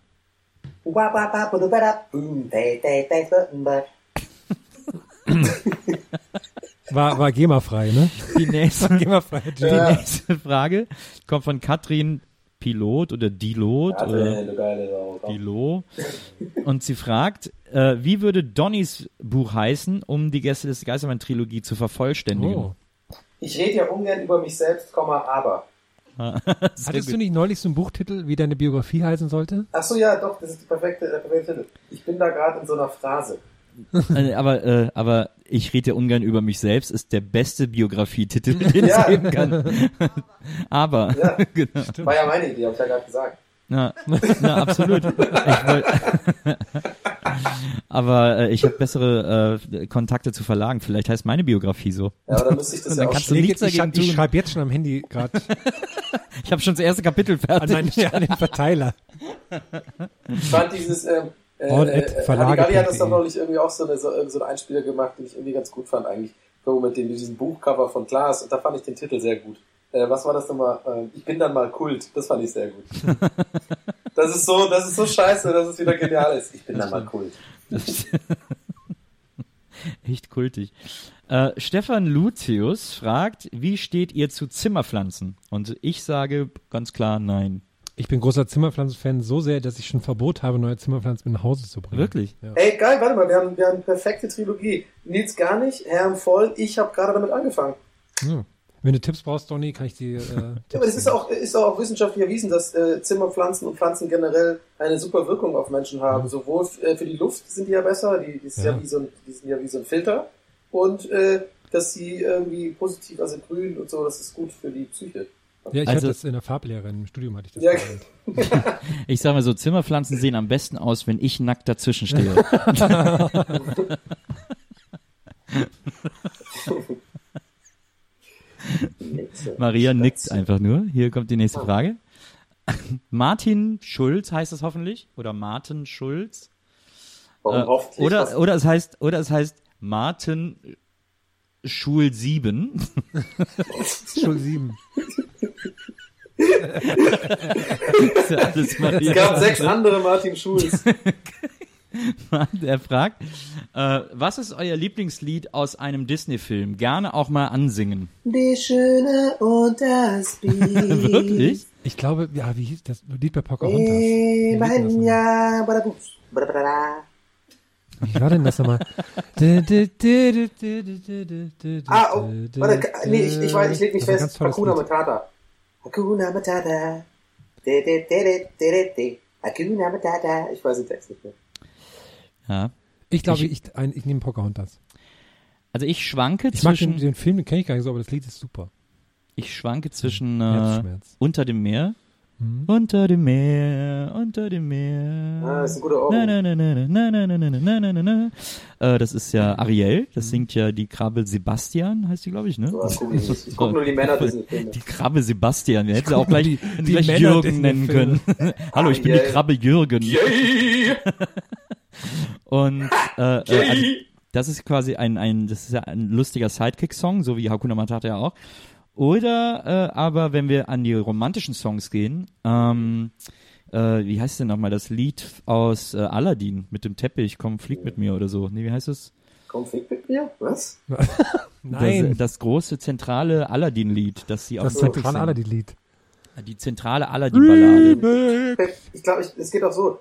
War, 6.91 7.17
war 7.17 7.31
GEMA-frei, 7.31 7.91
ne? 7.91 8.09
Die 8.37 8.45
nächste, 8.45 8.89
GEMA-frei. 8.97 9.41
die 9.57 9.63
nächste 9.95 10.37
Frage 10.37 10.87
kommt 11.27 11.43
von 11.45 11.59
Katrin 11.61 12.21
Pilot 12.59 13.11
oder 13.11 13.29
Dilot 13.29 13.95
Ja, 13.99 14.07
oder 14.07 14.43
du 14.43 14.55
geile 14.55 14.89
Sau. 14.89 15.19
komm. 15.21 15.33
Dilo. 15.33 15.83
Und 16.65 16.83
sie 16.83 16.95
fragt, 16.95 17.51
äh, 17.71 17.95
wie 17.99 18.21
würde 18.21 18.43
Donnys 18.43 19.09
Buch 19.19 19.53
heißen, 19.53 20.03
um 20.03 20.31
die 20.31 20.41
Gäste 20.41 20.67
des 20.67 20.85
Geistermann-Trilogie 20.85 21.61
zu 21.61 21.75
vervollständigen? 21.75 22.55
Oh. 22.55 22.75
Ich 23.39 23.57
rede 23.57 23.73
ja 23.73 23.85
ungern 23.85 24.21
über 24.21 24.39
mich 24.41 24.57
selbst, 24.57 24.93
Komma, 24.93 25.25
aber. 25.25 25.67
Hattest 26.17 26.87
gut. 27.07 27.13
du 27.13 27.17
nicht 27.17 27.33
neulich 27.33 27.59
so 27.59 27.67
einen 27.67 27.75
Buchtitel, 27.75 28.27
wie 28.27 28.35
deine 28.35 28.55
Biografie 28.55 29.03
heißen 29.03 29.29
sollte? 29.29 29.65
Ach 29.71 29.83
so, 29.83 29.95
ja, 29.95 30.15
doch, 30.17 30.39
das 30.39 30.51
ist 30.51 30.61
die 30.61 30.65
perfekte, 30.65 31.09
der 31.09 31.17
perfekte 31.19 31.53
Titel. 31.55 31.65
Ich 31.91 32.03
bin 32.03 32.17
da 32.19 32.29
gerade 32.29 32.59
in 32.61 32.67
so 32.67 32.73
einer 32.73 32.89
Phrase. 32.89 33.37
Äh, 34.15 34.33
aber, 34.35 34.63
äh, 34.63 34.91
aber 34.93 35.31
ich 35.45 35.73
rede 35.73 35.89
ja 35.89 35.93
ungern 35.95 36.21
über 36.21 36.41
mich 36.43 36.59
selbst, 36.59 36.91
ist 36.91 37.11
der 37.11 37.21
beste 37.21 37.67
Biografietitel, 37.67 38.53
den 38.71 38.85
Ja. 38.85 39.01
es 39.01 39.07
geben 39.07 39.31
kann. 39.31 39.89
aber, 40.69 41.15
Ja. 41.19 41.37
genau. 41.55 41.81
War 42.05 42.13
ja 42.13 42.25
meine 42.27 42.51
Idee, 42.51 42.67
hab 42.67 42.73
ich 42.73 42.79
ja 42.79 42.85
gerade 42.85 43.05
gesagt. 43.05 43.37
Ja, 43.69 43.93
ja 44.43 44.55
absolut. 44.57 45.03
Wollt, 45.17 45.85
aber 47.89 48.37
äh, 48.39 48.49
ich 48.53 48.63
habe 48.63 48.75
bessere 48.77 49.59
äh, 49.71 49.87
Kontakte 49.87 50.31
zu 50.31 50.43
Verlagen. 50.43 50.79
Vielleicht 50.79 51.09
heißt 51.09 51.25
meine 51.25 51.43
Biografie 51.43 51.91
so. 51.91 52.11
Ja, 52.27 52.35
aber 52.35 52.45
dann 52.45 52.55
müsste 52.55 52.75
ich 52.75 52.83
das 52.83 52.97
ja 52.97 53.07
auch 53.07 53.11
kannst 53.11 53.29
du 53.29 53.35
nichts 53.35 53.61
ich 53.61 53.77
dagegen 53.77 53.99
ich 53.99 54.07
tun. 54.07 54.15
schreibe 54.15 54.37
jetzt 54.37 54.51
schon 54.51 54.61
am 54.61 54.69
Handy 54.69 55.03
gerade 55.07 55.31
Ich 56.43 56.51
habe 56.51 56.61
schon 56.61 56.73
das 56.73 56.79
erste 56.83 57.01
Kapitel 57.01 57.33
an, 57.33 57.39
fertig. 57.39 57.71
meinen- 57.71 57.91
ja, 57.95 58.09
an 58.09 58.21
den 58.25 58.35
Verteiler. 58.37 58.93
Ich 60.27 60.49
fand 60.49 60.73
dieses, 60.73 61.05
äh, 61.05 61.21
äh, 61.59 61.65
äh, 61.65 62.21
Verlage.de. 62.23 62.37
Halligalli 62.37 62.73
hat 62.75 62.87
das 62.89 62.97
doch 62.97 63.07
neulich 63.09 63.35
irgendwie 63.37 63.59
auch 63.59 63.69
so, 63.69 63.85
eine, 63.85 63.97
so, 63.97 64.09
so 64.29 64.39
einen 64.41 64.51
Einspieler 64.51 64.81
gemacht, 64.81 65.13
den 65.17 65.25
ich 65.27 65.33
irgendwie 65.35 65.53
ganz 65.53 65.71
gut 65.71 65.87
fand 65.87 66.05
eigentlich. 66.05 66.31
So 66.65 66.79
mit 66.79 66.97
dem, 66.97 67.07
diesem 67.07 67.35
Buchcover 67.35 67.89
von 67.89 68.07
Klaas 68.07 68.41
und 68.43 68.51
da 68.51 68.57
fand 68.57 68.77
ich 68.77 68.83
den 68.83 68.95
Titel 68.95 69.19
sehr 69.19 69.37
gut. 69.37 69.57
Äh, 69.91 70.09
was 70.09 70.25
war 70.25 70.33
das 70.33 70.47
nochmal? 70.47 70.79
Ähm, 70.87 71.11
ich 71.15 71.23
bin 71.23 71.37
dann 71.39 71.53
mal 71.53 71.69
Kult. 71.69 72.07
Das 72.15 72.27
fand 72.27 72.43
ich 72.43 72.51
sehr 72.51 72.67
gut. 72.69 72.83
das 74.15 74.35
ist 74.35 74.45
so, 74.45 74.69
das 74.69 74.87
ist 74.87 74.95
so 74.95 75.05
scheiße, 75.05 75.51
dass 75.51 75.67
es 75.67 75.79
wieder 75.79 75.97
genial 75.97 76.37
ist. 76.37 76.53
Ich 76.55 76.63
bin 76.63 76.77
dann 76.77 76.89
mal 76.89 77.05
Kult. 77.05 77.33
Echt 80.03 80.29
kultig. 80.29 80.71
Äh, 81.27 81.51
Stefan 81.57 82.05
Lucius 82.05 82.93
fragt, 82.93 83.49
wie 83.51 83.77
steht 83.77 84.13
ihr 84.13 84.29
zu 84.29 84.47
Zimmerpflanzen? 84.47 85.35
Und 85.49 85.75
ich 85.81 86.03
sage 86.03 86.49
ganz 86.69 86.93
klar 86.93 87.19
nein. 87.19 87.61
Ich 87.95 88.07
bin 88.07 88.19
großer 88.19 88.47
Zimmerpflanzen-Fan 88.47 89.21
so 89.21 89.39
sehr, 89.39 89.61
dass 89.61 89.77
ich 89.77 89.85
schon 89.87 90.01
Verbot 90.01 90.41
habe, 90.41 90.57
neue 90.57 90.77
Zimmerpflanzen 90.77 91.31
mit 91.31 91.37
nach 91.37 91.43
Hause 91.43 91.69
zu 91.69 91.79
bringen. 91.79 91.99
Wirklich? 92.01 92.35
Ja. 92.41 92.53
Ey, 92.55 92.75
geil, 92.77 92.99
warte 92.99 93.15
mal, 93.15 93.29
wir 93.29 93.35
haben, 93.35 93.55
wir 93.55 93.67
haben 93.67 93.75
eine 93.75 93.83
perfekte 93.83 94.27
Trilogie. 94.27 94.87
Nils 95.03 95.35
gar 95.35 95.59
nicht, 95.59 95.85
Herrn 95.85 96.15
voll, 96.15 96.53
ich 96.57 96.79
habe 96.79 96.93
gerade 96.93 97.13
damit 97.13 97.29
angefangen. 97.29 97.75
Ja. 98.27 98.45
Wenn 98.83 98.93
du 98.93 98.99
Tipps 99.01 99.23
brauchst, 99.23 99.49
Donny, 99.49 99.71
kann 99.73 99.85
ich 99.87 99.95
dir. 99.95 100.17
Äh, 100.19 100.21
Ja, 100.21 100.75
aber 100.75 100.85
das 100.85 100.95
ist 100.95 101.09
auch, 101.09 101.29
ist 101.29 101.55
auch 101.55 101.79
wissenschaftlich 101.79 102.23
erwiesen, 102.23 102.49
dass 102.49 102.73
äh, 102.75 103.01
Zimmerpflanzen 103.01 103.67
und 103.67 103.77
Pflanzen 103.77 104.09
generell 104.09 104.59
eine 104.77 104.99
super 104.99 105.25
Wirkung 105.27 105.55
auf 105.55 105.69
Menschen 105.69 106.01
haben. 106.01 106.27
Sowohl 106.27 106.65
f- 106.65 106.83
äh, 106.83 106.95
für 106.97 107.05
die 107.05 107.15
Luft 107.17 107.49
sind 107.49 107.67
die 107.67 107.71
ja 107.71 107.81
besser, 107.81 108.19
die, 108.19 108.39
die, 108.39 108.49
ja. 108.61 108.71
Ja. 108.71 108.81
wie 108.81 108.85
so 108.85 108.99
ein, 108.99 109.07
die 109.25 109.31
sind 109.31 109.49
ja 109.49 109.59
wie 109.61 109.67
so 109.69 109.77
ein 109.79 109.85
Filter. 109.85 110.29
Und 110.71 111.09
äh, 111.11 111.41
dass 111.71 111.93
sie 111.93 112.17
irgendwie 112.21 112.71
positiv, 112.71 113.19
also 113.21 113.37
grün 113.47 113.77
und 113.77 113.89
so, 113.89 114.03
das 114.03 114.19
ist 114.19 114.33
gut 114.35 114.51
für 114.51 114.69
die 114.69 114.83
Psyche. 114.85 115.27
Ja, 115.71 115.83
ich 115.83 115.87
Also- 115.87 115.97
hatte 115.99 116.07
das 116.07 116.23
in 116.25 116.33
der 116.33 116.41
Farblehre, 116.41 116.89
im 116.89 117.07
Studium 117.07 117.37
hatte 117.37 117.47
ich 117.47 117.53
das. 117.53 117.63
Ja. 117.63 117.71
Ich 119.07 119.21
sage 119.21 119.35
mal 119.35 119.41
so, 119.43 119.53
Zimmerpflanzen 119.53 120.17
sehen 120.17 120.35
am 120.35 120.47
besten 120.49 120.77
aus, 120.77 121.07
wenn 121.07 121.19
ich 121.23 121.39
nackt 121.39 121.69
dazwischen 121.69 122.05
stehe. 122.07 122.35
Maria 129.57 129.93
nickt 129.93 130.31
einfach 130.31 130.59
nur. 130.59 130.85
Hier 130.91 131.11
kommt 131.11 131.29
die 131.31 131.37
nächste 131.37 131.59
Frage. 131.59 131.95
Martin 133.09 133.79
Schulz 133.81 134.31
heißt 134.31 134.53
es 134.53 134.61
hoffentlich 134.61 135.07
oder 135.17 135.33
Martin 135.33 135.85
Schulz 135.85 136.49
Warum 137.41 137.61
Äh, 137.61 137.65
hofft 137.65 137.99
oder 137.99 138.21
was- 138.21 138.35
oder 138.35 138.53
es 138.55 138.63
heißt 138.65 139.01
oder 139.01 139.19
es 139.19 139.29
heißt 139.31 139.57
Martin 139.81 140.55
Schul 141.65 142.13
7. 142.13 142.79
Schul 144.17 144.37
7. 144.39 144.77
ist 146.37 148.29
ja 148.31 148.37
alles 148.37 148.79
Maria. 148.79 149.11
es 149.11 149.15
gab 149.15 149.37
sechs 149.39 149.61
andere 149.61 149.99
Martin 149.99 150.35
Schulz. 150.35 150.83
Der 152.53 152.79
fragt, 152.79 153.21
äh, 153.73 154.01
was 154.11 154.37
ist 154.37 154.53
euer 154.53 154.75
Lieblingslied 154.75 155.53
aus 155.53 155.75
einem 155.75 156.07
Disney-Film? 156.07 156.77
Gerne 156.77 157.13
auch 157.13 157.29
mal 157.29 157.47
ansingen. 157.47 158.09
Die 158.23 158.55
Schöne 158.57 159.35
und 159.39 159.79
das 159.79 160.35
Biest. 160.41 160.73
Wirklich? 160.73 161.67
Ich 161.83 161.97
glaube, 161.97 162.29
ja, 162.33 162.55
wie 162.55 162.63
hieß 162.63 162.83
das 162.83 163.03
Lied 163.19 163.33
bei 163.33 163.41
Pocahontas? 163.41 163.79
Wie. 163.79 164.59
Wie 168.01 168.19
war 168.19 168.29
denn 168.29 168.43
das 168.43 168.59
nochmal? 168.59 168.79
Ah, 171.87 172.13
oh, 172.15 172.29
warte, 172.57 172.91
nee, 173.05 173.21
ich, 173.21 173.39
ich 173.39 173.53
weiß, 173.53 173.71
ich 173.71 173.79
leg 173.79 173.93
mich 173.93 174.05
fest. 174.05 174.39
Hakuna 174.39 174.73
Lied. 174.73 174.81
Matata. 174.81 175.29
Hakuna 175.85 176.31
Matata. 176.31 177.05
De, 177.65 177.81
de, 177.83 178.05
de, 178.09 178.23
de, 178.23 178.49
de, 178.59 178.71
de, 178.71 178.93
de. 178.95 179.19
Hakuna 179.41 179.89
Matata. 179.89 180.49
Ich 180.51 180.63
weiß 180.63 180.77
den 180.77 180.87
Text 180.87 181.09
nicht 181.09 181.23
mehr. 181.23 181.33
Ja. 182.47 182.71
Ich 183.09 183.23
glaube, 183.23 183.43
ich, 183.45 183.75
ein, 183.75 183.93
ich 183.95 184.05
nehme 184.05 184.19
Pocahontas. 184.19 184.79
Also 185.71 185.85
ich 185.85 186.05
schwanke 186.07 186.49
Ich 186.53 186.63
mag 186.63 186.75
zwischen, 186.75 186.91
den, 186.93 186.99
den 186.99 187.13
Film, 187.15 187.37
den 187.37 187.45
kenne 187.45 187.61
ich 187.61 187.67
gar 187.67 187.75
nicht 187.75 187.83
so, 187.83 187.89
aber 187.89 187.99
das 187.99 188.11
Lied 188.11 188.25
ist 188.25 188.39
super. 188.39 188.69
ich 189.35 189.55
schwanke 189.55 189.89
zwischen 189.89 190.39
äh, 190.41 190.81
unter 191.19 191.45
dem 191.45 191.61
Meer, 191.61 191.95
Mhm. 192.39 192.63
unter 192.65 193.07
dem 193.07 193.23
Meer, 193.23 194.11
unter 194.15 194.49
dem 194.49 194.67
Meer. 194.67 195.43
Ah, 195.45 195.63
ist 195.65 195.75
ein 195.77 195.81
guter 195.81 195.95
Na, 195.95 196.01
Ohrwurm. 196.01 196.25
na, 196.25 196.41
na, 196.41 196.55
na, 196.55 196.73
na, 196.87 197.11
na, 197.11 197.27
na, 197.27 197.37
na, 197.37 197.49
na, 197.59 197.79
na, 197.79 197.93
na, 197.93 198.03
na. 198.03 198.31
Äh, 198.79 198.97
das 198.97 199.13
ist 199.13 199.31
ja 199.33 199.57
Ariel, 199.59 200.07
das 200.15 200.31
singt 200.31 200.53
ja 200.55 200.71
die 200.71 200.87
Krabbe 200.87 201.27
Sebastian, 201.27 202.07
heißt 202.07 202.25
die, 202.25 202.31
glaube 202.31 202.49
ich, 202.49 202.57
ne? 202.57 202.69
So, 202.69 202.81
das 202.81 202.95
guck 202.97 203.13
ich 203.13 203.29
nicht. 203.29 203.47
Ich 203.49 203.55
guck 203.55 203.71
nur 203.71 203.85
die 203.85 203.91
Männer 203.91 204.17
Disney-Filme. 204.17 204.71
Die 204.71 204.79
Krabbe 204.79 205.21
Sebastian, 205.21 205.85
wir 205.87 205.93
hätten 205.95 206.09
sie 206.09 206.15
auch 206.17 206.27
gleich, 206.27 206.43
Die- 206.45 206.59
die 206.79 206.91
gleich 206.93 207.19
Jürgen 207.19 207.61
nennen 207.61 207.87
können. 207.87 208.19
Hallo, 208.73 208.89
ich 208.89 209.03
bin 209.03 209.13
die. 209.13 209.19
Krabbe 209.19 209.53
Jürgen. 209.53 210.01
Yay! 210.01 210.95
Und 212.45 212.89
äh, 213.17 213.37
äh, 213.37 213.69
also, 213.69 213.83
das 214.31 214.47
ist 214.47 214.65
quasi 214.65 214.95
ein, 214.95 215.17
ein, 215.17 215.47
das 215.47 215.65
ist 215.65 215.73
ja 215.73 215.81
ein 215.81 216.09
lustiger 216.09 216.49
Sidekick-Song, 216.49 217.23
so 217.23 217.37
wie 217.37 217.49
Hakuna 217.49 217.75
Matata 217.75 218.07
ja 218.07 218.15
auch. 218.17 218.33
Oder 218.95 219.63
äh, 219.93 219.97
aber 219.97 220.33
wenn 220.33 220.49
wir 220.49 220.69
an 220.69 220.83
die 220.83 220.93
romantischen 220.93 221.53
Songs 221.53 221.89
gehen, 221.89 222.27
ähm, 222.43 223.11
äh, 223.71 224.05
wie 224.05 224.21
heißt 224.21 224.39
denn 224.39 224.47
nochmal 224.47 224.69
das 224.69 224.89
Lied 224.89 225.25
aus 225.45 225.93
äh, 225.93 225.99
Aladdin 225.99 226.67
mit 226.69 226.85
dem 226.85 226.95
Teppich, 226.95 227.37
komm, 227.37 227.57
flieg 227.57 227.83
mit 227.83 227.97
mir 227.97 228.13
oder 228.13 228.27
so. 228.27 228.49
Nee, 228.49 228.63
wie 228.63 228.71
heißt 228.71 228.87
es? 228.87 229.13
Komm, 229.47 229.65
fick 229.65 229.89
mit 229.89 230.09
mir? 230.09 230.31
Was? 230.39 230.79
Nein, 231.63 232.09
Das, 232.09 232.17
das 232.17 232.39
große 232.39 232.79
zentrale 232.79 233.49
Aladdin-Lied, 233.49 234.25
das 234.27 234.47
sie 234.47 234.59
auf 234.59 234.65
das 234.65 234.75
zentrale. 234.75 235.19
Aladdin-Lied. 235.19 235.75
Die 236.41 236.57
zentrale 236.57 237.09
Aladdin-Ballade. 237.09 238.73
Ich 238.91 239.03
glaube, 239.03 239.21
ich- 239.21 239.37
es 239.37 239.51
geht 239.51 239.63
auch 239.63 239.71
so. 239.71 239.99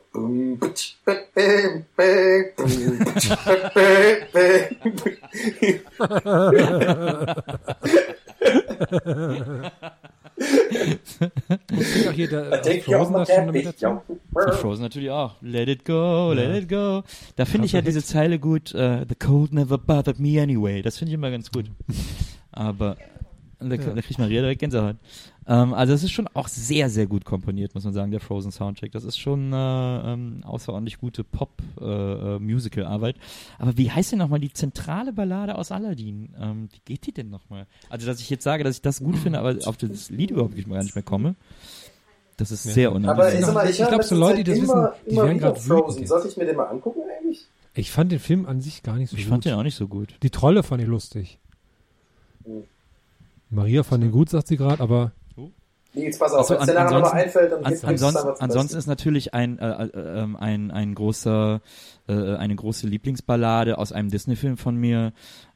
Auch 12.08 12.12
hier 12.12 12.28
auf 12.40 12.84
Frozen 12.84 13.12
den 13.12 13.18
das 13.20 13.28
schon 13.28 13.46
damit 13.46 13.62
Teppich. 13.64 13.80
dazu? 13.80 14.00
Ja. 14.34 14.52
Frozen 14.52 14.82
natürlich 14.82 15.10
auch. 15.10 15.36
Let 15.40 15.68
it 15.68 15.84
go, 15.84 16.32
let 16.34 16.62
it 16.62 16.68
go. 16.68 17.02
Da 17.36 17.44
finde 17.44 17.66
ich 17.66 17.72
ja 17.72 17.80
diese 17.82 18.02
Zeile 18.02 18.38
gut. 18.38 18.74
äh, 18.74 19.04
The 19.08 19.14
cold 19.14 19.52
never 19.52 19.78
bothered 19.78 20.18
me 20.18 20.40
anyway. 20.40 20.82
Das 20.82 20.98
finde 20.98 21.10
ich 21.10 21.14
immer 21.14 21.30
ganz 21.30 21.50
gut. 21.50 21.66
Aber 22.50 22.96
da, 23.60 23.76
da 23.76 24.00
kriegt 24.02 24.18
Maria 24.18 24.40
direkt 24.40 24.60
Gänsehaut. 24.60 24.96
Ähm, 25.46 25.74
also 25.74 25.92
es 25.92 26.04
ist 26.04 26.12
schon 26.12 26.28
auch 26.34 26.46
sehr, 26.48 26.88
sehr 26.88 27.06
gut 27.06 27.24
komponiert, 27.24 27.74
muss 27.74 27.84
man 27.84 27.92
sagen, 27.92 28.10
der 28.10 28.20
Frozen 28.20 28.52
Soundtrack. 28.52 28.92
Das 28.92 29.04
ist 29.04 29.18
schon 29.18 29.52
äh, 29.52 29.56
ähm, 30.12 30.42
außerordentlich 30.44 30.98
gute 30.98 31.24
Pop-Musical-Arbeit. 31.24 33.16
Aber 33.58 33.76
wie 33.76 33.90
heißt 33.90 34.12
denn 34.12 34.18
nochmal 34.20 34.40
die 34.40 34.52
zentrale 34.52 35.12
Ballade 35.12 35.56
aus 35.56 35.72
Aladdin? 35.72 36.34
Ähm, 36.40 36.68
wie 36.72 36.80
geht 36.84 37.06
die 37.06 37.12
denn 37.12 37.30
nochmal? 37.30 37.66
Also, 37.90 38.06
dass 38.06 38.20
ich 38.20 38.30
jetzt 38.30 38.44
sage, 38.44 38.64
dass 38.64 38.76
ich 38.76 38.82
das 38.82 39.00
gut 39.00 39.16
finde, 39.16 39.38
aber 39.40 39.56
auf 39.66 39.76
das 39.76 40.10
Lied 40.10 40.30
überhaupt 40.30 40.54
nicht- 40.56 40.68
gar 40.68 40.82
nicht 40.82 40.94
mehr 40.94 41.02
komme, 41.02 41.34
das 42.36 42.50
ist 42.50 42.62
sehr 42.62 42.88
Aber 42.88 42.96
unangenehm. 42.96 43.40
ich 43.40 43.44
sag 43.44 43.54
mal, 43.54 43.64
ich, 43.64 43.70
Ich 43.72 43.80
höre 43.80 43.88
glaub, 43.88 44.00
in 44.02 44.06
so 44.06 44.14
Leute, 44.16 44.36
die 44.44 44.44
das 44.44 44.58
immer, 44.58 44.74
wissen, 44.74 44.92
die 45.06 45.10
immer 45.14 45.24
werden 45.24 45.40
wütend 45.42 45.58
Frozen. 45.58 45.98
jetzt. 46.00 46.08
Sollte 46.08 46.28
ich 46.28 46.36
mir 46.36 46.46
den 46.46 46.56
mal 46.56 46.64
angucken 46.66 47.00
eigentlich? 47.18 47.46
Ich 47.74 47.90
fand 47.90 48.12
den 48.12 48.18
Film 48.20 48.46
an 48.46 48.60
sich 48.60 48.82
gar 48.82 48.96
nicht 48.96 49.10
so 49.10 49.16
Ich 49.16 49.24
gut. 49.24 49.30
fand 49.30 49.44
den 49.44 49.54
auch 49.54 49.62
nicht 49.62 49.74
so 49.76 49.88
gut. 49.88 50.14
Die 50.22 50.30
Trolle 50.30 50.62
fand 50.62 50.82
ich 50.82 50.88
lustig. 50.88 51.38
Hm. 52.44 52.64
Maria 53.50 53.82
fand 53.82 54.02
den 54.02 54.12
gut, 54.12 54.30
sagt 54.30 54.48
sie 54.48 54.56
gerade, 54.56 54.82
aber 54.82 55.12
Nee, 55.94 56.04
jetzt 56.06 56.18
pass 56.18 56.32
auf, 56.32 56.40
Achso, 56.50 56.54
wenn 56.54 56.60
es 56.60 56.66
dir 56.66 56.72
nachher 56.74 56.84
nochmal 56.84 57.02
ansonsten- 57.02 57.16
einfällt, 57.18 57.52
dann 57.52 57.64
An, 57.66 57.78
ansonsten, 57.82 58.28
ansonsten 58.42 58.78
ist 58.78 58.86
natürlich 58.86 59.34
ein, 59.34 59.58
äh, 59.58 59.84
äh, 59.84 60.20
ähm, 60.22 60.36
ein, 60.36 60.70
ein 60.70 60.94
großer, 60.94 61.60
äh, 62.08 62.12
eine 62.36 62.54
große 62.56 62.86
Lieblingsballade 62.86 63.76
aus 63.76 63.92
einem 63.92 64.08
Disney-Film 64.10 64.56
von 64.56 64.76
mir, 64.76 65.12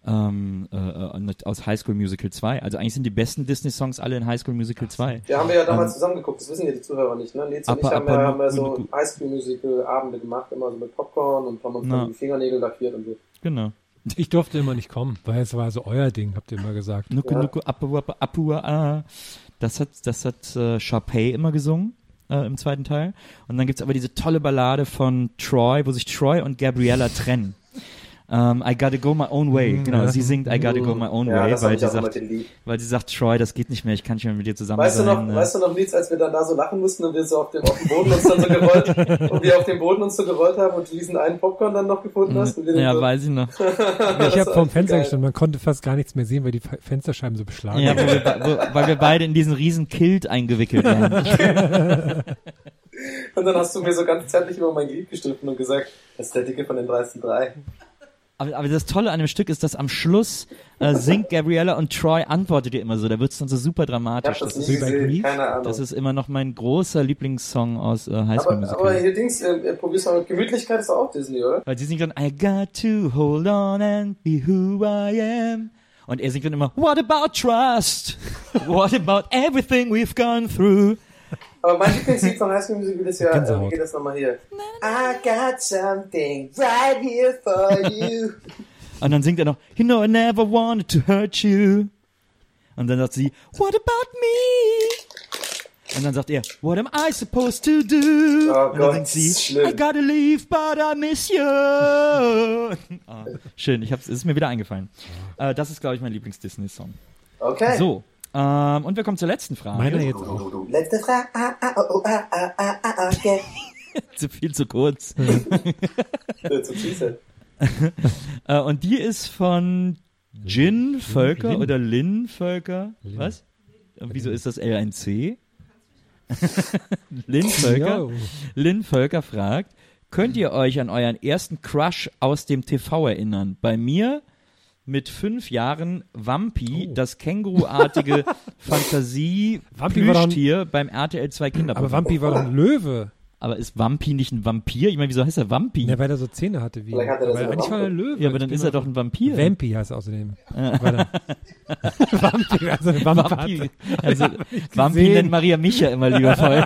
ähm, 0.07 0.69
äh, 0.73 0.77
äh, 0.77 1.35
aus 1.45 1.67
High 1.67 1.81
School 1.81 1.95
Musical 1.95 2.31
2. 2.31 2.63
Also 2.63 2.77
eigentlich 2.77 2.95
sind 2.95 3.05
die 3.05 3.11
besten 3.11 3.47
Disney-Songs 3.47 3.99
alle 3.99 4.17
in 4.19 4.27
High 4.27 4.39
School 4.41 4.55
Musical 4.55 4.89
2. 4.89 5.23
Ja, 5.27 5.39
haben 5.39 5.49
wir 5.49 5.57
ja 5.57 5.65
damals 5.65 5.93
Ähm, 5.93 5.95
zusammen 5.95 6.15
geguckt, 6.17 6.41
das 6.43 6.51
wissen 6.51 6.67
ja 6.67 6.73
die 6.73 6.83
Zuhörer 6.83 7.17
nicht, 7.17 7.35
ne? 7.35 7.49
Nils 7.49 7.67
und 7.67 7.79
ich 7.81 7.85
haben 7.91 8.07
ja, 8.07 8.19
haben 8.27 8.39
ja 8.41 8.51
so 8.51 8.77
nu- 8.77 8.89
Highschool-Musical-Abende 8.93 10.19
gemacht, 10.19 10.53
immer 10.53 10.71
so 10.71 10.77
mit 10.77 10.95
Popcorn 10.95 11.47
und 11.47 11.65
haben 11.65 11.75
uns 11.77 12.09
die 12.09 12.15
Fingernägel 12.15 12.59
lackiert 12.59 12.95
und 12.95 13.07
so. 13.07 13.17
Genau. 13.43 13.73
ich 14.17 14.29
durfte 14.29 14.59
immer 14.59 14.75
nicht 14.75 14.89
kommen, 14.89 15.19
weil 15.25 15.41
es 15.41 15.55
war 15.55 15.71
so 15.73 15.85
euer 15.87 16.11
Ding, 16.11 16.35
habt 16.37 16.53
ihr 16.53 16.59
immer 16.59 16.73
gesagt. 16.75 17.13
Nuku 17.13 17.33
Ja. 17.35 17.43
Nuku 17.43 17.61
Apu 17.65 17.97
Apu 17.97 18.13
Apu 18.21 18.53
ah. 18.53 19.03
Das 19.59 19.81
hat, 19.81 19.89
das 20.05 20.25
hat 20.25 20.55
äh, 20.57 20.79
Sharpay 20.79 21.31
immer 21.31 21.53
gesungen 21.53 21.95
äh, 22.29 22.47
im 22.47 22.57
zweiten 22.57 22.85
Teil. 22.85 23.15
Und 23.49 23.57
dann 23.57 23.67
gibt's 23.67 23.83
aber 23.83 23.95
diese 23.95 24.15
tolle 24.15 24.41
Ballade 24.41 24.85
von 24.85 25.31
Troy, 25.39 25.87
wo 25.87 25.93
sich 25.93 26.05
Troy 26.05 26.41
und 26.41 26.59
Gabriella 26.59 27.09
trennen. 27.09 27.55
Ähm, 28.29 28.61
I 28.67 28.77
gotta 28.77 28.97
go 28.97 29.15
my 29.15 29.27
own 29.31 29.55
way. 29.55 29.75
Mhm, 29.75 29.85
Genau, 29.85 29.99
ja. 29.99 30.09
sie 30.09 30.21
singt 30.21 30.49
I 30.49 30.59
gotta 30.59 30.81
go 30.81 30.97
my 30.97 31.07
own 31.07 31.29
Ja, 31.29 31.45
way, 31.45 31.53
weil 31.63 31.79
sie, 31.79 31.87
sagt, 31.87 32.21
weil 32.65 32.81
sie 32.81 32.87
sagt, 32.87 33.17
Troy, 33.17 33.39
das 33.39 33.55
geht 33.55 33.71
nicht 33.71 33.85
mehr, 33.85 33.95
ich 33.95 34.03
kann 34.03 34.17
nicht 34.17 34.25
mehr 34.25 34.35
mit 34.35 34.45
dir 34.49 34.57
zusammen 34.57 34.81
Weißt 34.83 34.99
du 34.99 35.05
sein. 35.05 35.27
noch, 35.29 35.33
äh. 35.33 35.37
weißt 35.37 35.55
du 35.55 35.59
noch, 35.61 35.73
Nils, 35.77 35.95
als 35.95 36.11
wir 36.11 36.17
dann 36.19 36.33
da 36.33 36.43
so 36.45 36.57
lachen 36.57 36.81
mussten 36.81 37.05
und 37.05 37.15
wir 37.15 37.23
so 37.23 37.43
auf 37.43 37.53
dem, 37.53 37.63
auf 37.63 37.79
dem 37.79 37.89
Boden 37.89 38.13
uns 38.13 38.23
dann 38.25 38.41
so 38.41 38.49
gerollt 38.49 38.89
und 39.31 39.43
wir 39.45 39.57
auf 39.59 39.65
dem 39.65 39.79
Boden 39.79 40.03
uns 40.03 40.17
so 40.17 40.25
gerollt 40.25 40.59
haben 40.59 40.75
und 40.75 40.91
du 40.91 40.97
diesen 40.97 41.17
einen 41.17 41.39
Popcorn 41.39 41.73
dann 41.73 41.87
noch 41.87 42.03
gefunden 42.03 42.37
hast? 42.37 42.59
Ja, 42.65 42.95
so, 42.95 43.01
weiß 43.01 43.23
ich 43.23 43.31
noch. 43.31 43.49
Ich 43.59 43.61
habe 44.41 44.51
echt 44.51 44.73
Fenster 44.73 44.83
geil. 44.83 45.01
gestanden, 45.03 45.21
man 45.21 45.33
konnte 45.33 45.61
fast 45.61 45.83
gar 45.85 45.95
nichts 45.95 46.17
mehr 46.17 46.25
sehen, 46.27 46.43
weil 46.43 46.51
die 46.51 46.59
Fe- 46.61 46.79
Fensterscheiben 46.81 47.37
so 47.39 47.45
beschlagen 47.45 47.79
Ja, 47.79 47.95
waren. 47.97 48.41
wo, 48.43 48.75
weil 48.75 48.87
wir 48.89 48.97
beide 48.97 49.25
in 49.25 49.35
diesen 49.35 49.53
riesen 49.53 49.87
Kilt 49.89 50.29
eingewickelt 50.29 50.85
waren. 50.85 51.13
Und 53.35 53.45
dann 53.45 53.55
hast 53.55 53.77
du 53.77 53.83
mir 53.83 53.93
so 53.93 54.05
ganz 54.05 54.27
zärtlich 54.29 54.57
über 54.59 54.73
mein 54.73 54.89
Glied 54.89 55.11
gestriffen 55.11 55.49
und 55.49 55.59
gesagt, 55.59 55.89
das 56.17 56.27
ist 56.29 56.35
der 56.35 56.43
Dicke 56.45 56.65
von 56.65 56.77
den 56.77 56.87
dreisten 56.87 57.21
drei. 57.21 57.53
Aber, 58.39 58.55
aber 58.55 58.69
das 58.69 58.85
Tolle 58.85 59.11
an 59.11 59.19
dem 59.19 59.29
Stück 59.29 59.49
ist, 59.49 59.63
dass 59.63 59.75
am 59.75 59.89
Schluss 59.89 60.47
äh, 60.79 60.95
singt 60.95 61.31
Gabriella 61.31 61.75
und 61.79 61.91
Troy 61.91 62.23
antwortet 62.23 62.75
ihr 62.75 62.83
immer 62.83 62.99
so. 62.99 63.09
Da 63.09 63.19
wird's 63.19 63.39
dann 63.39 63.49
so 63.49 63.57
super 63.57 63.87
dramatisch. 63.87 64.41
das 64.41 64.55
Das 64.55 64.69
ist, 64.69 64.79
gesehen, 64.79 65.23
das 65.63 65.79
ist 65.79 65.93
immer 65.93 66.13
noch 66.13 66.29
mein 66.29 66.55
großer 66.55 67.03
Lieblingssong 67.03 67.79
aus 67.79 68.09
äh, 68.09 68.13
High 68.13 68.43
School 68.43 68.53
aber, 68.53 68.61
Musical. 68.61 68.81
aber 68.81 68.93
hier 69.01 69.15
Dings, 69.15 69.41
äh, 69.41 69.53
äh, 69.53 69.73
probier's 69.75 70.05
mal 70.05 70.19
mit 70.19 70.29
Gemütlichkeit 70.29 70.81
ist 70.81 70.91
auch 70.91 71.11
Disney, 71.11 71.43
oder? 71.43 71.63
Weil 71.65 71.79
sie 71.79 71.87
singt 71.87 72.03
dann 72.03 72.13
I 72.19 72.31
got 72.31 72.75
to 72.83 73.15
hold 73.15 73.47
on 73.47 73.81
and 73.81 74.23
be 74.23 74.43
who 74.47 74.85
I 74.85 75.19
am. 75.55 75.71
Und 76.07 76.21
er 76.21 76.31
singt 76.31 76.45
dann 76.45 76.53
immer 76.53 76.73
What 76.77 76.99
about 76.99 77.33
trust? 77.33 78.19
What 78.67 78.93
about 78.93 79.29
everything 79.31 79.91
we've 79.91 80.15
gone 80.15 80.47
through? 80.47 80.99
Aber 81.67 81.79
mein 81.79 81.95
Lieblingslied 81.95 82.39
von 82.39 82.49
High 82.53 82.63
School 82.65 82.77
Musical 82.77 83.07
ist 83.09 83.19
ja, 83.19 83.33
äh, 83.33 83.61
wie 83.61 83.71
geht 83.71 83.81
das 83.81 83.93
nochmal 83.93 84.17
hier? 84.17 84.39
I 84.85 85.17
got 85.25 85.61
something 85.61 86.49
right 86.57 86.99
here 87.03 87.37
for 87.43 87.91
you. 87.91 88.31
Und 89.01 89.11
dann 89.11 89.21
singt 89.21 89.41
er 89.41 89.47
noch 89.47 89.57
You 89.75 89.85
know 89.85 90.05
I 90.05 90.07
never 90.07 90.49
wanted 90.49 90.87
to 90.89 91.01
hurt 91.13 91.35
you. 91.43 91.87
Und 92.77 92.87
dann 92.87 92.99
sagt 92.99 93.15
sie 93.15 93.33
What 93.55 93.75
about 93.75 94.13
me? 94.21 95.97
Und 95.97 96.05
dann 96.05 96.15
sagt 96.15 96.31
er 96.31 96.43
What 96.63 96.79
am 96.79 96.89
I 96.95 97.13
supposed 97.13 97.65
to 97.65 97.83
do? 97.83 97.97
Oh 97.97 98.71
Und 98.71 98.79
dann 98.79 98.79
Gott, 98.79 98.93
singt 98.93 99.07
das 99.07 99.13
sie 99.13 99.35
schlimm. 99.35 99.69
I 99.69 99.73
gotta 99.73 99.99
leave 99.99 100.47
but 100.49 100.79
I 100.79 100.95
miss 100.97 101.29
you. 101.29 101.43
Ah, 103.09 103.25
schön, 103.57 103.83
ich 103.83 103.91
hab's, 103.91 104.05
es 104.05 104.19
ist 104.19 104.25
mir 104.25 104.37
wieder 104.37 104.47
eingefallen. 104.47 104.89
Äh, 105.37 105.53
das 105.53 105.71
ist 105.71 105.81
glaube 105.81 105.97
ich 105.97 106.01
mein 106.01 106.13
Lieblings-Disney-Song. 106.13 106.95
Okay. 107.41 107.77
So, 107.77 108.05
ähm, 108.37 108.85
und 108.85 108.97
wir 108.97 109.03
kommen 109.03 109.17
zur 109.17 109.29
letzten 109.29 109.57
Frage. 109.57 109.79
Meiner 109.79 110.01
jetzt 110.03 110.17
auch. 110.17 110.69
Letzte 110.69 110.99
Frage. 110.99 111.29
Ah, 111.33 111.55
ah, 111.59 111.75
oh, 111.77 111.95
oh, 111.95 112.03
ah, 112.05 112.25
ah, 112.31 112.53
ah, 112.59 112.77
ah, 112.83 113.11
okay. 113.11 113.41
zu 114.17 114.29
viel 114.29 114.55
zu 114.55 114.67
kurz. 114.67 115.15
Äh, 116.43 116.63
Zu 116.63 117.19
äh, 118.47 118.61
und 118.61 118.85
die 118.85 118.97
ist 118.97 119.29
von 119.29 119.97
Jin 120.45 121.01
Völker 121.01 121.53
Lin. 121.53 121.63
oder 121.63 121.79
Lin 121.79 122.29
Völker. 122.29 122.93
Lin. 123.03 123.19
Was? 123.19 123.45
Und 123.99 124.13
wieso 124.13 124.31
ist 124.31 124.45
das 124.45 124.59
L 124.59 124.77
ein 124.77 124.93
C? 124.93 125.39
Lin 127.27 127.49
Völker. 127.49 128.11
Lin 128.55 128.83
Völker 128.83 129.23
fragt, 129.23 129.75
könnt 130.11 130.37
ihr 130.37 130.53
euch 130.53 130.79
an 130.79 130.91
euren 130.91 131.21
ersten 131.23 131.63
Crush 131.63 132.11
aus 132.21 132.45
dem 132.45 132.67
TV 132.67 133.09
erinnern? 133.09 133.57
Bei 133.63 133.77
mir 133.79 134.23
mit 134.87 135.09
fünf 135.09 135.51
Jahren 135.51 136.05
Wampi, 136.15 136.89
Oh. 136.91 136.95
das 136.95 137.19
Känguruartige 137.19 138.25
Fantasie 138.59 139.61
Wampi 139.77 140.07
war 140.07 140.15
doch 140.15 140.21
ein- 140.23 140.29
Plüschtier 140.29 140.65
beim 140.65 140.89
RTL 140.89 141.29
2 141.29 141.51
Kinder. 141.51 141.77
Aber 141.77 141.91
Wampi 141.93 142.21
war 142.21 142.31
doch 142.31 142.41
ein 142.41 142.55
Löwe. 142.55 143.11
Aber 143.39 143.59
ist 143.59 143.79
Wampi 143.79 144.15
nicht 144.15 144.33
ein 144.33 144.47
Vampir? 144.47 144.89
Ich 144.89 144.97
meine, 144.97 145.11
wieso 145.11 145.23
heißt 145.25 145.37
er 145.37 145.51
Wampi? 145.51 145.85
Ja, 145.85 145.99
weil 145.99 146.09
er 146.11 146.17
so 146.17 146.27
Zähne 146.27 146.63
hatte 146.63 146.87
wie. 146.87 146.93
Vielleicht 146.93 147.11
hat 147.11 147.21
er 147.21 147.27
das 147.27 147.37
eigentlich 147.37 147.71
war 147.71 147.81
er 147.81 147.87
ein 147.87 147.97
Löwe. 147.97 148.23
Ja, 148.23 148.31
aber 148.31 148.39
dann 148.39 148.49
ist 148.51 148.65
er 148.65 148.71
doch 148.71 148.87
ein 148.87 148.97
Vampir. 148.97 149.37
Vampi 149.37 149.71
heißt 149.73 149.91
er 149.91 149.99
außerdem. 149.99 150.33
Er- 150.55 150.81
Vampi, 152.13 152.71
also 152.71 153.05
Vampi. 153.05 153.59
hatte. 153.59 153.71
Also, 154.03 154.25
Vampi 154.75 155.09
nennt 155.11 155.31
Maria 155.31 155.59
Micha 155.59 155.89
immer 155.89 156.09
liebevoll. 156.09 156.65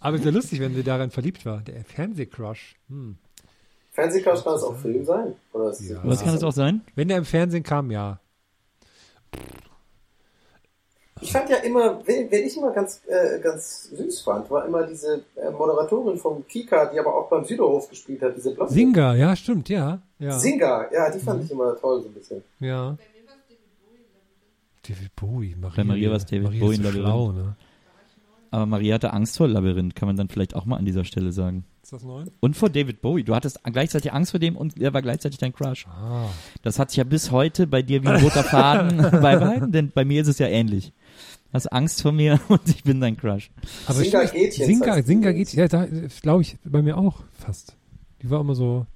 Aber 0.00 0.16
ist 0.16 0.24
ja 0.26 0.30
lustig, 0.30 0.60
wenn 0.60 0.74
sie 0.74 0.82
daran 0.82 1.10
verliebt 1.10 1.46
war. 1.46 1.62
Der 1.62 1.84
Fernsehcrush. 1.84 2.76
Hm. 2.90 3.16
Fernsehcrush 3.94 4.42
kann 4.42 4.54
es 4.54 4.62
auch 4.64 4.76
Film 4.76 5.04
sein? 5.04 5.34
Oder 5.52 5.70
ist 5.70 5.80
Ja. 5.88 6.00
Was 6.02 6.22
kann 6.22 6.34
das 6.34 6.42
auch 6.42 6.52
sein? 6.52 6.82
Wenn 6.96 7.08
der 7.08 7.18
im 7.18 7.24
Fernsehen 7.24 7.62
kam, 7.62 7.90
ja. 7.90 8.18
Ich 11.20 11.30
fand 11.32 11.48
ja 11.48 11.58
immer, 11.58 12.04
wen, 12.06 12.30
wen 12.30 12.44
ich 12.46 12.56
immer 12.56 12.72
ganz, 12.72 13.00
äh, 13.06 13.38
ganz 13.38 13.84
süß 13.84 14.22
fand, 14.22 14.50
war 14.50 14.66
immer 14.66 14.82
diese 14.84 15.22
äh, 15.36 15.48
Moderatorin 15.50 16.18
vom 16.18 16.46
Kika, 16.46 16.86
die 16.86 16.98
aber 16.98 17.14
auch 17.16 17.28
beim 17.30 17.44
Süderhof 17.44 17.88
gespielt 17.88 18.20
hat, 18.20 18.36
diese 18.36 18.52
Blonde. 18.52 18.72
Singer, 18.72 19.14
ja, 19.14 19.34
stimmt, 19.36 19.68
ja. 19.68 20.00
Ja. 20.18 20.38
Singer, 20.38 20.86
ja, 20.92 21.10
die 21.10 21.20
fand 21.20 21.44
ich 21.44 21.50
immer 21.52 21.76
toll, 21.78 22.02
so 22.02 22.08
ein 22.08 22.14
bisschen. 22.14 22.42
ja. 22.60 22.96
David 24.86 25.16
Bowie, 25.16 25.56
Maria. 25.58 25.76
Bei 25.76 25.84
Maria 25.84 26.10
war's 26.10 26.26
David 26.26 26.42
Maria 26.42 26.60
Bowie 26.60 26.74
ist 26.74 26.82
so 26.82 26.88
in 26.88 26.94
schlau, 26.94 27.32
ne? 27.32 27.56
Aber 28.54 28.66
Maria 28.66 28.94
hatte 28.94 29.12
Angst 29.12 29.36
vor 29.36 29.48
Labyrinth, 29.48 29.96
kann 29.96 30.06
man 30.06 30.14
dann 30.14 30.28
vielleicht 30.28 30.54
auch 30.54 30.64
mal 30.64 30.76
an 30.76 30.84
dieser 30.84 31.04
Stelle 31.04 31.32
sagen. 31.32 31.64
Ist 31.82 31.92
das 31.92 32.04
neu? 32.04 32.22
Und 32.38 32.56
vor 32.56 32.70
David 32.70 33.02
Bowie. 33.02 33.24
Du 33.24 33.34
hattest 33.34 33.58
gleichzeitig 33.64 34.12
Angst 34.12 34.30
vor 34.30 34.38
dem 34.38 34.56
und 34.56 34.80
er 34.80 34.94
war 34.94 35.02
gleichzeitig 35.02 35.40
dein 35.40 35.52
Crush. 35.52 35.88
Ah. 35.88 36.28
Das 36.62 36.78
hat 36.78 36.90
sich 36.90 36.98
ja 36.98 37.02
bis 37.02 37.32
heute 37.32 37.66
bei 37.66 37.82
dir 37.82 38.04
wie 38.04 38.06
ein 38.06 38.22
roter 38.22 38.44
Faden 38.44 38.98
beibehalten, 39.20 39.72
denn 39.72 39.90
bei 39.90 40.04
mir 40.04 40.22
ist 40.22 40.28
es 40.28 40.38
ja 40.38 40.46
ähnlich. 40.46 40.92
Hast 41.52 41.72
Angst 41.72 42.02
vor 42.02 42.12
mir 42.12 42.38
und 42.48 42.68
ich 42.68 42.84
bin 42.84 43.00
dein 43.00 43.16
Crush. 43.16 43.50
Aber 43.88 43.98
Gätchen 43.98 44.12
Singer, 44.12 44.22
heißt 44.22 44.34
die 44.34 44.62
Singer 44.62 44.98
übrigens. 44.98 45.50
geht, 45.50 45.54
ja, 45.54 45.66
da 45.66 45.88
glaube 46.22 46.42
ich 46.42 46.56
bei 46.62 46.80
mir 46.80 46.96
auch 46.96 47.24
fast. 47.32 47.76
Die 48.22 48.30
war 48.30 48.40
immer 48.40 48.54
so 48.54 48.86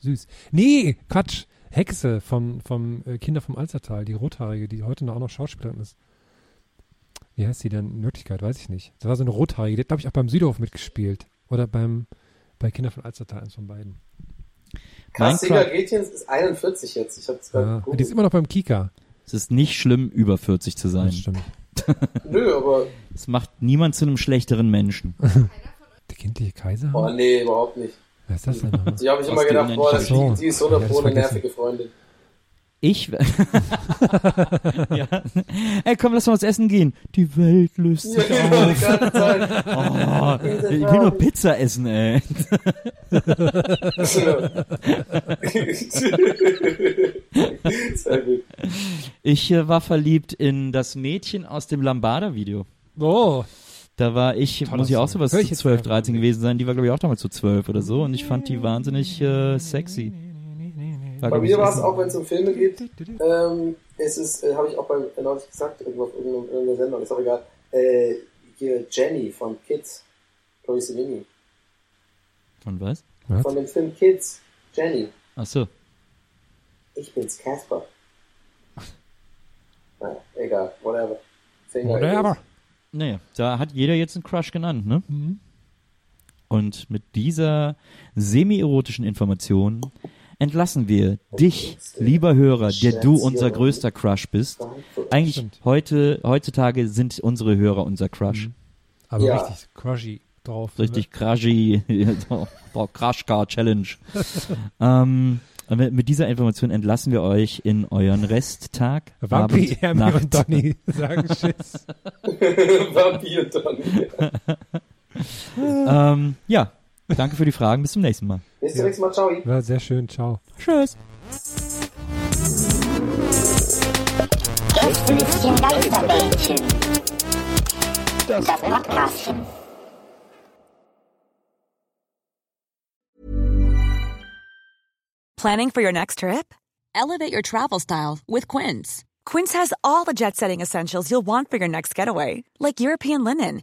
süß. 0.00 0.26
Nee, 0.50 0.96
Quatsch. 1.08 1.44
Hexe 1.70 2.20
vom, 2.20 2.60
vom 2.60 3.02
äh, 3.06 3.18
Kinder 3.18 3.40
vom 3.40 3.56
Alstertal, 3.56 4.04
die 4.04 4.12
rothaarige, 4.14 4.68
die 4.68 4.82
heute 4.82 5.04
noch 5.04 5.14
auch 5.14 5.20
noch 5.20 5.30
Schauspielerin 5.30 5.80
ist. 5.80 5.96
Wie 7.36 7.46
heißt 7.46 7.60
sie 7.60 7.68
denn 7.68 7.90
in 7.90 8.02
Wirklichkeit? 8.02 8.42
Weiß 8.42 8.58
ich 8.58 8.68
nicht. 8.68 8.92
Das 8.98 9.08
war 9.08 9.16
so 9.16 9.24
eine 9.24 9.30
rothaarige, 9.30 9.76
die 9.76 9.80
hat, 9.80 9.88
glaube 9.88 10.00
ich, 10.00 10.08
auch 10.08 10.12
beim 10.12 10.28
Süderhof 10.28 10.58
mitgespielt. 10.58 11.26
Oder 11.48 11.66
beim, 11.66 12.06
bei 12.58 12.70
Kinder 12.70 12.90
von 12.90 13.04
Alstertal, 13.04 13.40
eins 13.40 13.54
von 13.54 13.66
beiden. 13.66 13.96
Mein 15.18 15.36
Krass, 15.36 15.42
Crush. 15.42 15.70
Gätchen 15.70 16.02
ist 16.02 16.28
41 16.28 16.94
jetzt. 16.94 17.18
Ich 17.18 17.28
hab's 17.28 17.50
gerade 17.50 17.66
Ja. 17.66 17.82
Und 17.84 17.98
die 17.98 18.04
ist 18.04 18.10
immer 18.10 18.22
noch 18.22 18.30
beim 18.30 18.48
Kika. 18.48 18.90
Es 19.26 19.34
ist 19.34 19.50
nicht 19.50 19.78
schlimm, 19.78 20.08
über 20.10 20.38
40 20.38 20.76
zu 20.76 20.88
sein. 20.88 21.06
Das 21.06 21.16
stimmt. 21.16 21.38
Nö, 22.28 22.54
aber, 22.54 22.86
Es 23.14 23.26
macht 23.26 23.50
niemand 23.60 23.94
zu 23.94 24.04
einem 24.04 24.16
schlechteren 24.16 24.70
Menschen. 24.70 25.14
Der 26.10 26.16
kindliche 26.16 26.52
Kaiser? 26.52 26.90
oh 26.92 27.08
nee, 27.10 27.42
überhaupt 27.42 27.76
nicht. 27.76 27.94
Wer 28.26 28.36
ist 28.36 28.46
das 28.46 28.60
denn 28.60 28.70
nochmal? 28.70 28.94
Die 28.94 29.08
habe 29.08 29.22
ich 29.22 29.28
immer 29.28 29.44
gedacht, 29.44 29.74
boah, 29.74 29.98
die, 29.98 30.40
die 30.40 30.46
ist 30.46 30.58
so 30.58 30.68
eine 30.68 31.14
nervige 31.14 31.48
Freundin. 31.48 31.88
Ich. 32.84 33.08
ja. 33.08 33.16
Ey, 35.84 35.96
komm, 35.96 36.12
lass 36.12 36.26
mal 36.26 36.34
was 36.34 36.42
essen 36.42 36.68
gehen. 36.68 36.92
Die 37.14 37.34
Welt 37.34 37.78
löst 37.78 38.04
Ja, 38.14 38.20
sich 38.20 38.26
die 38.28 38.34
auf. 38.34 38.46
Oh, 39.66 40.36
ich 40.44 40.82
will 40.82 40.98
nur 41.00 41.12
Pizza 41.12 41.58
essen, 41.58 41.86
ey. 41.86 42.20
Ich 49.22 49.50
äh, 49.50 49.68
war 49.68 49.80
verliebt 49.80 50.32
in 50.32 50.72
das 50.72 50.94
Mädchen 50.94 51.44
aus 51.46 51.66
dem 51.66 51.82
Lambada-Video. 51.82 52.66
Oh, 53.00 53.44
Da 53.96 54.14
war 54.14 54.36
ich, 54.36 54.60
Toller 54.60 54.76
muss 54.78 54.90
ich 54.90 54.96
auch 54.96 55.08
sowas 55.08 55.30
zu 55.30 55.40
jetzt 55.40 55.58
12, 55.58 55.78
einfach 55.78 55.90
13 55.90 56.14
mal. 56.14 56.20
gewesen 56.20 56.40
sein. 56.40 56.58
Die 56.58 56.66
war, 56.66 56.74
glaube 56.74 56.86
ich, 56.86 56.92
auch 56.92 56.98
damals 56.98 57.20
zu 57.20 57.28
12 57.28 57.68
oder 57.68 57.82
so. 57.82 58.02
Und 58.02 58.14
ich 58.14 58.24
fand 58.24 58.48
die 58.48 58.62
wahnsinnig 58.62 59.20
äh, 59.20 59.58
sexy. 59.58 60.12
War, 61.20 61.30
Bei 61.30 61.38
mir 61.38 61.58
war 61.58 61.70
es 61.70 61.78
auch, 61.80 61.96
wenn 61.98 62.08
es 62.08 62.16
um 62.16 62.24
Filme 62.24 62.52
geht, 62.52 62.80
ähm, 63.20 63.76
es 63.98 64.18
ist, 64.18 64.42
äh, 64.42 64.54
habe 64.54 64.68
ich 64.68 64.78
auch 64.78 64.86
bei, 64.86 64.96
äh, 65.16 65.22
neulich 65.22 65.48
gesagt, 65.48 65.80
irgendwo 65.80 66.04
auf 66.04 66.14
irgendeiner, 66.14 66.76
Sendung, 66.76 67.02
ist 67.02 67.12
auch 67.12 67.20
egal, 67.20 67.42
äh, 67.72 68.14
hier 68.56 68.86
Jenny 68.90 69.30
von 69.30 69.56
Kids, 69.66 70.04
Chloe 70.64 70.80
Sevigny, 70.80 71.24
Von 72.62 72.80
was? 72.80 73.04
von 73.42 73.54
dem 73.54 73.66
Film 73.66 73.94
Kids, 73.96 74.40
Jenny, 74.74 75.08
Ach 75.36 75.46
so. 75.46 75.66
ich 76.94 77.12
bin's 77.14 77.38
Casper. 77.38 77.84
Naja, 80.00 80.16
egal, 80.36 80.72
whatever. 80.82 81.18
Singer 81.68 81.94
whatever. 81.94 82.36
Naja, 82.92 83.20
da 83.36 83.58
hat 83.58 83.72
jeder 83.72 83.94
jetzt 83.94 84.16
einen 84.16 84.22
Crush 84.22 84.52
genannt, 84.52 84.86
ne? 84.86 85.02
Mhm. 85.08 85.40
Und 86.48 86.88
mit 86.90 87.02
dieser 87.14 87.74
semi-erotischen 88.14 89.04
Information 89.04 89.80
entlassen 90.38 90.88
wir 90.88 91.18
dich, 91.38 91.76
lieber 91.98 92.34
Hörer, 92.34 92.70
der 92.70 93.00
du 93.00 93.16
unser 93.16 93.50
größter 93.50 93.90
Crush 93.90 94.28
bist. 94.28 94.60
Eigentlich 95.10 95.36
Stimmt. 95.36 95.60
heute, 95.64 96.20
heutzutage 96.24 96.88
sind 96.88 97.18
unsere 97.20 97.56
Hörer 97.56 97.84
unser 97.84 98.08
Crush. 98.08 98.50
Aber 99.08 99.24
Ja. 99.24 99.36
richtig 99.36 99.68
crushy 99.74 100.20
drauf. 100.42 100.72
Richtig 100.78 101.10
crushy, 101.10 101.82
oh, 102.28 102.46
Crush 102.92 103.24
Car 103.26 103.46
Challenge. 103.46 103.86
ähm, 104.80 105.40
Und 105.68 105.78
mit, 105.78 105.92
mit 105.94 106.08
dieser 106.08 106.28
Information 106.28 106.70
entlassen 106.70 107.12
wir 107.12 107.22
euch 107.22 107.62
in 107.64 107.86
euren 107.86 108.24
Resttag. 108.24 109.12
Vampi, 109.20 109.78
Abend, 109.82 110.00
Nacht. 110.00 110.22
und 110.24 110.34
Donny 110.34 110.76
sagen 110.86 111.26
Tschüss. 111.28 111.86
Vampir 112.92 113.44
Donny. 113.48 114.08
ähm, 115.58 116.34
ja, 116.48 116.72
danke 117.08 117.36
für 117.36 117.44
die 117.44 117.52
Fragen. 117.52 117.82
Bis 117.82 117.92
zum 117.92 118.02
nächsten 118.02 118.26
Mal. 118.26 118.40
Bis 118.60 118.74
zum 118.74 118.84
nächsten 118.84 119.02
Mal. 119.02 119.12
Ciao. 119.12 119.30
War 119.44 119.62
sehr 119.62 119.80
schön, 119.80 120.08
ciao. 120.08 120.40
Tschüss. 120.58 120.96
Gästelistchen 124.74 125.56
Geisterbällchen. 125.56 126.56
Das 128.26 128.46
Podcastchen. 128.46 129.46
Planning 135.36 135.70
for 135.70 135.82
your 135.82 135.92
next 135.92 136.20
trip? 136.20 136.54
Elevate 136.94 137.30
your 137.32 137.42
travel 137.42 137.78
style 137.78 138.18
with 138.26 138.48
Quince. 138.48 139.04
Quince 139.26 139.52
has 139.52 139.74
all 139.82 140.04
the 140.04 140.14
jet 140.14 140.36
setting 140.36 140.62
essentials 140.62 141.10
you'll 141.10 141.26
want 141.26 141.50
for 141.50 141.58
your 141.58 141.68
next 141.68 141.94
getaway, 141.94 142.44
like 142.58 142.80
European 142.80 143.24
linen, 143.24 143.62